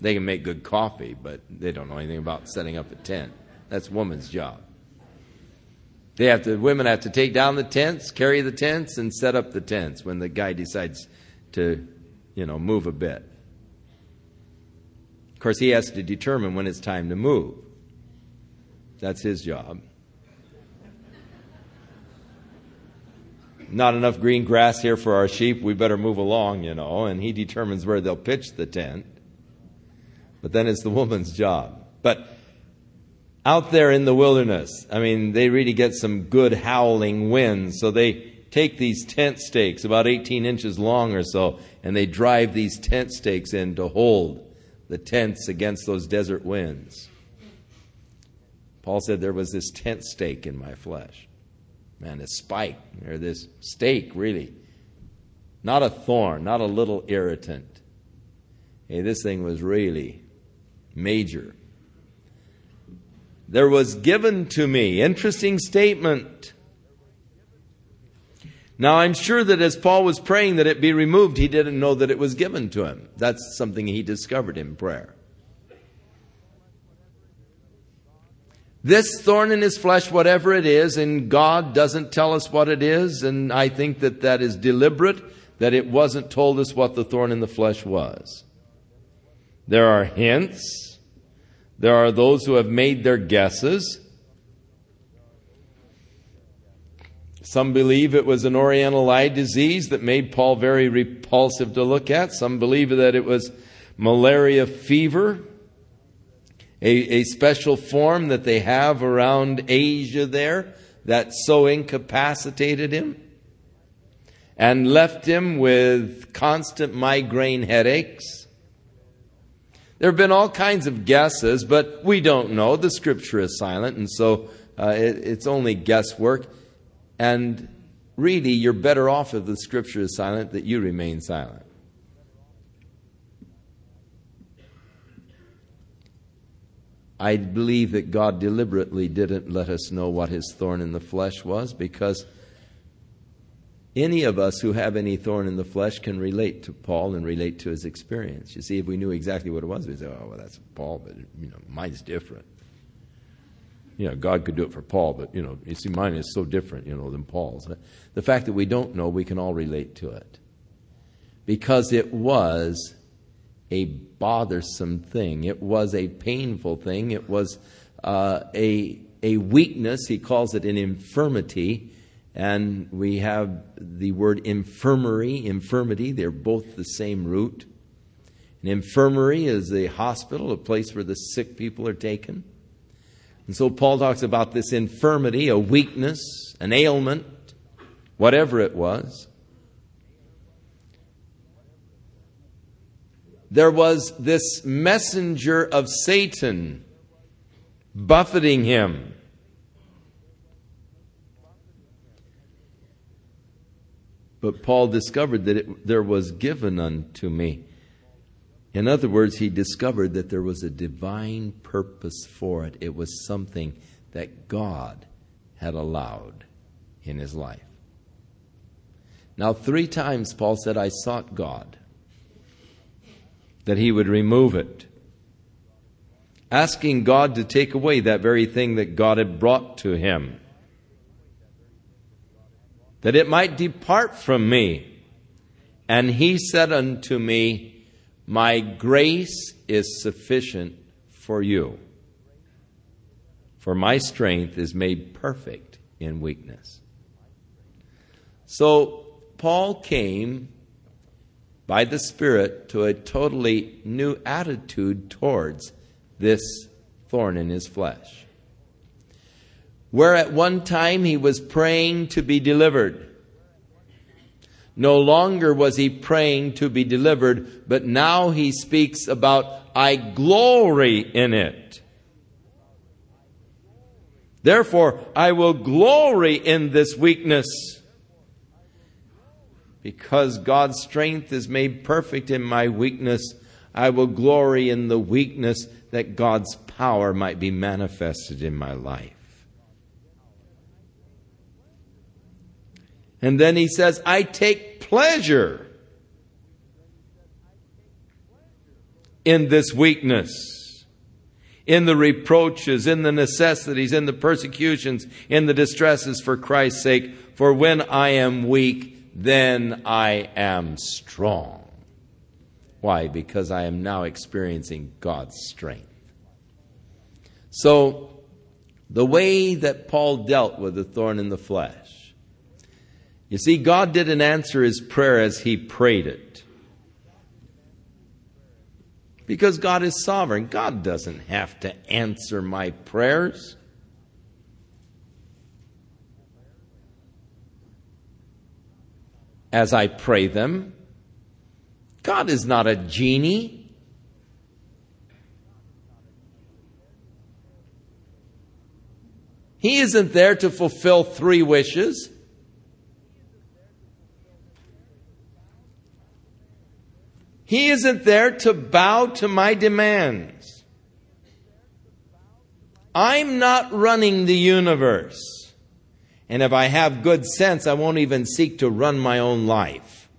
They 0.01 0.13
can 0.13 0.25
make 0.25 0.43
good 0.43 0.63
coffee, 0.63 1.15
but 1.21 1.41
they 1.49 1.71
don't 1.71 1.89
know 1.89 1.97
anything 1.97 2.17
about 2.17 2.49
setting 2.49 2.77
up 2.77 2.91
a 2.91 2.95
tent. 2.95 3.33
That's 3.69 3.89
woman's 3.89 4.29
job. 4.29 4.61
They 6.15 6.25
have 6.25 6.43
to, 6.43 6.55
women 6.57 6.85
have 6.85 7.01
to 7.01 7.09
take 7.09 7.33
down 7.33 7.55
the 7.55 7.63
tents, 7.63 8.11
carry 8.11 8.41
the 8.41 8.51
tents, 8.51 8.97
and 8.97 9.13
set 9.13 9.35
up 9.35 9.51
the 9.51 9.61
tents 9.61 10.05
when 10.05 10.19
the 10.19 10.29
guy 10.29 10.53
decides 10.53 11.07
to, 11.53 11.87
you 12.35 12.45
know, 12.45 12.57
move 12.57 12.87
a 12.87 12.91
bit. 12.91 13.29
Of 15.33 15.39
course, 15.39 15.59
he 15.59 15.69
has 15.69 15.91
to 15.91 16.03
determine 16.03 16.55
when 16.55 16.67
it's 16.67 16.79
time 16.79 17.09
to 17.09 17.15
move. 17.15 17.55
That's 18.99 19.21
his 19.21 19.41
job. 19.41 19.81
Not 23.69 23.95
enough 23.95 24.19
green 24.19 24.45
grass 24.45 24.81
here 24.81 24.97
for 24.97 25.15
our 25.15 25.27
sheep. 25.27 25.61
We 25.61 25.73
better 25.73 25.97
move 25.97 26.17
along, 26.17 26.63
you 26.63 26.75
know. 26.75 27.05
And 27.05 27.21
he 27.21 27.31
determines 27.31 27.85
where 27.85 28.01
they'll 28.01 28.15
pitch 28.15 28.53
the 28.53 28.65
tent. 28.65 29.05
But 30.41 30.51
then 30.51 30.67
it's 30.67 30.83
the 30.83 30.89
woman's 30.89 31.31
job. 31.31 31.85
But 32.01 32.27
out 33.45 33.71
there 33.71 33.91
in 33.91 34.05
the 34.05 34.15
wilderness, 34.15 34.85
I 34.91 34.99
mean, 34.99 35.33
they 35.33 35.49
really 35.49 35.73
get 35.73 35.93
some 35.93 36.23
good 36.23 36.53
howling 36.53 37.29
winds. 37.29 37.79
So 37.79 37.91
they 37.91 38.33
take 38.51 38.77
these 38.77 39.05
tent 39.05 39.39
stakes, 39.39 39.83
about 39.83 40.07
18 40.07 40.45
inches 40.45 40.79
long 40.79 41.13
or 41.13 41.23
so, 41.23 41.59
and 41.83 41.95
they 41.95 42.05
drive 42.05 42.53
these 42.53 42.79
tent 42.79 43.11
stakes 43.11 43.53
in 43.53 43.75
to 43.75 43.87
hold 43.87 44.41
the 44.87 44.97
tents 44.97 45.47
against 45.47 45.85
those 45.85 46.07
desert 46.07 46.45
winds. 46.45 47.09
Paul 48.81 49.01
said 49.01 49.19
there 49.19 49.33
was 49.33 49.51
this 49.51 49.71
tent 49.71 50.03
stake 50.03 50.45
in 50.45 50.57
my 50.57 50.75
flesh 50.75 51.27
man, 51.99 52.19
this 52.19 52.37
spike 52.37 52.79
or 53.07 53.17
this 53.17 53.47
stake, 53.59 54.11
really. 54.15 54.53
Not 55.63 55.81
a 55.81 55.89
thorn, 55.89 56.43
not 56.43 56.61
a 56.61 56.65
little 56.65 57.03
irritant. 57.07 57.81
Hey, 58.87 59.01
this 59.01 59.23
thing 59.23 59.43
was 59.43 59.63
really 59.63 60.21
major. 60.93 61.55
There 63.47 63.69
was 63.69 63.95
given 63.95 64.47
to 64.49 64.67
me, 64.67 65.01
interesting 65.01 65.57
statement. 65.59 66.53
Now, 68.77 68.97
I'm 68.97 69.13
sure 69.13 69.43
that 69.43 69.61
as 69.61 69.75
Paul 69.77 70.03
was 70.03 70.19
praying 70.19 70.57
that 70.57 70.67
it 70.67 70.81
be 70.81 70.93
removed, 70.93 71.37
he 71.37 71.47
didn't 71.47 71.79
know 71.79 71.95
that 71.95 72.11
it 72.11 72.19
was 72.19 72.35
given 72.35 72.69
to 72.71 72.85
him. 72.85 73.09
That's 73.15 73.55
something 73.57 73.87
he 73.87 74.03
discovered 74.03 74.57
in 74.57 74.75
prayer. 74.75 75.14
This 78.85 79.19
thorn 79.19 79.51
in 79.51 79.63
his 79.63 79.79
flesh, 79.79 80.11
whatever 80.11 80.53
it 80.53 80.67
is, 80.67 80.95
and 80.95 81.27
God 81.27 81.73
doesn't 81.73 82.11
tell 82.11 82.33
us 82.33 82.51
what 82.51 82.69
it 82.69 82.83
is, 82.83 83.23
and 83.23 83.51
I 83.51 83.67
think 83.67 84.01
that 84.01 84.21
that 84.21 84.43
is 84.43 84.55
deliberate, 84.55 85.23
that 85.57 85.73
it 85.73 85.87
wasn't 85.87 86.29
told 86.29 86.59
us 86.59 86.75
what 86.75 86.93
the 86.93 87.03
thorn 87.03 87.31
in 87.31 87.39
the 87.39 87.47
flesh 87.47 87.83
was. 87.83 88.43
There 89.67 89.87
are 89.87 90.03
hints. 90.03 90.99
There 91.79 91.95
are 91.95 92.11
those 92.11 92.45
who 92.45 92.53
have 92.53 92.67
made 92.67 93.03
their 93.03 93.17
guesses. 93.17 94.01
Some 97.41 97.73
believe 97.73 98.13
it 98.13 98.27
was 98.27 98.45
an 98.45 98.55
oriental 98.55 99.09
eye 99.09 99.29
disease 99.29 99.89
that 99.89 100.03
made 100.03 100.31
Paul 100.31 100.57
very 100.57 100.89
repulsive 100.89 101.73
to 101.73 101.83
look 101.83 102.11
at. 102.11 102.33
Some 102.33 102.59
believe 102.59 102.89
that 102.89 103.15
it 103.15 103.25
was 103.25 103.51
malaria 103.97 104.67
fever 104.67 105.41
a, 106.85 106.87
a 106.87 107.23
special 107.23 107.77
form 107.77 108.27
that 108.27 108.43
they 108.43 108.59
have 108.59 109.01
around 109.01 109.65
Asia 109.67 110.27
there 110.27 110.75
that 111.05 111.33
so 111.33 111.65
incapacitated 111.65 112.91
him 112.91 113.19
and 114.55 114.93
left 114.93 115.25
him 115.25 115.57
with 115.57 116.31
constant 116.31 116.93
migraine 116.93 117.63
headaches. 117.63 118.45
There 119.97 120.09
have 120.11 120.15
been 120.15 120.31
all 120.31 120.47
kinds 120.47 120.85
of 120.85 121.05
guesses, 121.05 121.65
but 121.65 122.03
we 122.03 122.21
don't 122.21 122.51
know. 122.51 122.75
The 122.75 122.91
scripture 122.91 123.39
is 123.39 123.57
silent, 123.57 123.97
and 123.97 124.09
so 124.09 124.51
uh, 124.77 124.89
it, 124.89 125.17
it's 125.25 125.47
only 125.47 125.73
guesswork. 125.73 126.45
And 127.17 127.67
really, 128.15 128.51
you're 128.51 128.73
better 128.73 129.09
off 129.09 129.33
if 129.33 129.45
the 129.45 129.57
scripture 129.57 130.01
is 130.01 130.15
silent 130.15 130.51
that 130.51 130.65
you 130.65 130.81
remain 130.81 131.19
silent. 131.19 131.65
I 137.19 137.37
believe 137.37 137.91
that 137.93 138.11
God 138.11 138.39
deliberately 138.39 139.07
didn't 139.07 139.49
let 139.49 139.69
us 139.69 139.91
know 139.91 140.09
what 140.09 140.29
his 140.29 140.53
thorn 140.57 140.81
in 140.81 140.91
the 140.91 140.99
flesh 140.99 141.45
was 141.45 141.73
because 141.73 142.25
any 143.95 144.23
of 144.23 144.37
us 144.37 144.59
who 144.59 144.73
have 144.73 144.97
any 144.97 145.15
thorn 145.15 145.47
in 145.47 145.55
the 145.55 145.63
flesh 145.63 145.99
can 145.99 146.19
relate 146.19 146.63
to 146.63 146.73
Paul 146.73 147.15
and 147.15 147.25
relate 147.25 147.59
to 147.59 147.69
his 147.69 147.85
experience. 147.85 148.53
You 148.53 148.61
see, 148.61 148.79
if 148.79 148.85
we 148.85 148.97
knew 148.97 149.11
exactly 149.11 149.49
what 149.49 149.63
it 149.63 149.67
was, 149.67 149.87
we'd 149.87 149.99
say, 149.99 150.07
oh, 150.07 150.27
well, 150.27 150.37
that's 150.37 150.59
Paul, 150.75 151.01
but, 151.05 151.15
you 151.39 151.47
know, 151.47 151.57
mine's 151.69 152.01
different. 152.01 152.45
You 153.97 154.09
know, 154.09 154.15
God 154.15 154.43
could 154.43 154.57
do 154.57 154.63
it 154.63 154.73
for 154.73 154.81
Paul, 154.81 155.13
but, 155.13 155.33
you 155.33 155.41
know, 155.41 155.57
you 155.65 155.75
see, 155.75 155.87
mine 155.87 156.15
is 156.15 156.33
so 156.33 156.43
different, 156.43 156.85
you 156.85 156.95
know, 156.97 157.09
than 157.09 157.23
Paul's. 157.23 157.65
The 158.13 158.21
fact 158.21 158.47
that 158.47 158.53
we 158.53 158.65
don't 158.65 158.93
know, 158.95 159.07
we 159.07 159.23
can 159.23 159.39
all 159.39 159.53
relate 159.53 159.95
to 159.95 160.09
it. 160.09 160.37
Because 161.45 161.93
it 161.93 162.13
was 162.13 162.93
a 163.71 163.85
bothersome 163.85 164.99
thing. 164.99 165.43
It 165.43 165.61
was 165.61 165.95
a 165.95 166.07
painful 166.07 166.77
thing. 166.77 167.11
It 167.11 167.29
was 167.29 167.57
uh, 168.03 168.41
a, 168.53 168.99
a 169.23 169.37
weakness. 169.37 170.05
He 170.07 170.19
calls 170.19 170.53
it 170.53 170.65
an 170.65 170.77
infirmity. 170.77 171.91
And 172.33 172.89
we 172.91 173.19
have 173.19 173.63
the 173.77 174.11
word 174.11 174.39
infirmary, 174.45 175.45
infirmity. 175.45 176.11
They're 176.11 176.31
both 176.31 176.75
the 176.75 176.83
same 176.83 177.25
root. 177.25 177.65
An 178.61 178.67
infirmary 178.67 179.45
is 179.45 179.71
a 179.73 179.85
hospital, 179.85 180.51
a 180.51 180.57
place 180.57 180.93
where 180.93 181.03
the 181.03 181.15
sick 181.15 181.55
people 181.55 181.87
are 181.87 181.93
taken. 181.93 182.43
And 183.47 183.55
so 183.55 183.69
Paul 183.69 183.99
talks 183.99 184.23
about 184.23 184.53
this 184.53 184.73
infirmity, 184.73 185.49
a 185.49 185.57
weakness, 185.57 186.55
an 186.59 186.73
ailment, 186.73 187.25
whatever 188.17 188.59
it 188.59 188.75
was. 188.75 189.27
There 193.51 193.71
was 193.71 194.13
this 194.17 194.65
messenger 194.65 195.65
of 195.65 195.87
Satan 195.89 196.83
buffeting 197.93 198.63
him. 198.63 199.13
But 204.41 204.61
Paul 204.61 204.87
discovered 204.87 205.45
that 205.45 205.57
it, 205.57 205.87
there 205.87 206.03
was 206.03 206.31
given 206.31 206.79
unto 206.79 207.29
me. 207.29 207.65
In 208.73 208.87
other 208.87 209.07
words, 209.07 209.37
he 209.37 209.49
discovered 209.49 210.13
that 210.13 210.29
there 210.29 210.41
was 210.41 210.61
a 210.61 210.69
divine 210.69 211.53
purpose 211.63 212.27
for 212.29 212.65
it. 212.65 212.75
It 212.81 212.93
was 212.93 213.25
something 213.25 213.79
that 214.11 214.47
God 214.47 215.05
had 215.55 215.73
allowed 215.73 216.43
in 217.03 217.17
his 217.17 217.33
life. 217.33 217.63
Now, 219.37 219.53
three 219.53 219.87
times 219.87 220.33
Paul 220.33 220.57
said, 220.57 220.77
I 220.77 220.89
sought 220.89 221.35
God 221.35 221.77
that 223.65 223.77
he 223.77 223.91
would 223.91 224.07
remove 224.07 224.55
it. 224.55 224.85
Asking 226.51 227.03
God 227.03 227.35
to 227.35 227.43
take 227.43 227.73
away 227.73 227.99
that 228.01 228.21
very 228.21 228.45
thing 228.45 228.75
that 228.75 228.95
God 228.95 229.17
had 229.17 229.39
brought 229.39 229.79
to 229.79 229.93
him. 229.93 230.39
That 233.01 233.15
it 233.15 233.27
might 233.27 233.57
depart 233.57 234.15
from 234.15 234.47
me. 234.47 235.03
And 235.87 236.09
he 236.09 236.37
said 236.37 236.71
unto 236.71 237.19
me, 237.19 237.85
My 238.25 238.59
grace 238.59 239.53
is 239.67 240.01
sufficient 240.01 240.75
for 241.11 241.41
you. 241.41 241.79
For 243.57 243.75
my 243.75 243.97
strength 243.97 244.57
is 244.57 244.75
made 244.75 245.15
perfect 245.15 245.79
in 245.99 246.21
weakness. 246.21 246.81
So 248.45 249.05
Paul 249.37 249.81
came 249.81 250.49
by 251.67 251.83
the 251.85 251.99
Spirit 251.99 252.69
to 252.69 252.83
a 252.83 252.93
totally 252.93 253.81
new 253.83 254.17
attitude 254.25 255.09
towards 255.09 255.71
this 256.19 256.41
thorn 257.09 257.37
in 257.37 257.49
his 257.49 257.67
flesh. 257.67 258.25
where 259.95 260.13
at 260.13 260.33
one 260.33 260.61
time 260.61 261.05
he 261.05 261.15
was 261.15 261.39
praying 261.39 262.05
to 262.05 262.21
be 262.21 262.37
delivered. 262.37 263.15
No 264.75 264.97
longer 264.97 265.53
was 265.53 265.77
he 265.77 265.89
praying 265.89 266.53
to 266.55 266.69
be 266.69 266.83
delivered, 266.83 267.63
but 267.65 267.85
now 267.85 268.31
he 268.31 268.51
speaks 268.51 269.07
about, 269.07 269.45
I 269.73 269.95
glory 269.95 270.99
in 270.99 271.33
it. 271.33 271.79
Therefore, 274.43 274.99
I 275.15 275.31
will 275.31 275.53
glory 275.53 276.35
in 276.35 276.71
this 276.71 276.97
weakness 276.97 277.74
because 279.85 280.39
God's 280.39 280.81
strength 280.81 281.31
is 281.31 281.47
made 281.47 281.83
perfect 281.83 282.31
in 282.31 282.41
my 282.41 282.67
weakness. 282.67 283.21
I 283.71 283.91
will 283.91 284.07
glory 284.07 284.71
in 284.71 284.87
the 284.87 284.97
weakness 284.97 285.67
that 285.91 286.15
God's 286.15 286.55
power 286.55 287.13
might 287.13 287.39
be 287.39 287.51
manifested 287.51 288.41
in 288.41 288.55
my 288.55 288.73
life. 288.73 289.45
And 293.21 293.39
then 293.39 293.55
he 293.55 293.67
says, 293.67 294.01
I 294.07 294.23
take 294.23 294.79
pleasure 294.79 295.67
in 299.23 299.49
this 299.49 299.71
weakness, 299.71 300.83
in 301.67 301.85
the 301.85 301.95
reproaches, 301.95 302.87
in 302.87 303.03
the 303.03 303.11
necessities, 303.11 303.93
in 303.93 304.07
the 304.07 304.13
persecutions, 304.13 305.05
in 305.29 305.45
the 305.45 305.53
distresses 305.53 306.21
for 306.21 306.37
Christ's 306.37 306.81
sake. 306.81 307.13
For 307.35 307.53
when 307.53 307.83
I 307.83 308.09
am 308.09 308.47
weak, 308.47 308.94
then 309.15 309.83
I 309.85 310.29
am 310.35 310.77
strong. 310.77 311.63
Why? 312.81 313.07
Because 313.07 313.49
I 313.49 313.63
am 313.63 313.81
now 313.81 314.03
experiencing 314.03 314.91
God's 314.99 315.35
strength. 315.47 315.87
So, 317.49 318.09
the 318.89 319.05
way 319.05 319.55
that 319.55 319.87
Paul 319.87 320.25
dealt 320.25 320.59
with 320.59 320.75
the 320.75 320.83
thorn 320.83 321.17
in 321.17 321.29
the 321.29 321.37
flesh. 321.37 322.13
You 323.29 323.37
see, 323.37 323.57
God 323.57 323.93
didn't 323.93 324.21
answer 324.21 324.61
his 324.61 324.81
prayer 324.81 325.19
as 325.19 325.39
he 325.39 325.57
prayed 325.57 326.05
it. 326.05 326.43
Because 329.25 329.57
God 329.57 329.81
is 329.81 330.03
sovereign. 330.03 330.47
God 330.47 330.83
doesn't 330.83 331.21
have 331.21 331.59
to 331.61 331.91
answer 331.91 332.41
my 332.41 332.71
prayers. 332.71 333.55
As 339.55 339.71
I 339.71 339.87
pray 339.87 340.27
them. 340.27 340.73
God 342.03 342.29
is 342.29 342.45
not 342.45 342.67
a 342.67 342.75
genie. 342.75 343.73
He 349.57 349.77
isn't 349.77 350.11
there 350.11 350.35
to 350.35 350.49
fulfill 350.49 351.05
three 351.05 351.41
wishes. 351.41 352.09
He 357.45 357.69
isn't 357.69 358.03
there 358.03 358.31
to 358.39 358.53
bow 358.53 359.05
to 359.05 359.29
my 359.29 359.53
demands. 359.53 360.65
I'm 362.93 363.39
not 363.39 363.71
running 363.71 364.25
the 364.25 364.35
universe. 364.35 365.44
And 366.27 366.41
if 366.41 366.53
I 366.53 366.65
have 366.65 367.03
good 367.03 367.25
sense, 367.25 367.67
I 367.67 367.73
won't 367.73 367.99
even 367.99 368.25
seek 368.25 368.59
to 368.59 368.69
run 368.69 368.97
my 368.97 369.19
own 369.19 369.45
life. 369.45 370.09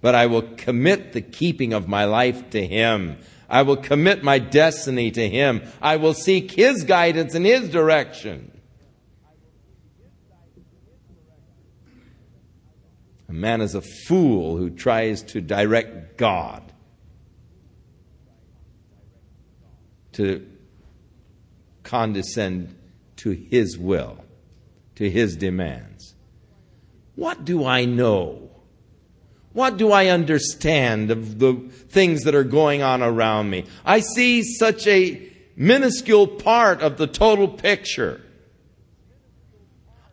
But 0.00 0.14
I 0.14 0.26
will 0.26 0.42
commit 0.42 1.12
the 1.12 1.20
keeping 1.20 1.72
of 1.72 1.88
my 1.88 2.04
life 2.04 2.50
to 2.50 2.66
Him. 2.66 3.18
I 3.48 3.62
will 3.62 3.76
commit 3.76 4.22
my 4.22 4.38
destiny 4.38 5.10
to 5.10 5.28
Him. 5.28 5.62
I 5.80 5.96
will 5.96 6.14
seek 6.14 6.52
His 6.52 6.84
guidance 6.84 7.34
and 7.34 7.44
His 7.44 7.68
direction. 7.68 8.50
A 13.28 13.32
man 13.32 13.60
is 13.60 13.74
a 13.74 13.82
fool 13.82 14.56
who 14.56 14.70
tries 14.70 15.22
to 15.22 15.40
direct 15.40 16.18
God 16.18 16.72
to 20.12 20.46
condescend 21.84 22.74
to 23.16 23.30
His 23.30 23.78
will, 23.78 24.24
to 25.00 25.10
His 25.10 25.34
demands. 25.34 26.14
What 27.16 27.46
do 27.46 27.64
I 27.64 27.86
know? 27.86 28.50
What 29.54 29.78
do 29.78 29.92
I 29.92 30.08
understand 30.08 31.10
of 31.10 31.38
the 31.38 31.54
things 31.88 32.24
that 32.24 32.34
are 32.34 32.44
going 32.44 32.82
on 32.82 33.02
around 33.02 33.48
me? 33.48 33.64
I 33.82 34.00
see 34.00 34.42
such 34.42 34.86
a 34.86 35.26
minuscule 35.56 36.26
part 36.26 36.82
of 36.82 36.98
the 36.98 37.06
total 37.06 37.48
picture. 37.48 38.20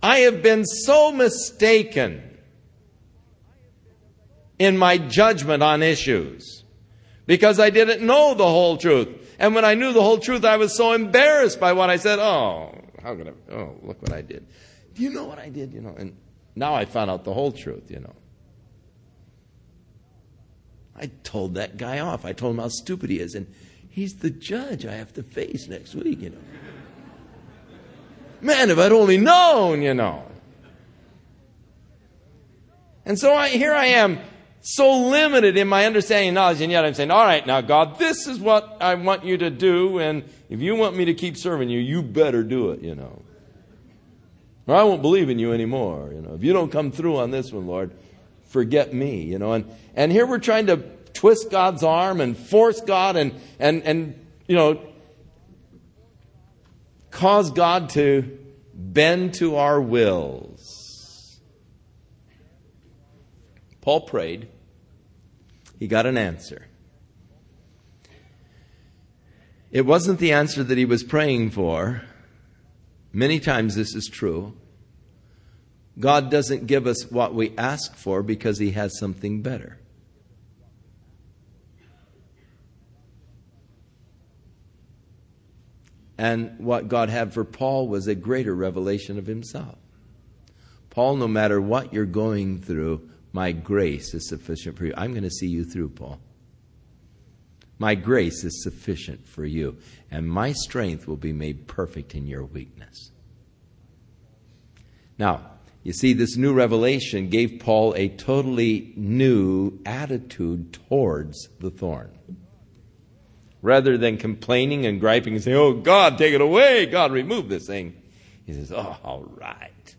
I 0.01 0.19
have 0.19 0.41
been 0.41 0.65
so 0.65 1.11
mistaken 1.11 2.38
in 4.57 4.77
my 4.77 4.97
judgment 4.97 5.61
on 5.61 5.83
issues 5.83 6.63
because 7.25 7.59
I 7.59 7.71
didn't 7.71 8.01
know 8.01 8.35
the 8.35 8.47
whole 8.47 8.77
truth. 8.77 9.09
And 9.38 9.53
when 9.53 9.65
I 9.65 9.73
knew 9.73 9.91
the 9.91 10.01
whole 10.01 10.19
truth, 10.19 10.45
I 10.45 10.55
was 10.55 10.77
so 10.77 10.93
embarrassed 10.93 11.59
by 11.59 11.73
what 11.73 11.89
I 11.89 11.97
said. 11.97 12.19
Oh, 12.19 12.73
how 13.03 13.15
could 13.15 13.27
I? 13.27 13.53
Oh, 13.53 13.75
look 13.83 14.01
what 14.01 14.13
I 14.13 14.21
did. 14.21 14.47
Do 14.97 15.03
you 15.03 15.11
know 15.11 15.25
what 15.25 15.37
I 15.37 15.49
did? 15.49 15.73
You 15.73 15.81
know, 15.81 15.93
and 15.95 16.17
now 16.55 16.73
I 16.73 16.85
found 16.85 17.11
out 17.11 17.23
the 17.23 17.33
whole 17.33 17.51
truth, 17.51 17.91
you 17.91 17.99
know. 17.99 18.15
I 20.95 21.11
told 21.23 21.53
that 21.53 21.77
guy 21.77 21.99
off. 21.99 22.25
I 22.25 22.33
told 22.33 22.55
him 22.55 22.59
how 22.59 22.69
stupid 22.69 23.11
he 23.11 23.19
is. 23.19 23.35
And 23.35 23.45
he's 23.89 24.15
the 24.15 24.31
judge 24.31 24.87
I 24.87 24.93
have 24.93 25.13
to 25.13 25.23
face 25.23 25.67
next 25.67 25.93
week, 25.93 26.21
you 26.21 26.31
know. 26.31 26.37
Man, 28.41 28.71
if 28.71 28.79
I'd 28.79 28.91
only 28.91 29.17
known, 29.17 29.83
you 29.83 29.93
know. 29.93 30.23
And 33.05 33.19
so 33.19 33.35
I, 33.35 33.49
here 33.49 33.73
I 33.73 33.85
am, 33.85 34.19
so 34.61 34.97
limited 35.09 35.57
in 35.57 35.67
my 35.67 35.85
understanding 35.85 36.29
and 36.29 36.35
knowledge, 36.35 36.59
and 36.61 36.71
yet 36.71 36.83
I'm 36.83 36.95
saying, 36.95 37.11
all 37.11 37.23
right, 37.23 37.45
now, 37.45 37.61
God, 37.61 37.99
this 37.99 38.27
is 38.27 38.39
what 38.39 38.77
I 38.81 38.95
want 38.95 39.23
you 39.23 39.37
to 39.37 39.49
do, 39.49 39.99
and 39.99 40.23
if 40.49 40.59
you 40.59 40.75
want 40.75 40.97
me 40.97 41.05
to 41.05 41.13
keep 41.13 41.37
serving 41.37 41.69
you, 41.69 41.79
you 41.79 42.01
better 42.01 42.43
do 42.43 42.71
it, 42.71 42.81
you 42.81 42.95
know. 42.95 43.21
Or 44.68 44.76
I 44.76 44.84
won't 44.84 45.01
believe 45.01 45.30
in 45.30 45.39
you 45.39 45.53
anymore, 45.53 46.11
you 46.13 46.22
know. 46.22 46.34
If 46.34 46.43
you 46.43 46.51
don't 46.51 46.72
come 46.72 46.91
through 46.91 47.18
on 47.18 47.32
this 47.32 47.51
one, 47.53 47.68
Lord, 47.68 47.91
forget 48.43 48.93
me, 48.93 49.24
you 49.24 49.39
know. 49.39 49.53
And, 49.53 49.65
and 49.95 50.11
here 50.11 50.28
we're 50.28 50.39
trying 50.39 50.68
to 50.68 50.78
twist 51.13 51.49
God's 51.49 51.84
arm 51.84 52.20
and 52.20 52.38
force 52.38 52.82
God 52.82 53.15
and, 53.15 53.34
and, 53.59 53.82
and, 53.84 54.28
you 54.45 54.55
know, 54.55 54.82
cause 57.11 57.49
God 57.51 57.89
to 57.91 58.38
bend 58.74 59.36
to 59.36 59.55
our 59.55 59.80
wills. 59.80 61.39
Paul 63.82 64.01
prayed. 64.01 64.49
He 65.80 65.88
got 65.88 66.05
an 66.05 66.18
answer. 66.18 66.68
It 69.72 69.86
wasn't 69.86 70.20
the 70.20 70.34
answer 70.34 70.63
that 70.63 70.78
he 70.78 70.86
was 70.86 71.03
praying 71.03 71.51
for. 71.51 72.03
Many 73.18 73.39
times 73.39 73.74
this 73.74 73.95
is 73.95 74.05
true. 74.05 74.53
God 75.97 76.30
doesn't 76.30 76.68
give 76.68 76.86
us 76.86 77.09
what 77.09 77.34
we 77.34 77.51
ask 77.57 77.95
for 77.95 78.22
because 78.22 78.59
He 78.59 78.74
has 78.74 78.99
something 78.99 79.41
better. 79.41 79.80
And 86.15 86.59
what 86.59 86.89
God 86.89 87.09
had 87.09 87.34
for 87.34 87.43
Paul 87.43 87.88
was 87.88 88.05
a 88.05 88.13
greater 88.13 88.53
revelation 88.53 89.18
of 89.18 89.26
Himself. 89.26 89.80
Paul, 90.91 91.15
no 91.15 91.28
matter 91.28 91.59
what 91.59 91.91
you're 91.91 92.05
going 92.05 92.61
through, 92.61 93.09
my 93.34 93.51
grace 93.51 94.13
is 94.13 94.30
sufficient 94.30 94.78
for 94.78 94.86
you. 94.86 94.93
I'm 94.95 95.13
going 95.13 95.24
to 95.24 95.32
see 95.32 95.47
you 95.47 95.63
through, 95.63 95.89
Paul. 95.89 96.20
My 97.80 97.95
grace 97.95 98.43
is 98.43 98.61
sufficient 98.61 99.28
for 99.28 99.43
you, 99.43 99.78
and 100.09 100.29
my 100.29 100.53
strength 100.53 101.07
will 101.07 101.17
be 101.17 101.33
made 101.33 101.67
perfect 101.67 102.15
in 102.15 102.27
your 102.27 102.45
weakness. 102.45 103.11
Now, 105.17 105.51
you 105.83 105.93
see, 105.93 106.13
this 106.13 106.35
new 106.35 106.53
revelation 106.53 107.29
gave 107.29 107.59
Paul 107.59 107.93
a 107.95 108.09
totally 108.09 108.93
new 108.95 109.79
attitude 109.85 110.73
towards 110.73 111.49
the 111.59 111.69
thorn. 111.69 112.11
Rather 113.61 113.97
than 113.97 114.17
complaining 114.17 114.85
and 114.85 114.99
griping 114.99 115.33
and 115.33 115.43
saying, 115.43 115.57
Oh, 115.57 115.73
God, 115.73 116.17
take 116.17 116.33
it 116.33 116.41
away. 116.41 116.85
God, 116.85 117.11
remove 117.11 117.49
this 117.49 117.67
thing. 117.67 117.95
He 118.45 118.53
says, 118.53 118.71
Oh, 118.71 118.97
all 119.03 119.23
right. 119.35 119.95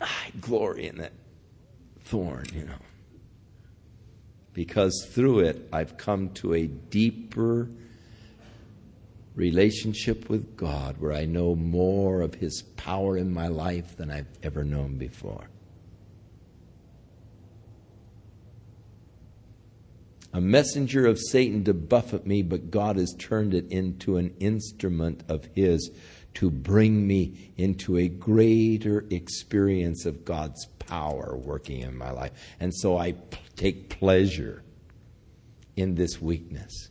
I 0.00 0.32
glory 0.40 0.88
in 0.88 0.98
that 0.98 1.12
thorn, 2.04 2.46
you 2.52 2.64
know. 2.64 2.74
Because 4.52 5.08
through 5.10 5.40
it, 5.40 5.68
I've 5.72 5.96
come 5.96 6.30
to 6.30 6.54
a 6.54 6.66
deeper 6.66 7.70
relationship 9.34 10.28
with 10.28 10.56
God 10.56 10.96
where 10.98 11.12
I 11.12 11.24
know 11.24 11.54
more 11.54 12.20
of 12.20 12.34
His 12.34 12.62
power 12.76 13.16
in 13.16 13.32
my 13.32 13.48
life 13.48 13.96
than 13.96 14.10
I've 14.10 14.26
ever 14.42 14.64
known 14.64 14.96
before. 14.98 15.48
A 20.34 20.40
messenger 20.40 21.06
of 21.06 21.18
Satan 21.18 21.64
to 21.64 21.74
buffet 21.74 22.26
me, 22.26 22.42
but 22.42 22.70
God 22.70 22.96
has 22.96 23.14
turned 23.18 23.52
it 23.52 23.70
into 23.70 24.16
an 24.16 24.34
instrument 24.40 25.22
of 25.28 25.46
His 25.54 25.90
to 26.34 26.50
bring 26.50 27.06
me 27.06 27.52
into 27.58 27.98
a 27.98 28.08
greater 28.08 29.04
experience 29.10 30.06
of 30.06 30.24
God's 30.24 30.66
power 30.78 31.36
working 31.36 31.80
in 31.80 31.96
my 31.96 32.10
life. 32.10 32.32
And 32.58 32.74
so 32.74 32.96
I 32.96 33.12
p- 33.12 33.38
take 33.56 33.90
pleasure 33.90 34.62
in 35.76 35.94
this 35.94 36.20
weakness. 36.20 36.88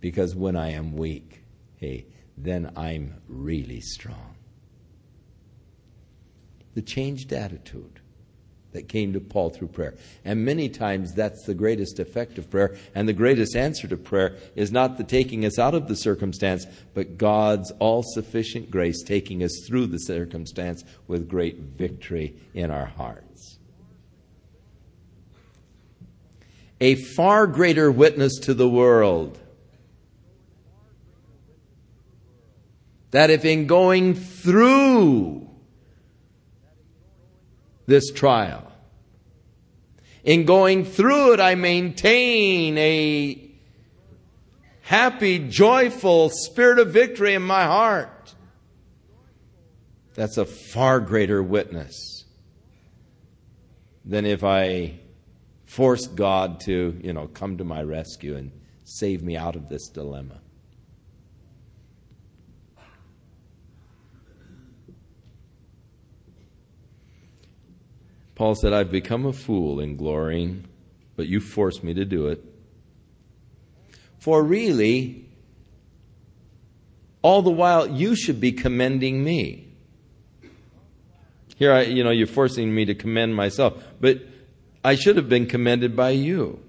Because 0.00 0.34
when 0.34 0.56
I 0.56 0.72
am 0.72 0.96
weak, 0.96 1.44
hey, 1.76 2.06
then 2.36 2.72
I'm 2.76 3.14
really 3.28 3.80
strong. 3.80 4.36
The 6.74 6.82
changed 6.82 7.32
attitude 7.32 8.00
that 8.76 8.88
came 8.88 9.14
to 9.14 9.20
Paul 9.20 9.48
through 9.48 9.68
prayer. 9.68 9.94
And 10.22 10.44
many 10.44 10.68
times 10.68 11.14
that's 11.14 11.44
the 11.44 11.54
greatest 11.54 11.98
effect 11.98 12.36
of 12.36 12.50
prayer. 12.50 12.76
And 12.94 13.08
the 13.08 13.14
greatest 13.14 13.56
answer 13.56 13.88
to 13.88 13.96
prayer 13.96 14.36
is 14.54 14.70
not 14.70 14.98
the 14.98 15.04
taking 15.04 15.46
us 15.46 15.58
out 15.58 15.74
of 15.74 15.88
the 15.88 15.96
circumstance, 15.96 16.66
but 16.92 17.16
God's 17.16 17.72
all 17.78 18.02
sufficient 18.02 18.70
grace 18.70 19.02
taking 19.02 19.42
us 19.42 19.64
through 19.66 19.86
the 19.86 19.98
circumstance 19.98 20.84
with 21.06 21.26
great 21.26 21.56
victory 21.56 22.36
in 22.52 22.70
our 22.70 22.84
hearts. 22.84 23.58
A 26.78 26.96
far 26.96 27.46
greater 27.46 27.90
witness 27.90 28.38
to 28.40 28.52
the 28.52 28.68
world. 28.68 29.40
That 33.16 33.30
if 33.30 33.46
in 33.46 33.66
going 33.66 34.14
through 34.14 35.48
this 37.86 38.12
trial, 38.12 38.70
in 40.22 40.44
going 40.44 40.84
through 40.84 41.32
it, 41.32 41.40
I 41.40 41.54
maintain 41.54 42.76
a 42.76 43.50
happy, 44.82 45.38
joyful 45.38 46.28
spirit 46.28 46.78
of 46.78 46.90
victory 46.90 47.32
in 47.32 47.40
my 47.40 47.64
heart. 47.64 48.34
That's 50.12 50.36
a 50.36 50.44
far 50.44 51.00
greater 51.00 51.42
witness 51.42 52.26
than 54.04 54.26
if 54.26 54.44
I 54.44 55.00
forced 55.64 56.16
God 56.16 56.60
to, 56.66 57.00
you 57.02 57.14
know, 57.14 57.28
come 57.28 57.56
to 57.56 57.64
my 57.64 57.82
rescue 57.82 58.36
and 58.36 58.52
save 58.84 59.22
me 59.22 59.38
out 59.38 59.56
of 59.56 59.70
this 59.70 59.88
dilemma. 59.88 60.42
Paul 68.36 68.54
said, 68.54 68.74
I've 68.74 68.92
become 68.92 69.24
a 69.24 69.32
fool 69.32 69.80
in 69.80 69.96
glorying, 69.96 70.68
but 71.16 71.26
you 71.26 71.40
forced 71.40 71.82
me 71.82 71.94
to 71.94 72.04
do 72.04 72.28
it. 72.28 72.44
For 74.18 74.42
really, 74.42 75.24
all 77.22 77.40
the 77.40 77.50
while, 77.50 77.88
you 77.88 78.14
should 78.14 78.38
be 78.38 78.52
commending 78.52 79.24
me. 79.24 79.68
Here, 81.56 81.72
I, 81.72 81.82
you 81.82 82.04
know, 82.04 82.10
you're 82.10 82.26
forcing 82.26 82.74
me 82.74 82.84
to 82.84 82.94
commend 82.94 83.34
myself, 83.34 83.82
but 84.00 84.20
I 84.84 84.96
should 84.96 85.16
have 85.16 85.30
been 85.30 85.46
commended 85.46 85.96
by 85.96 86.10
you. 86.10 86.60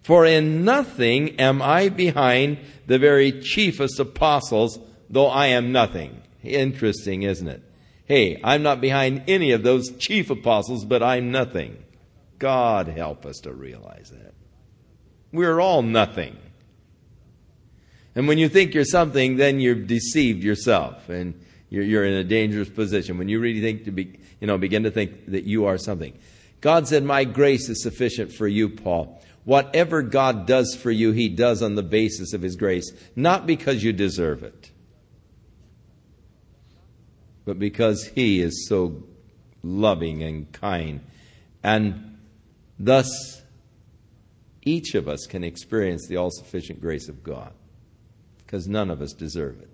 For 0.00 0.24
in 0.24 0.64
nothing 0.64 1.38
am 1.38 1.60
I 1.60 1.90
behind 1.90 2.58
the 2.86 2.98
very 2.98 3.42
chiefest 3.42 4.00
apostles, 4.00 4.78
though 5.10 5.26
I 5.26 5.48
am 5.48 5.70
nothing. 5.70 6.22
Interesting, 6.42 7.24
isn't 7.24 7.46
it? 7.46 7.62
Hey, 8.08 8.40
I'm 8.42 8.62
not 8.62 8.80
behind 8.80 9.24
any 9.28 9.52
of 9.52 9.62
those 9.62 9.94
chief 9.98 10.30
apostles, 10.30 10.86
but 10.86 11.02
I'm 11.02 11.30
nothing. 11.30 11.84
God 12.38 12.88
help 12.88 13.26
us 13.26 13.36
to 13.40 13.52
realize 13.52 14.10
that. 14.10 14.32
We're 15.30 15.60
all 15.60 15.82
nothing. 15.82 16.38
And 18.14 18.26
when 18.26 18.38
you 18.38 18.48
think 18.48 18.72
you're 18.72 18.86
something, 18.86 19.36
then 19.36 19.60
you've 19.60 19.86
deceived 19.86 20.42
yourself 20.42 21.10
and 21.10 21.38
you're, 21.68 21.84
you're 21.84 22.04
in 22.06 22.14
a 22.14 22.24
dangerous 22.24 22.70
position. 22.70 23.18
When 23.18 23.28
you 23.28 23.40
really 23.40 23.60
think 23.60 23.84
to 23.84 23.90
be, 23.90 24.18
you 24.40 24.46
know, 24.46 24.56
begin 24.56 24.84
to 24.84 24.90
think 24.90 25.26
that 25.26 25.44
you 25.44 25.66
are 25.66 25.76
something. 25.76 26.18
God 26.62 26.88
said, 26.88 27.04
My 27.04 27.24
grace 27.24 27.68
is 27.68 27.82
sufficient 27.82 28.32
for 28.32 28.48
you, 28.48 28.70
Paul. 28.70 29.22
Whatever 29.44 30.00
God 30.00 30.46
does 30.46 30.74
for 30.74 30.90
you, 30.90 31.12
He 31.12 31.28
does 31.28 31.62
on 31.62 31.74
the 31.74 31.82
basis 31.82 32.32
of 32.32 32.40
His 32.40 32.56
grace, 32.56 32.90
not 33.14 33.46
because 33.46 33.84
you 33.84 33.92
deserve 33.92 34.42
it 34.42 34.72
but 37.48 37.58
because 37.58 38.10
He 38.14 38.42
is 38.42 38.68
so 38.68 39.04
loving 39.62 40.22
and 40.22 40.52
kind. 40.52 41.00
And 41.62 42.18
thus, 42.78 43.08
each 44.66 44.94
of 44.94 45.08
us 45.08 45.24
can 45.24 45.42
experience 45.42 46.06
the 46.06 46.18
all 46.18 46.30
sufficient 46.30 46.82
grace 46.82 47.08
of 47.08 47.24
God 47.24 47.54
because 48.36 48.68
none 48.68 48.90
of 48.90 49.00
us 49.00 49.14
deserve 49.14 49.60
it. 49.60 49.70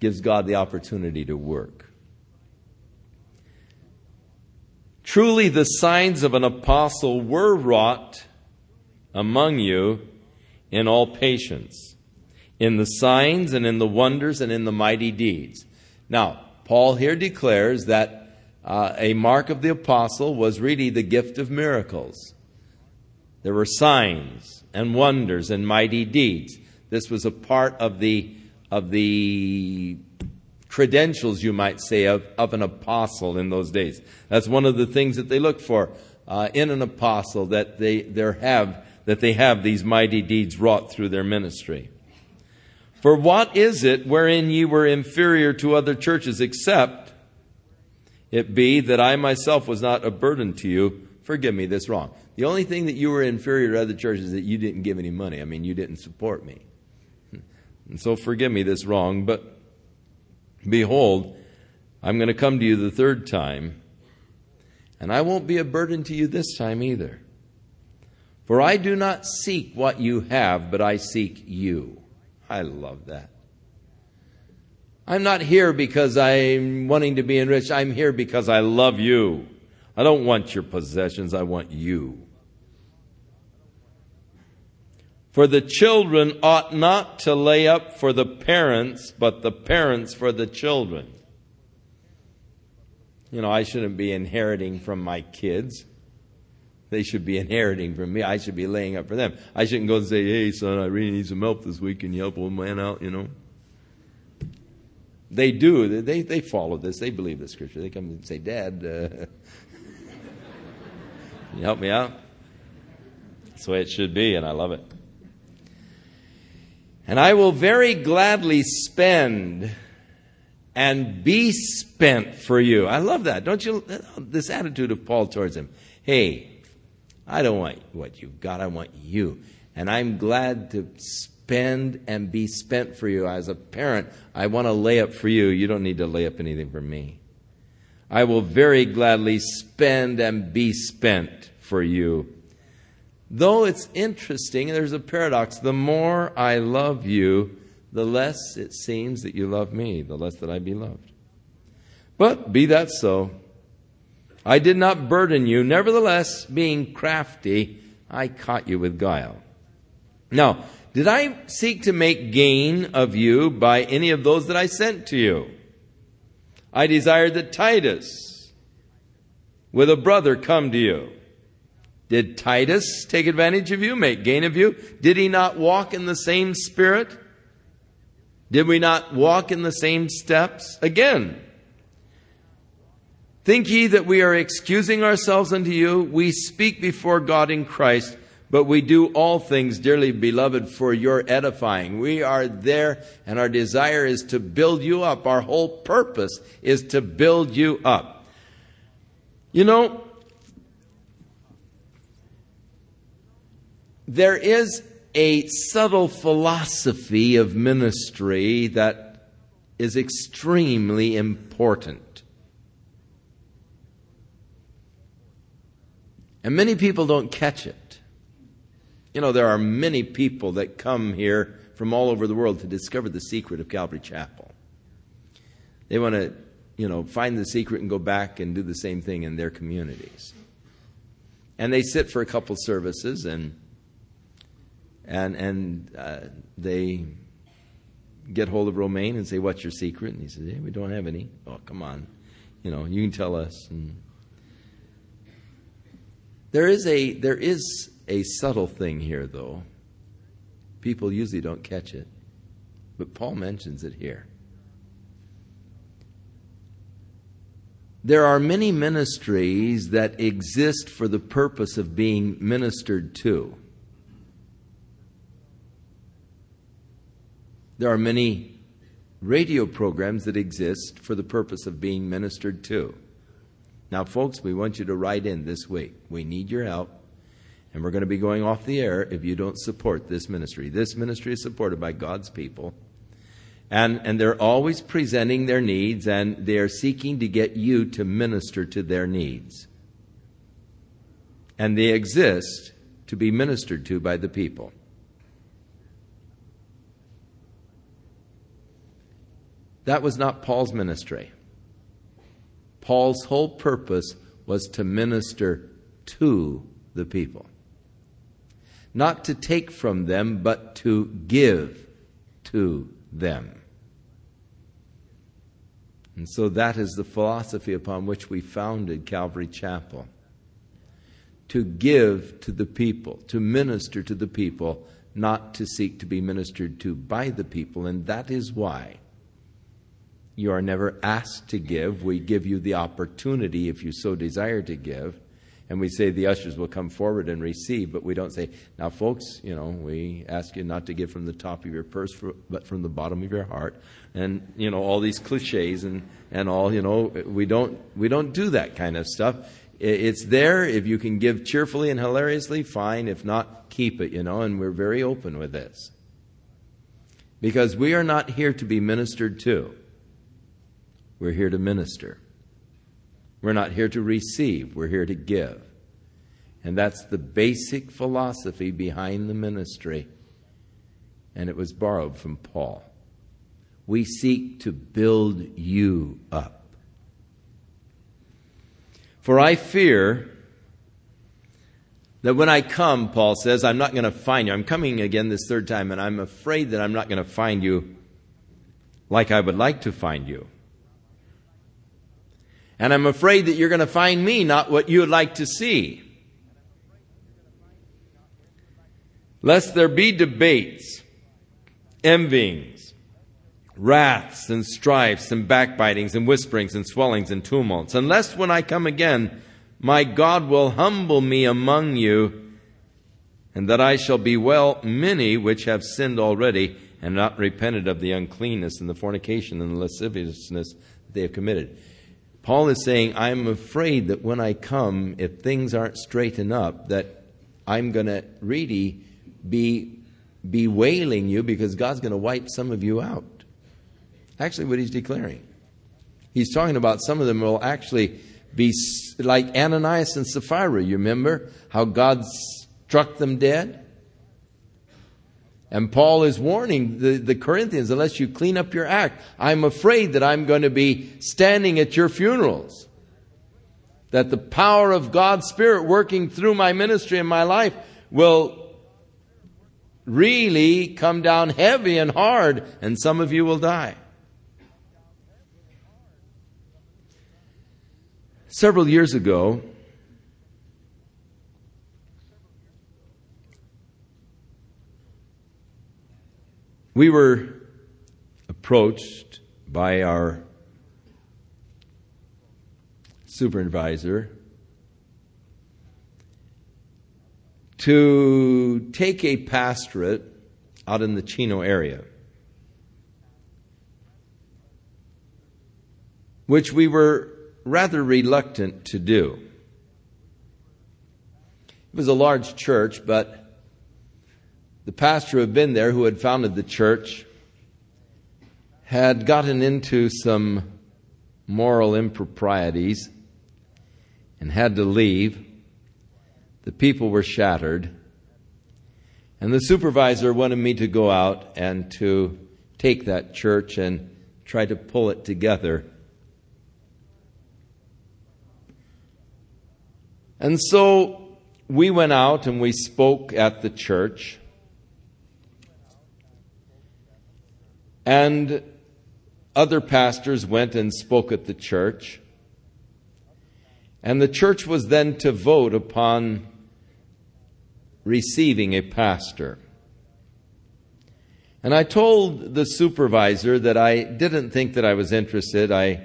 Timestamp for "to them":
312.44-313.62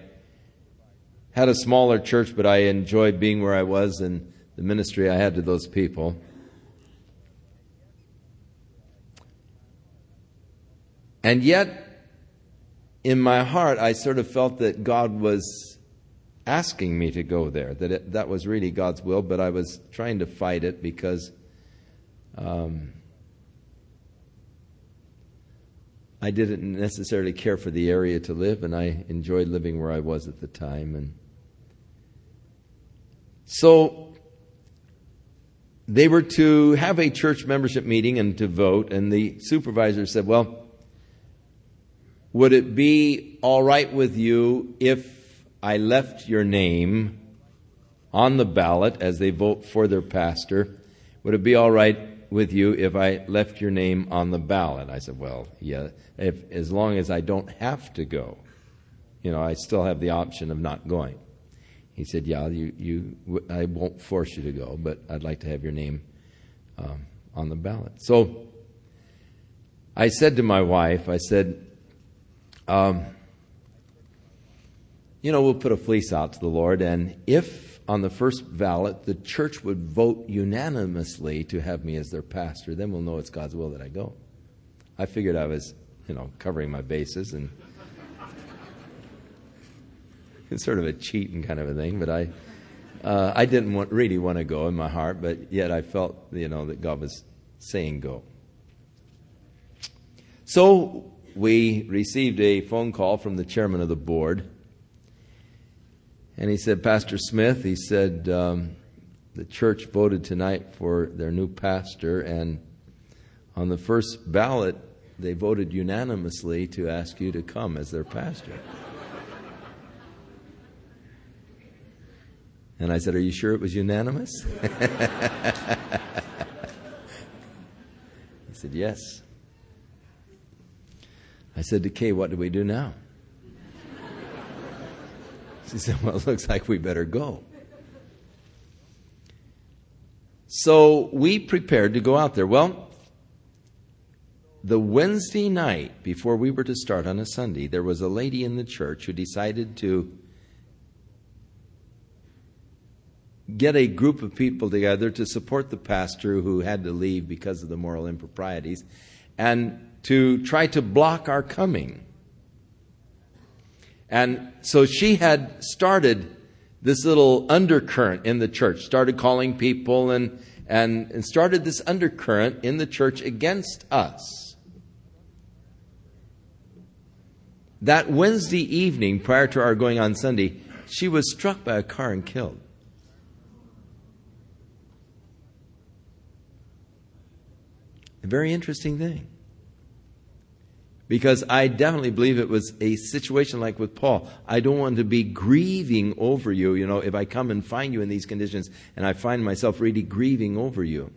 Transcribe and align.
had 1.31 1.49
a 1.49 1.55
smaller 1.55 1.97
church, 1.97 2.35
but 2.35 2.45
I 2.45 2.57
enjoyed 2.63 3.19
being 3.19 3.41
where 3.41 3.55
I 3.55 3.63
was 3.63 3.99
and 3.99 4.33
the 4.55 4.61
ministry 4.61 5.09
I 5.09 5.15
had 5.15 5.35
to 5.35 5.41
those 5.41 5.65
people. 5.67 6.15
And 11.23 11.43
yet, 11.43 11.86
in 13.07 13.21
my 13.21 13.41
heart, 13.41 13.77
I 13.77 13.93
sort 13.93 14.19
of 14.19 14.29
felt 14.29 14.59
that 14.59 14.83
God 14.83 15.21
was 15.21 15.77
asking 16.45 16.99
me 16.99 17.09
to 17.11 17.23
go 17.23 17.49
there, 17.49 17.73
that 17.75 17.89
it, 17.89 18.11
that 18.11 18.27
was 18.27 18.45
really 18.45 18.69
God's 18.69 19.01
will, 19.01 19.21
but 19.21 19.39
I 19.39 19.49
was 19.49 19.79
trying 19.93 20.19
to 20.19 20.25
fight 20.25 20.65
it 20.65 20.83
because 20.83 21.31
um, 22.37 22.91
I 26.21 26.31
didn't 26.31 26.77
necessarily 26.77 27.31
care 27.31 27.55
for 27.55 27.71
the 27.71 27.89
area 27.89 28.19
to 28.19 28.33
live, 28.33 28.65
and 28.65 28.75
I 28.75 29.05
enjoyed 29.07 29.47
living 29.47 29.79
where 29.79 29.93
I 29.93 30.01
was 30.01 30.27
at 30.27 30.41
the 30.41 30.47
time. 30.47 30.93
And 30.93 31.13
so 33.45 34.15
they 35.87 36.09
were 36.09 36.23
to 36.23 36.73
have 36.73 36.99
a 36.99 37.09
church 37.09 37.45
membership 37.45 37.85
meeting 37.85 38.19
and 38.19 38.37
to 38.37 38.49
vote, 38.49 38.91
and 38.91 39.13
the 39.13 39.37
supervisor 39.39 40.05
said, 40.05 40.27
Well, 40.27 40.66
would 42.37 42.53
it 42.53 42.75
be 42.75 43.39
all 43.41 43.63
right 43.63 43.91
with 43.91 44.15
you 44.15 44.75
if 44.79 45.43
I 45.63 45.77
left 45.77 46.29
your 46.29 46.43
name 46.43 47.17
on 48.13 48.37
the 48.37 48.45
ballot 48.45 49.01
as 49.01 49.17
they 49.17 49.31
vote 49.31 49.65
for 49.65 49.87
their 49.87 50.03
pastor? 50.03 50.67
Would 51.23 51.33
it 51.33 51.41
be 51.41 51.55
all 51.55 51.71
right 51.71 51.97
with 52.31 52.53
you 52.53 52.73
if 52.73 52.95
I 52.95 53.25
left 53.27 53.59
your 53.59 53.71
name 53.71 54.09
on 54.11 54.29
the 54.29 54.37
ballot? 54.37 54.87
I 54.91 54.99
said, 54.99 55.17
Well, 55.17 55.47
yeah, 55.59 55.87
if, 56.19 56.51
as 56.51 56.71
long 56.71 56.99
as 56.99 57.09
I 57.09 57.21
don't 57.21 57.49
have 57.53 57.91
to 57.95 58.05
go. 58.05 58.37
You 59.23 59.31
know, 59.31 59.41
I 59.41 59.55
still 59.55 59.83
have 59.83 59.99
the 59.99 60.11
option 60.11 60.51
of 60.51 60.59
not 60.59 60.87
going. 60.87 61.17
He 61.93 62.05
said, 62.05 62.27
Yeah, 62.27 62.49
you, 62.49 62.71
you, 62.77 63.45
I 63.49 63.65
won't 63.65 63.99
force 63.99 64.37
you 64.37 64.43
to 64.43 64.51
go, 64.51 64.77
but 64.79 64.99
I'd 65.09 65.23
like 65.23 65.39
to 65.39 65.47
have 65.49 65.63
your 65.63 65.71
name 65.71 66.03
um, 66.77 67.07
on 67.33 67.49
the 67.49 67.55
ballot. 67.55 67.93
So 67.97 68.45
I 69.95 70.09
said 70.09 70.35
to 70.35 70.43
my 70.43 70.61
wife, 70.61 71.09
I 71.09 71.17
said, 71.17 71.66
um, 72.67 73.05
You 75.21 75.31
know, 75.31 75.41
we'll 75.41 75.55
put 75.55 75.71
a 75.71 75.77
fleece 75.77 76.13
out 76.13 76.33
to 76.33 76.39
the 76.39 76.47
Lord, 76.47 76.81
and 76.81 77.15
if 77.25 77.79
on 77.89 78.01
the 78.01 78.09
first 78.09 78.57
ballot, 78.57 79.03
the 79.03 79.15
church 79.15 79.63
would 79.63 79.89
vote 79.89 80.25
unanimously 80.27 81.43
to 81.45 81.61
have 81.61 81.85
me 81.85 81.95
as 81.95 82.09
their 82.09 82.21
pastor. 82.21 82.75
Then 82.75 82.91
we'll 82.91 83.01
know 83.01 83.17
it's 83.17 83.29
God's 83.29 83.55
will 83.55 83.69
that 83.71 83.81
I 83.81 83.87
go. 83.87 84.13
I 84.97 85.05
figured 85.05 85.35
I 85.35 85.45
was, 85.45 85.73
you 86.07 86.15
know, 86.15 86.29
covering 86.39 86.69
my 86.69 86.81
bases 86.81 87.33
and 87.33 87.49
it's 90.51 90.65
sort 90.65 90.79
of 90.79 90.85
a 90.85 90.93
cheating 90.93 91.43
kind 91.43 91.59
of 91.59 91.69
a 91.69 91.73
thing. 91.73 91.99
But 91.99 92.09
I, 92.09 92.29
uh, 93.03 93.31
I 93.35 93.45
didn't 93.45 93.73
want, 93.73 93.91
really 93.91 94.17
want 94.17 94.37
to 94.37 94.43
go 94.43 94.67
in 94.67 94.73
my 94.73 94.89
heart, 94.89 95.21
but 95.21 95.51
yet 95.51 95.71
I 95.71 95.81
felt, 95.81 96.17
you 96.31 96.49
know, 96.49 96.65
that 96.65 96.81
God 96.81 96.99
was 96.99 97.23
saying 97.59 98.01
go. 98.01 98.23
So 100.45 101.11
we 101.37 101.83
received 101.83 102.39
a 102.39 102.61
phone 102.61 102.91
call 102.91 103.17
from 103.17 103.37
the 103.37 103.45
chairman 103.45 103.81
of 103.81 103.87
the 103.87 103.95
board 103.95 104.49
and 106.37 106.51
he 106.51 106.57
said, 106.57 106.83
Pastor 106.83 107.17
Smith, 107.17 107.63
he 107.63 107.75
said, 107.75 108.29
um, 108.29 108.75
the 109.33 109.43
church 109.43 109.85
voted 109.85 110.23
tonight 110.23 110.75
for 110.75 111.07
their 111.07 111.31
new 111.31 111.47
pastor, 111.47 112.21
and 112.21 112.59
on 113.55 113.69
the 113.69 113.77
first 113.77 114.31
ballot, 114.31 114.75
they 115.17 115.33
voted 115.33 115.73
unanimously 115.73 116.67
to 116.67 116.89
ask 116.89 117.19
you 117.19 117.31
to 117.31 117.41
come 117.41 117.75
as 117.75 117.89
their 117.91 118.03
pastor. 118.03 118.59
And 122.79 122.93
I 122.93 122.99
said, 122.99 123.15
Are 123.15 123.19
you 123.19 123.31
sure 123.31 123.55
it 123.55 123.59
was 123.59 123.73
unanimous? 123.73 124.29
he 124.61 124.69
said, 128.53 128.71
Yes. 128.71 129.23
I 131.57 131.61
said 131.61 131.81
to 131.83 131.89
Kay, 131.89 132.11
What 132.11 132.29
do 132.29 132.37
we 132.37 132.49
do 132.49 132.63
now? 132.63 132.93
She 135.69 135.79
said, 135.79 136.01
Well, 136.03 136.15
it 136.15 136.27
looks 136.27 136.47
like 136.47 136.67
we 136.67 136.77
better 136.77 137.03
go. 137.03 137.43
So 140.45 141.09
we 141.11 141.39
prepared 141.39 141.95
to 141.95 141.99
go 141.99 142.15
out 142.15 142.35
there. 142.35 142.47
Well, 142.47 142.89
the 144.63 144.79
Wednesday 144.79 145.49
night 145.49 146.03
before 146.03 146.37
we 146.37 146.51
were 146.51 146.63
to 146.63 146.75
start 146.75 147.07
on 147.07 147.19
a 147.19 147.25
Sunday, 147.25 147.67
there 147.67 147.83
was 147.83 148.01
a 148.01 148.07
lady 148.07 148.43
in 148.43 148.55
the 148.55 148.63
church 148.63 149.05
who 149.05 149.13
decided 149.13 149.75
to 149.77 150.15
get 153.57 153.75
a 153.75 153.87
group 153.87 154.21
of 154.21 154.35
people 154.35 154.69
together 154.69 155.09
to 155.09 155.25
support 155.25 155.69
the 155.69 155.77
pastor 155.77 156.39
who 156.39 156.59
had 156.59 156.83
to 156.83 156.91
leave 156.91 157.27
because 157.27 157.63
of 157.63 157.69
the 157.69 157.77
moral 157.77 158.05
improprieties 158.05 158.83
and 159.37 159.96
to 160.07 160.41
try 160.43 160.67
to 160.67 160.81
block 160.81 161.27
our 161.27 161.43
coming. 161.43 162.05
And 164.09 164.53
so 164.61 164.85
she 164.85 165.15
had 165.15 165.61
started 165.61 166.33
this 166.81 167.03
little 167.03 167.45
undercurrent 167.49 168.25
in 168.25 168.39
the 168.39 168.47
church, 168.47 168.83
started 168.83 169.17
calling 169.17 169.57
people 169.57 170.11
and, 170.11 170.41
and, 170.65 171.11
and 171.11 171.25
started 171.25 171.65
this 171.65 171.81
undercurrent 171.85 172.63
in 172.63 172.77
the 172.77 172.85
church 172.85 173.21
against 173.21 173.83
us. 173.91 174.55
That 177.81 178.09
Wednesday 178.09 178.63
evening, 178.73 179.19
prior 179.19 179.47
to 179.47 179.61
our 179.61 179.75
going 179.75 179.99
on 179.99 180.15
Sunday, 180.15 180.61
she 180.87 181.09
was 181.09 181.29
struck 181.33 181.65
by 181.65 181.77
a 181.77 181.83
car 181.83 182.13
and 182.13 182.25
killed. 182.25 182.61
A 188.23 188.27
very 188.27 188.53
interesting 188.53 188.97
thing. 188.97 189.27
Because 191.07 191.43
I 191.49 191.67
definitely 191.67 192.11
believe 192.11 192.37
it 192.37 192.49
was 192.49 192.73
a 192.81 192.97
situation 192.97 193.59
like 193.61 193.79
with 193.79 193.95
Paul. 193.95 194.29
I 194.45 194.59
don't 194.59 194.77
want 194.77 194.97
to 194.97 195.05
be 195.05 195.23
grieving 195.23 196.13
over 196.17 196.51
you, 196.51 196.73
you 196.73 196.85
know, 196.85 196.99
if 196.99 197.15
I 197.15 197.23
come 197.23 197.49
and 197.49 197.65
find 197.65 197.93
you 197.93 198.01
in 198.01 198.09
these 198.09 198.25
conditions 198.25 198.69
and 198.95 199.05
I 199.05 199.13
find 199.13 199.43
myself 199.43 199.79
really 199.79 200.01
grieving 200.01 200.57
over 200.57 200.83
you. 200.83 201.11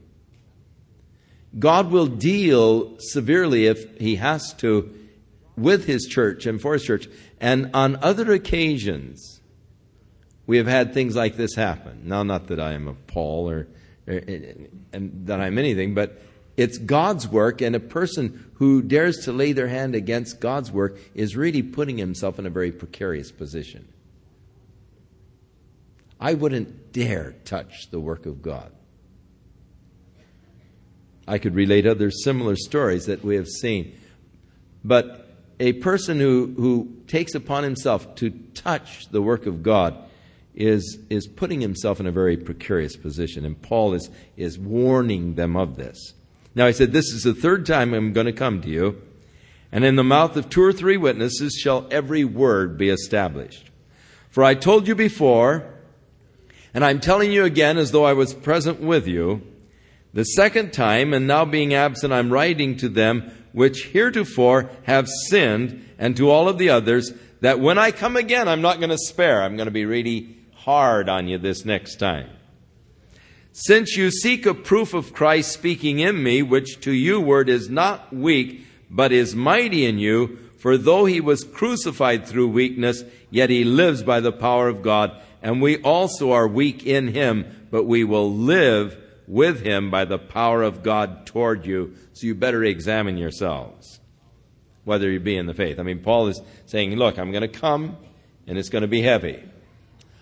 God 1.59 1.91
will 1.91 2.07
deal 2.07 2.97
severely 3.01 3.67
if 3.67 3.99
he 3.99 4.17
has 4.17 4.55
to 4.55 4.95
with 5.57 5.87
his 5.87 6.07
church 6.07 6.47
and 6.47 6.61
for 6.61 6.75
his 6.75 6.85
church. 6.85 7.09
And 7.41 7.71
on 7.75 7.97
other 7.97 8.33
occasions, 8.33 9.41
we 10.47 10.57
have 10.59 10.67
had 10.67 10.95
things 10.95 11.17
like 11.17 11.37
this 11.37 11.55
happen. 11.55 12.03
Now, 12.05 12.23
not 12.23 12.47
that 12.49 12.61
I 12.61 12.73
am 12.73 12.89
a 12.89 12.95
Paul 12.95 13.51
or, 13.51 13.69
or 14.07 14.15
and 14.93 15.27
that 15.27 15.41
I'm 15.41 15.59
anything, 15.59 15.95
but 15.95 16.21
it's 16.61 16.77
God's 16.77 17.27
work, 17.27 17.62
and 17.62 17.74
a 17.74 17.81
person 17.81 18.51
who 18.57 18.82
dares 18.82 19.24
to 19.24 19.32
lay 19.32 19.53
their 19.53 19.69
hand 19.69 19.95
against 19.95 20.41
God's 20.41 20.70
work 20.70 20.99
is 21.15 21.35
really 21.35 21.62
putting 21.62 21.97
himself 21.97 22.39
in 22.39 22.45
a 22.45 22.51
very 22.51 22.70
precarious 22.70 23.32
position. 23.32 23.89
I 26.20 26.35
wouldn't 26.35 26.93
dare 26.93 27.32
touch 27.47 27.91
the 27.91 27.99
work 27.99 28.27
of 28.27 28.43
God. 28.43 28.73
I 31.27 31.39
could 31.39 31.55
relate 31.55 31.87
other 31.87 32.11
similar 32.11 32.57
stories 32.57 33.07
that 33.07 33.24
we 33.24 33.37
have 33.37 33.49
seen. 33.49 33.99
But 34.85 35.31
a 35.59 35.73
person 35.73 36.20
who, 36.20 36.53
who 36.59 36.95
takes 37.07 37.35
upon 37.35 37.65
himself 37.65 38.16
to 38.16 38.28
touch 38.53 39.09
the 39.09 39.23
work 39.23 39.47
of 39.47 39.62
God 39.62 39.97
is, 40.55 40.99
is 41.09 41.27
putting 41.27 41.62
himself 41.62 42.01
in 42.01 42.07
a 42.07 42.12
very 42.12 42.37
precarious 42.37 42.97
position. 42.97 43.47
And 43.47 43.62
Paul 43.62 43.95
is, 43.95 44.11
is 44.37 44.59
warning 44.59 45.37
them 45.37 45.57
of 45.57 45.77
this. 45.77 46.12
Now, 46.55 46.66
he 46.66 46.72
said, 46.72 46.93
This 46.93 47.12
is 47.12 47.22
the 47.22 47.35
third 47.35 47.66
time 47.66 47.94
I'm 47.94 48.12
going 48.12 48.27
to 48.27 48.32
come 48.32 48.60
to 48.62 48.68
you, 48.68 49.01
and 49.70 49.85
in 49.85 49.97
the 49.97 50.05
mouth 50.05 50.36
of 50.36 50.48
two 50.48 50.62
or 50.62 50.72
three 50.72 50.97
witnesses 50.97 51.55
shall 51.55 51.86
every 51.90 52.24
word 52.24 52.77
be 52.77 52.89
established. 52.89 53.70
For 54.31 54.44
I 54.44 54.55
told 54.55 54.89
you 54.89 54.94
before, 54.94 55.74
and 56.74 56.85
I'm 56.85 57.01
telling 57.01 57.32
you 57.32 57.44
again 57.44 57.78
as 57.78 57.93
though 57.93 58.05
I 58.05 58.12
was 58.12 58.35
present 58.35 58.81
with 58.81 59.06
you, 59.06 59.43
the 60.12 60.24
second 60.24 60.72
time, 60.72 61.12
and 61.12 61.27
now 61.27 61.44
being 61.44 61.72
absent, 61.72 62.12
I'm 62.12 62.32
writing 62.32 62.77
to 62.78 62.89
them 62.89 63.31
which 63.52 63.86
heretofore 63.86 64.70
have 64.85 65.09
sinned, 65.28 65.89
and 65.98 66.16
to 66.16 66.31
all 66.31 66.48
of 66.48 66.59
the 66.59 66.70
others, 66.70 67.12
that 67.40 67.60
when 67.60 67.78
I 67.78 67.90
come 67.90 68.16
again, 68.16 68.48
I'm 68.48 68.60
not 68.60 68.78
going 68.78 68.90
to 68.90 68.98
spare. 68.98 69.43
I'm 69.43 69.56
going 69.56 69.66
to 69.66 69.72
be 69.72 69.86
really 69.86 70.36
hard 70.55 71.09
on 71.09 71.27
you 71.27 71.39
this 71.39 71.64
next 71.64 71.97
time. 71.97 72.28
Since 73.62 73.95
you 73.95 74.11
seek 74.11 74.47
a 74.47 74.55
proof 74.55 74.95
of 74.95 75.12
Christ 75.12 75.53
speaking 75.53 75.99
in 75.99 76.23
me, 76.23 76.41
which 76.41 76.81
to 76.81 76.93
you 76.93 77.20
word 77.20 77.51
is 77.51 77.69
not 77.69 78.11
weak, 78.11 78.66
but 78.89 79.12
is 79.12 79.37
mighty 79.37 79.85
in 79.85 79.99
you, 79.99 80.39
for 80.59 80.78
though 80.78 81.05
he 81.05 81.20
was 81.20 81.45
crucified 81.45 82.27
through 82.27 82.49
weakness, 82.49 83.05
yet 83.28 83.51
he 83.51 83.65
lives 83.65 84.03
by 84.03 84.20
the 84.20 84.32
power 84.32 84.66
of 84.69 84.81
God, 84.81 85.12
and 85.43 85.61
we 85.61 85.77
also 85.82 86.32
are 86.32 86.49
weak 86.49 86.87
in 86.87 87.09
him, 87.09 87.66
but 87.70 87.85
we 87.85 88.03
will 88.03 88.32
live 88.32 88.97
with 89.27 89.61
him 89.61 89.91
by 89.91 90.07
the 90.07 90.19
power 90.19 90.62
of 90.62 90.82
God 90.82 91.27
toward 91.27 91.66
you. 91.66 91.95
So 92.15 92.28
you 92.28 92.35
better 92.35 92.65
examine 92.65 93.19
yourselves 93.19 94.01
whether 94.85 95.11
you 95.11 95.20
be 95.20 95.37
in 95.37 95.45
the 95.45 95.53
faith. 95.53 95.78
I 95.78 95.82
mean, 95.82 95.99
Paul 96.01 96.28
is 96.28 96.41
saying, 96.65 96.97
look, 96.97 97.19
I'm 97.19 97.31
going 97.31 97.43
to 97.43 97.49
come 97.49 97.99
and 98.47 98.57
it's 98.57 98.70
going 98.70 98.82
to 98.82 98.89
be 98.89 99.03
heavy. 99.03 99.45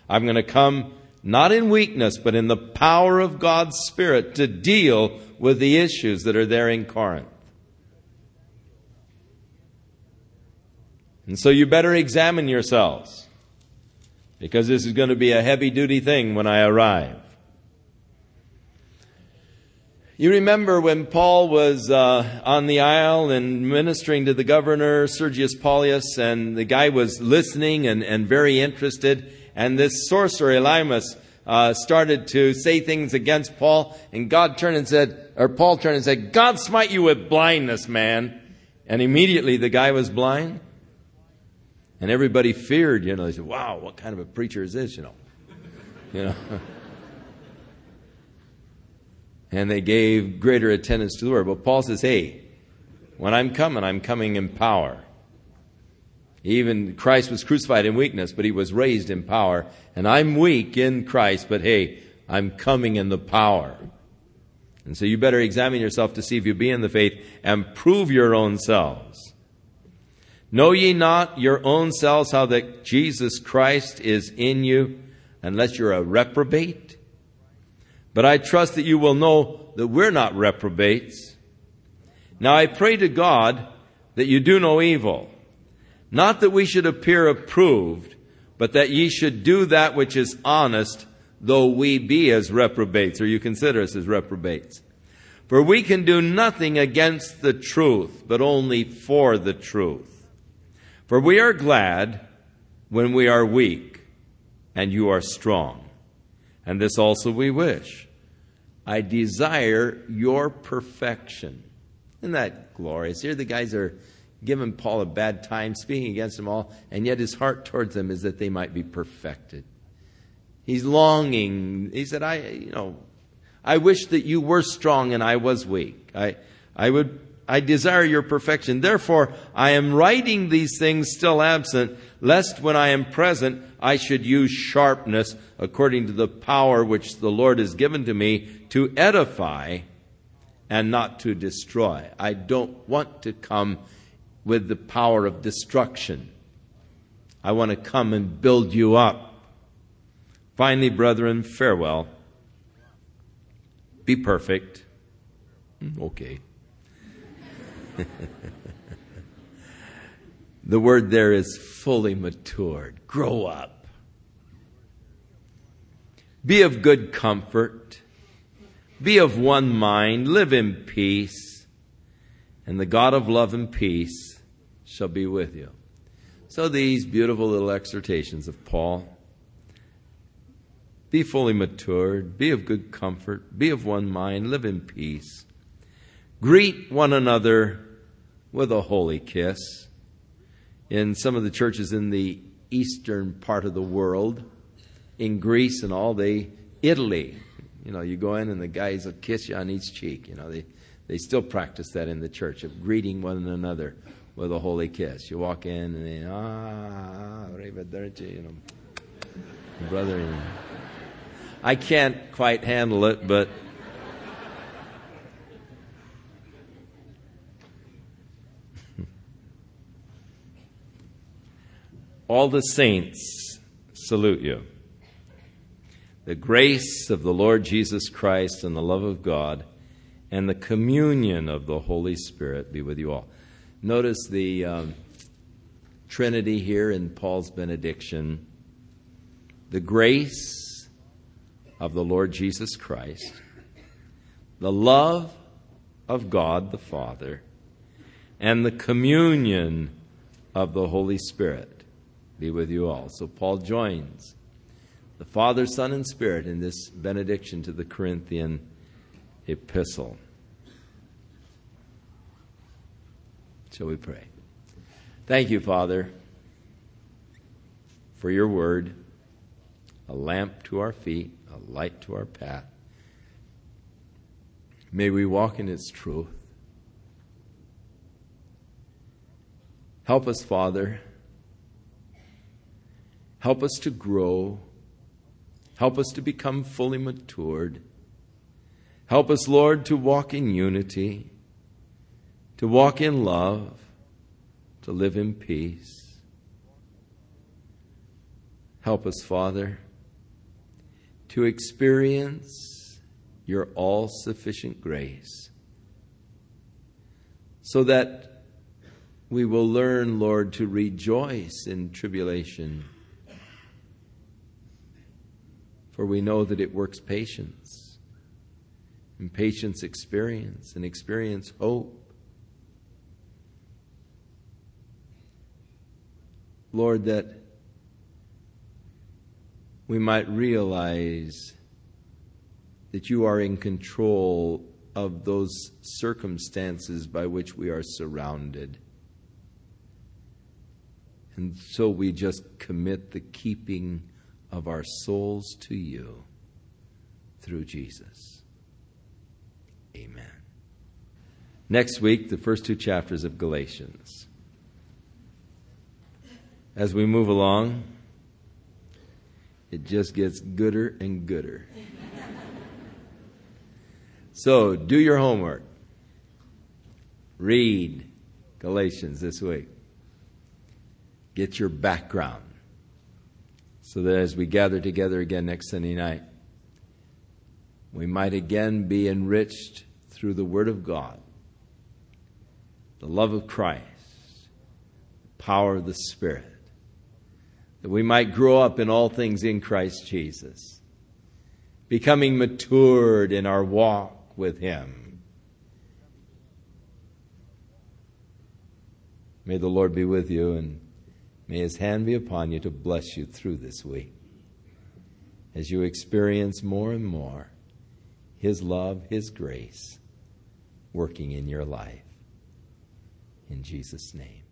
I'm 0.09 0.25
going 0.25 0.35
to 0.35 0.43
come 0.43 0.93
not 1.29 1.53
in 1.53 1.69
weakness, 1.69 2.17
but 2.17 2.35
in 2.35 2.49
the 2.49 2.57
power 2.57 3.21
of 3.21 3.39
God's 3.39 3.77
Spirit 3.81 4.35
to 4.37 4.47
deal 4.47 5.21
with 5.39 5.59
the 5.59 5.77
issues 5.77 6.23
that 6.23 6.35
are 6.35 6.47
there 6.47 6.71
in 6.71 6.87
Corinth. 6.87 7.29
And 11.27 11.39
so 11.39 11.51
you 11.51 11.67
better 11.67 11.95
examine 11.95 12.49
yourselves 12.49 13.27
because 14.39 14.69
this 14.69 14.87
is 14.87 14.95
going 14.95 15.11
to 15.11 15.17
be 15.17 15.33
a 15.33 15.43
heavy 15.43 15.69
duty 15.69 16.01
thing 16.01 16.35
when 16.35 16.47
I 16.47 16.63
arrive. 16.63 17.21
You 20.17 20.31
remember 20.31 20.81
when 20.81 21.05
Paul 21.05 21.51
was 21.51 21.91
uh, 21.91 22.41
on 22.43 22.67
the 22.67 22.81
isle 22.81 23.31
and 23.31 23.69
ministering 23.69 24.25
to 24.25 24.33
the 24.33 24.45
governor, 24.45 25.07
Sergius 25.07 25.55
Paulus, 25.55 26.17
and 26.17 26.57
the 26.57 26.65
guy 26.65 26.89
was 26.89 27.21
listening 27.21 27.87
and, 27.87 28.03
and 28.03 28.27
very 28.27 28.61
interested. 28.61 29.35
And 29.59 29.77
this 29.77 30.09
sorcerer, 30.09 30.53
Elymas, 30.53 31.17
uh, 31.45 31.75
started 31.75 32.29
to 32.29 32.55
say 32.55 32.79
things 32.79 33.13
against 33.13 33.59
Paul, 33.59 33.99
and 34.13 34.31
God 34.31 34.57
turned 34.57 34.77
and 34.77 34.87
said, 34.87 35.33
or 35.35 35.49
Paul 35.49 35.79
turned 35.79 35.97
and 35.97 36.05
said, 36.05 36.33
God 36.33 36.61
smite 36.61 36.93
you 36.93 37.03
with 37.03 37.29
blindness, 37.29 37.89
man. 37.89 38.41
And 38.87 39.03
immediately 39.03 39.57
the 39.57 39.69
guy 39.69 39.91
was 39.91 40.11
blind. 40.11 40.61
And 42.01 42.09
everybody 42.09 42.53
feared, 42.53 43.05
you 43.05 43.17
know, 43.17 43.27
they 43.27 43.33
said, 43.33 43.47
wow, 43.47 43.79
what 43.79 43.97
kind 43.97 44.13
of 44.13 44.21
a 44.21 44.25
preacher 44.25 44.63
is 44.63 44.75
this, 44.75 44.97
you 44.97 45.03
know? 45.03 45.15
You 46.13 46.25
know? 46.27 46.35
and 49.51 49.69
they 49.69 49.81
gave 49.81 50.39
greater 50.39 50.71
attendance 50.71 51.17
to 51.17 51.25
the 51.25 51.33
word. 51.33 51.49
But 51.49 51.65
Paul 51.65 51.83
says, 51.83 52.01
hey, 52.01 52.45
when 53.17 53.35
I'm 53.35 53.53
coming, 53.53 53.83
I'm 53.83 54.01
coming 54.01 54.37
in 54.37 54.51
power. 54.51 55.03
Even 56.49 56.95
Christ 56.95 57.31
was 57.31 57.45
crucified 57.45 57.85
in 57.85 57.95
weakness, 57.95 58.33
but 58.33 58.47
he 58.47 58.51
was 58.51 58.73
raised 58.73 59.11
in 59.11 59.23
power. 59.23 59.67
And 59.95 60.09
I'm 60.09 60.35
weak 60.35 60.79
in 60.79 61.05
Christ, 61.05 61.47
but 61.47 61.61
hey, 61.61 62.03
I'm 62.27 62.53
coming 62.53 62.97
in 62.97 63.11
the 63.11 63.19
power. 63.19 63.77
And 64.87 64.97
so 64.97 65.05
you 65.05 65.19
better 65.19 65.41
examine 65.41 65.83
yourself 65.83 66.15
to 66.15 66.23
see 66.23 66.39
if 66.39 66.47
you 66.47 66.55
be 66.55 66.71
in 66.71 66.81
the 66.81 66.89
faith 66.89 67.13
and 67.45 67.75
prove 67.75 68.11
your 68.11 68.35
own 68.35 68.57
selves. 68.57 69.35
Know 70.51 70.73
ye 70.73 70.95
not 70.95 71.39
your 71.39 71.61
own 71.67 71.93
selves 71.93 72.33
how 72.33 72.47
that 72.47 72.83
Jesus 72.83 73.39
Christ 73.39 74.01
is 74.01 74.33
in 74.35 74.65
you, 74.65 75.03
unless 75.43 75.79
you're 75.79 75.93
a 75.93 76.03
reprobate? 76.03 76.97
But 78.15 78.25
I 78.25 78.39
trust 78.39 78.75
that 78.77 78.87
you 78.87 78.99
will 78.99 79.15
know 79.15 79.75
that 79.77 79.89
we're 79.89 80.11
not 80.11 80.35
reprobates. 80.35 81.37
Now 82.41 82.55
I 82.55 82.65
pray 82.65 82.97
to 82.97 83.11
God 83.11 83.69
that 84.15 84.29
you 84.29 84.41
do 84.41 84.59
no 84.59 84.81
evil 84.81 85.29
not 86.11 86.41
that 86.41 86.51
we 86.51 86.65
should 86.65 86.87
appear 86.87 87.29
approved, 87.29 88.15
but 88.57 88.73
that 88.73 88.91
ye 88.91 89.09
should 89.09 89.43
do 89.43 89.67
that 89.67 89.95
which 89.95 90.17
is 90.17 90.37
honest, 90.45 91.07
though 91.41 91.67
we 91.67 91.99
be 91.99 92.31
as 92.31 92.51
reprobates, 92.51 93.21
or 93.21 93.27
you 93.27 93.39
consider 93.39 93.83
us 93.83 93.95
as 93.95 94.07
reprobates. 94.07 94.83
For 95.47 95.63
we 95.63 95.83
can 95.83 96.05
do 96.05 96.21
nothing 96.21 96.79
against 96.79 97.41
the 97.41 97.55
truth, 97.55 98.25
but 98.27 98.41
only 98.41 98.85
for 98.85 99.39
the 99.39 99.55
truth. 99.55 100.27
For 101.07 101.21
we 101.21 101.41
are 101.41 101.55
glad 101.55 102.21
when 102.91 103.13
we 103.13 103.29
are 103.29 103.47
weak, 103.47 104.01
and 104.75 104.93
you 104.93 105.09
are 105.09 105.23
strong. 105.23 105.89
And 106.67 106.81
this 106.81 106.99
also 106.99 107.31
we 107.31 107.51
wish. 107.51 108.07
I 108.87 109.01
desire 109.01 110.03
your 110.09 110.51
perfection. 110.51 111.65
Isn't 112.21 112.33
that 112.33 112.75
glorious? 112.75 113.23
Here 113.23 113.35
the 113.35 113.45
guys 113.45 113.75
are 113.75 113.99
giving 114.45 114.73
Paul 114.73 115.01
a 115.01 115.07
bad 115.07 115.43
time, 115.43 115.75
speaking 115.75 116.13
against 116.13 116.37
them 116.37 116.49
all, 116.49 116.73
and 116.91 117.07
yet 117.07 117.19
his 117.19 117.35
heart 117.35 117.65
towards 117.65 117.95
them 117.95 118.11
is 118.11 118.23
that 118.23 118.39
they 118.39 118.49
might 118.49 118.73
be 118.73 118.83
perfected. 118.83 119.65
He's 120.65 120.85
longing. 120.85 121.91
He 121.93 122.05
said, 122.05 122.23
I, 122.23 122.37
you 122.37 122.71
know, 122.71 122.97
I 123.65 123.79
wish 123.79 124.07
that 124.07 124.25
you 124.25 124.41
were 124.41 124.63
strong 124.63 125.13
and 125.15 125.23
I 125.23 125.37
was 125.37 125.67
weak. 125.67 126.11
I, 126.15 126.37
I 126.77 126.91
would, 126.91 127.19
I 127.49 127.61
desire 127.61 128.05
your 128.05 128.23
perfection. 128.23 128.81
Therefore, 128.81 129.33
I 129.55 129.71
am 129.71 129.95
writing 129.95 130.49
these 130.49 130.79
things 130.79 131.09
still 131.17 131.43
absent, 131.43 131.99
lest 132.21 132.61
when 132.61 132.77
I 132.77 132.89
am 132.89 133.07
present, 133.07 133.63
I 133.81 133.97
should 133.97 134.27
use 134.27 134.51
sharpness 134.51 135.35
according 135.59 136.07
to 136.07 136.13
the 136.13 136.29
power 136.29 136.85
which 136.85 137.17
the 137.17 137.31
Lord 137.31 137.59
has 137.59 137.75
given 137.75 138.05
to 138.05 138.15
me 138.15 138.49
to 138.69 138.93
edify 138.97 139.79
and 140.71 140.91
not 140.91 141.21
to 141.21 141.35
destroy. 141.35 142.11
I 142.19 142.35
don't 142.35 142.89
want 142.89 143.23
to 143.23 143.33
come 143.33 143.79
with 144.49 144.67
the 144.67 144.77
power 144.77 145.27
of 145.27 145.43
destruction. 145.43 146.31
I 147.45 147.53
want 147.53 147.71
to 147.71 147.77
come 147.77 148.15
and 148.15 148.41
build 148.41 148.73
you 148.73 148.97
up. 148.97 149.35
Finally, 150.57 150.89
brethren, 150.89 151.43
farewell. 151.43 152.09
Be 154.07 154.17
perfect. 154.17 154.87
Hmm, 155.81 156.03
okay. 156.03 156.41
the 160.65 160.81
word 160.81 161.11
there 161.11 161.35
is 161.35 161.59
fully 161.59 162.15
matured. 162.15 163.07
Grow 163.07 163.45
up. 163.45 163.87
Be 166.45 166.63
of 166.63 166.81
good 166.81 167.13
comfort. 167.13 168.01
Be 169.01 169.19
of 169.19 169.39
one 169.39 169.69
mind. 169.69 170.27
Live 170.27 170.55
in 170.55 170.75
peace. 170.75 171.67
And 172.67 172.81
the 172.81 172.87
God 172.87 173.13
of 173.13 173.29
love 173.29 173.53
and 173.53 173.71
peace 173.71 174.38
shall 174.89 175.09
be 175.09 175.27
with 175.27 175.55
you. 175.55 175.71
So 176.49 176.69
these 176.69 177.05
beautiful 177.05 177.49
little 177.49 177.71
exhortations 177.71 178.49
of 178.49 178.65
Paul 178.65 179.19
be 181.11 181.23
fully 181.23 181.53
matured, 181.53 182.37
be 182.37 182.51
of 182.51 182.65
good 182.65 182.91
comfort, 182.91 183.59
be 183.59 183.71
of 183.71 183.85
one 183.85 184.11
mind, 184.11 184.51
live 184.51 184.65
in 184.65 184.81
peace. 184.81 185.45
Greet 186.41 186.93
one 186.93 187.13
another 187.13 187.81
with 188.53 188.71
a 188.71 188.83
holy 188.83 189.19
kiss. 189.19 189.59
In 190.91 191.15
some 191.15 191.35
of 191.35 191.43
the 191.45 191.51
churches 191.51 191.93
in 191.93 192.11
the 192.11 192.41
eastern 192.71 193.35
part 193.35 193.65
of 193.65 193.75
the 193.75 193.83
world, 193.83 194.43
in 195.19 195.41
Greece 195.41 195.83
and 195.83 195.93
all, 195.93 196.15
the 196.15 196.49
Italy, 196.83 197.39
you 197.85 197.93
know, 197.93 198.01
you 198.03 198.17
go 198.17 198.37
in 198.37 198.49
and 198.49 198.61
the 198.61 198.69
guys 198.69 199.05
will 199.05 199.13
kiss 199.13 199.49
you 199.49 199.57
on 199.57 199.71
each 199.71 199.95
cheek. 199.95 200.29
You 200.29 200.35
know, 200.35 200.51
they 200.51 200.65
they 201.09 201.17
still 201.17 201.43
practice 201.43 201.91
that 201.95 202.07
in 202.07 202.21
the 202.21 202.29
church 202.29 202.63
of 202.65 202.83
greeting 202.83 203.23
one 203.23 203.49
another 203.49 203.97
with 204.39 204.51
a 204.53 204.59
holy 204.61 204.89
kiss. 204.89 205.31
You 205.33 205.39
walk 205.39 205.67
in 205.67 205.97
and 205.97 206.07
they 206.07 206.25
ah, 206.25 207.47
you 207.59 208.43
know, 208.43 208.55
brother. 209.89 210.17
You 210.17 210.27
know. 210.27 210.43
I 211.65 211.75
can't 211.75 212.31
quite 212.31 212.63
handle 212.63 213.05
it, 213.07 213.27
but. 213.27 213.49
All 222.29 222.47
the 222.49 222.61
saints 222.61 223.59
salute 223.93 224.41
you. 224.41 224.63
The 226.27 226.37
grace 226.37 227.11
of 227.11 227.25
the 227.25 227.35
Lord 227.35 227.65
Jesus 227.65 228.09
Christ 228.09 228.63
and 228.63 228.77
the 228.77 228.83
love 228.83 229.03
of 229.03 229.25
God 229.25 229.65
and 230.31 230.49
the 230.49 230.55
communion 230.55 231.49
of 231.49 231.67
the 231.67 231.81
Holy 231.81 232.15
Spirit 232.15 232.73
be 232.73 232.83
with 232.83 232.99
you 232.99 233.11
all. 233.11 233.27
Notice 233.83 234.27
the 234.29 234.65
um, 234.65 234.95
Trinity 236.09 236.59
here 236.59 236.91
in 236.91 237.11
Paul's 237.11 237.51
benediction. 237.51 238.47
The 239.71 239.79
grace 239.79 240.89
of 241.79 241.95
the 241.95 242.03
Lord 242.03 242.33
Jesus 242.33 242.75
Christ, 242.75 243.33
the 244.59 244.73
love 244.73 245.33
of 246.09 246.29
God 246.29 246.73
the 246.73 246.79
Father, 246.79 247.43
and 248.41 248.67
the 248.67 248.73
communion 248.73 249.91
of 250.57 250.73
the 250.73 250.89
Holy 250.89 251.19
Spirit 251.19 251.85
be 252.41 252.51
with 252.51 252.71
you 252.71 252.89
all. 252.89 253.09
So 253.09 253.29
Paul 253.29 253.59
joins 253.59 254.35
the 255.19 255.25
Father, 255.25 255.67
Son, 255.67 255.93
and 255.93 256.07
Spirit 256.07 256.47
in 256.47 256.59
this 256.59 256.89
benediction 256.91 257.63
to 257.63 257.73
the 257.73 257.85
Corinthian 257.85 258.67
epistle. 259.47 260.17
Shall 263.79 263.87
we 263.87 263.97
pray? 263.97 264.25
Thank 265.27 265.51
you, 265.51 265.61
Father, 265.61 266.11
for 268.17 268.29
your 268.29 268.49
word, 268.49 268.93
a 270.09 270.15
lamp 270.15 270.65
to 270.65 270.81
our 270.81 270.91
feet, 270.91 271.31
a 271.55 271.71
light 271.71 272.01
to 272.01 272.17
our 272.17 272.27
path. 272.27 272.65
May 274.91 275.11
we 275.11 275.25
walk 275.25 275.61
in 275.61 275.69
its 275.69 275.91
truth. 275.91 276.27
Help 280.03 280.27
us, 280.27 280.43
Father 280.43 281.01
Help 283.41 283.63
us 283.63 283.79
to 283.83 283.91
grow. 283.91 284.59
Help 285.77 285.97
us 285.97 286.09
to 286.15 286.21
become 286.21 286.65
fully 286.65 286.99
matured. 286.99 287.81
Help 289.07 289.31
us, 289.31 289.47
Lord, 289.47 289.87
to 289.87 289.97
walk 289.97 290.35
in 290.35 290.53
unity, 290.53 291.31
to 292.59 292.69
walk 292.69 293.01
in 293.01 293.25
love, 293.25 293.79
to 294.83 294.93
live 294.93 295.17
in 295.17 295.35
peace. 295.35 296.19
Help 298.81 299.07
us, 299.07 299.23
Father, 299.23 299.79
to 301.29 301.45
experience 301.45 303.01
your 303.47 303.69
all 303.75 304.09
sufficient 304.09 304.81
grace 304.81 305.51
so 307.63 307.85
that 307.85 308.43
we 309.31 309.45
will 309.45 309.67
learn, 309.67 310.19
Lord, 310.19 310.53
to 310.55 310.67
rejoice 310.67 311.67
in 311.67 311.91
tribulation 311.91 312.85
for 315.99 316.07
we 316.07 316.21
know 316.21 316.45
that 316.45 316.61
it 316.61 316.73
works 316.73 317.01
patience, 317.01 317.99
and 319.19 319.33
patience 319.33 319.83
experience, 319.83 320.77
and 320.77 320.85
experience 320.85 321.53
hope. 321.59 322.08
Lord, 326.73 327.05
that 327.07 327.27
we 329.87 329.99
might 329.99 330.29
realize 330.29 331.55
that 332.93 333.09
you 333.09 333.25
are 333.25 333.41
in 333.41 333.57
control 333.57 334.65
of 334.95 335.25
those 335.25 335.73
circumstances 335.81 337.07
by 337.07 337.27
which 337.27 337.57
we 337.57 337.71
are 337.71 337.83
surrounded. 337.83 338.79
And 341.37 341.57
so 341.57 341.89
we 341.89 342.13
just 342.13 342.43
commit 342.59 343.13
the 343.13 343.21
keeping 343.21 344.03
of 344.51 344.67
our 344.67 344.83
souls 344.85 345.57
to 345.69 345.75
you 345.75 346.25
through 347.41 347.65
Jesus. 347.65 348.43
Amen. 349.97 350.31
Next 351.69 352.01
week, 352.01 352.29
the 352.29 352.39
first 352.39 352.65
two 352.65 352.77
chapters 352.77 353.25
of 353.25 353.39
Galatians. 353.39 354.28
As 356.79 356.95
we 356.95 357.07
move 357.07 357.27
along, 357.27 357.83
it 359.73 359.83
just 359.83 360.15
gets 360.15 360.39
gooder 360.39 360.97
and 361.01 361.27
gooder. 361.27 361.67
so, 364.33 364.77
do 364.77 364.97
your 364.97 365.19
homework. 365.19 365.65
Read 367.37 368.09
Galatians 368.61 369.21
this 369.21 369.43
week. 369.43 369.67
Get 371.35 371.59
your 371.59 371.69
background 371.69 372.45
so 373.81 374.03
that 374.03 374.17
as 374.17 374.37
we 374.37 374.47
gather 374.47 374.79
together 374.81 375.19
again 375.19 375.47
next 375.47 375.71
Sunday 375.71 375.97
night, 375.97 376.23
we 377.93 378.07
might 378.07 378.35
again 378.35 378.87
be 378.87 379.09
enriched 379.09 379.83
through 380.11 380.35
the 380.35 380.45
Word 380.45 380.69
of 380.69 380.85
God, 380.85 381.19
the 383.01 383.07
love 383.07 383.33
of 383.33 383.49
Christ, 383.49 383.83
the 385.23 385.43
power 385.43 385.75
of 385.75 385.85
the 385.85 385.95
Spirit, 385.95 386.45
that 387.83 387.91
we 387.91 388.03
might 388.03 388.35
grow 388.35 388.61
up 388.61 388.79
in 388.79 388.91
all 388.91 389.09
things 389.09 389.45
in 389.45 389.61
Christ 389.61 390.07
Jesus, 390.07 390.81
becoming 391.89 392.37
matured 392.37 393.33
in 393.33 393.47
our 393.47 393.65
walk 393.65 394.37
with 394.37 394.59
Him. 394.59 395.21
May 399.45 399.59
the 399.59 399.69
Lord 399.69 399.95
be 399.95 400.05
with 400.05 400.31
you 400.31 400.55
and 400.55 400.81
May 401.49 401.61
His 401.61 401.79
hand 401.79 402.05
be 402.05 402.13
upon 402.13 402.53
you 402.53 402.61
to 402.61 402.71
bless 402.71 403.17
you 403.17 403.25
through 403.25 403.57
this 403.57 403.85
week 403.85 404.13
as 405.55 405.71
you 405.71 405.81
experience 405.83 406.63
more 406.63 406.93
and 406.93 407.07
more 407.07 407.51
His 408.37 408.63
love, 408.63 409.07
His 409.09 409.31
grace 409.31 409.99
working 410.93 411.33
in 411.33 411.49
your 411.49 411.65
life. 411.65 412.05
In 413.49 413.63
Jesus' 413.63 414.13
name. 414.15 414.48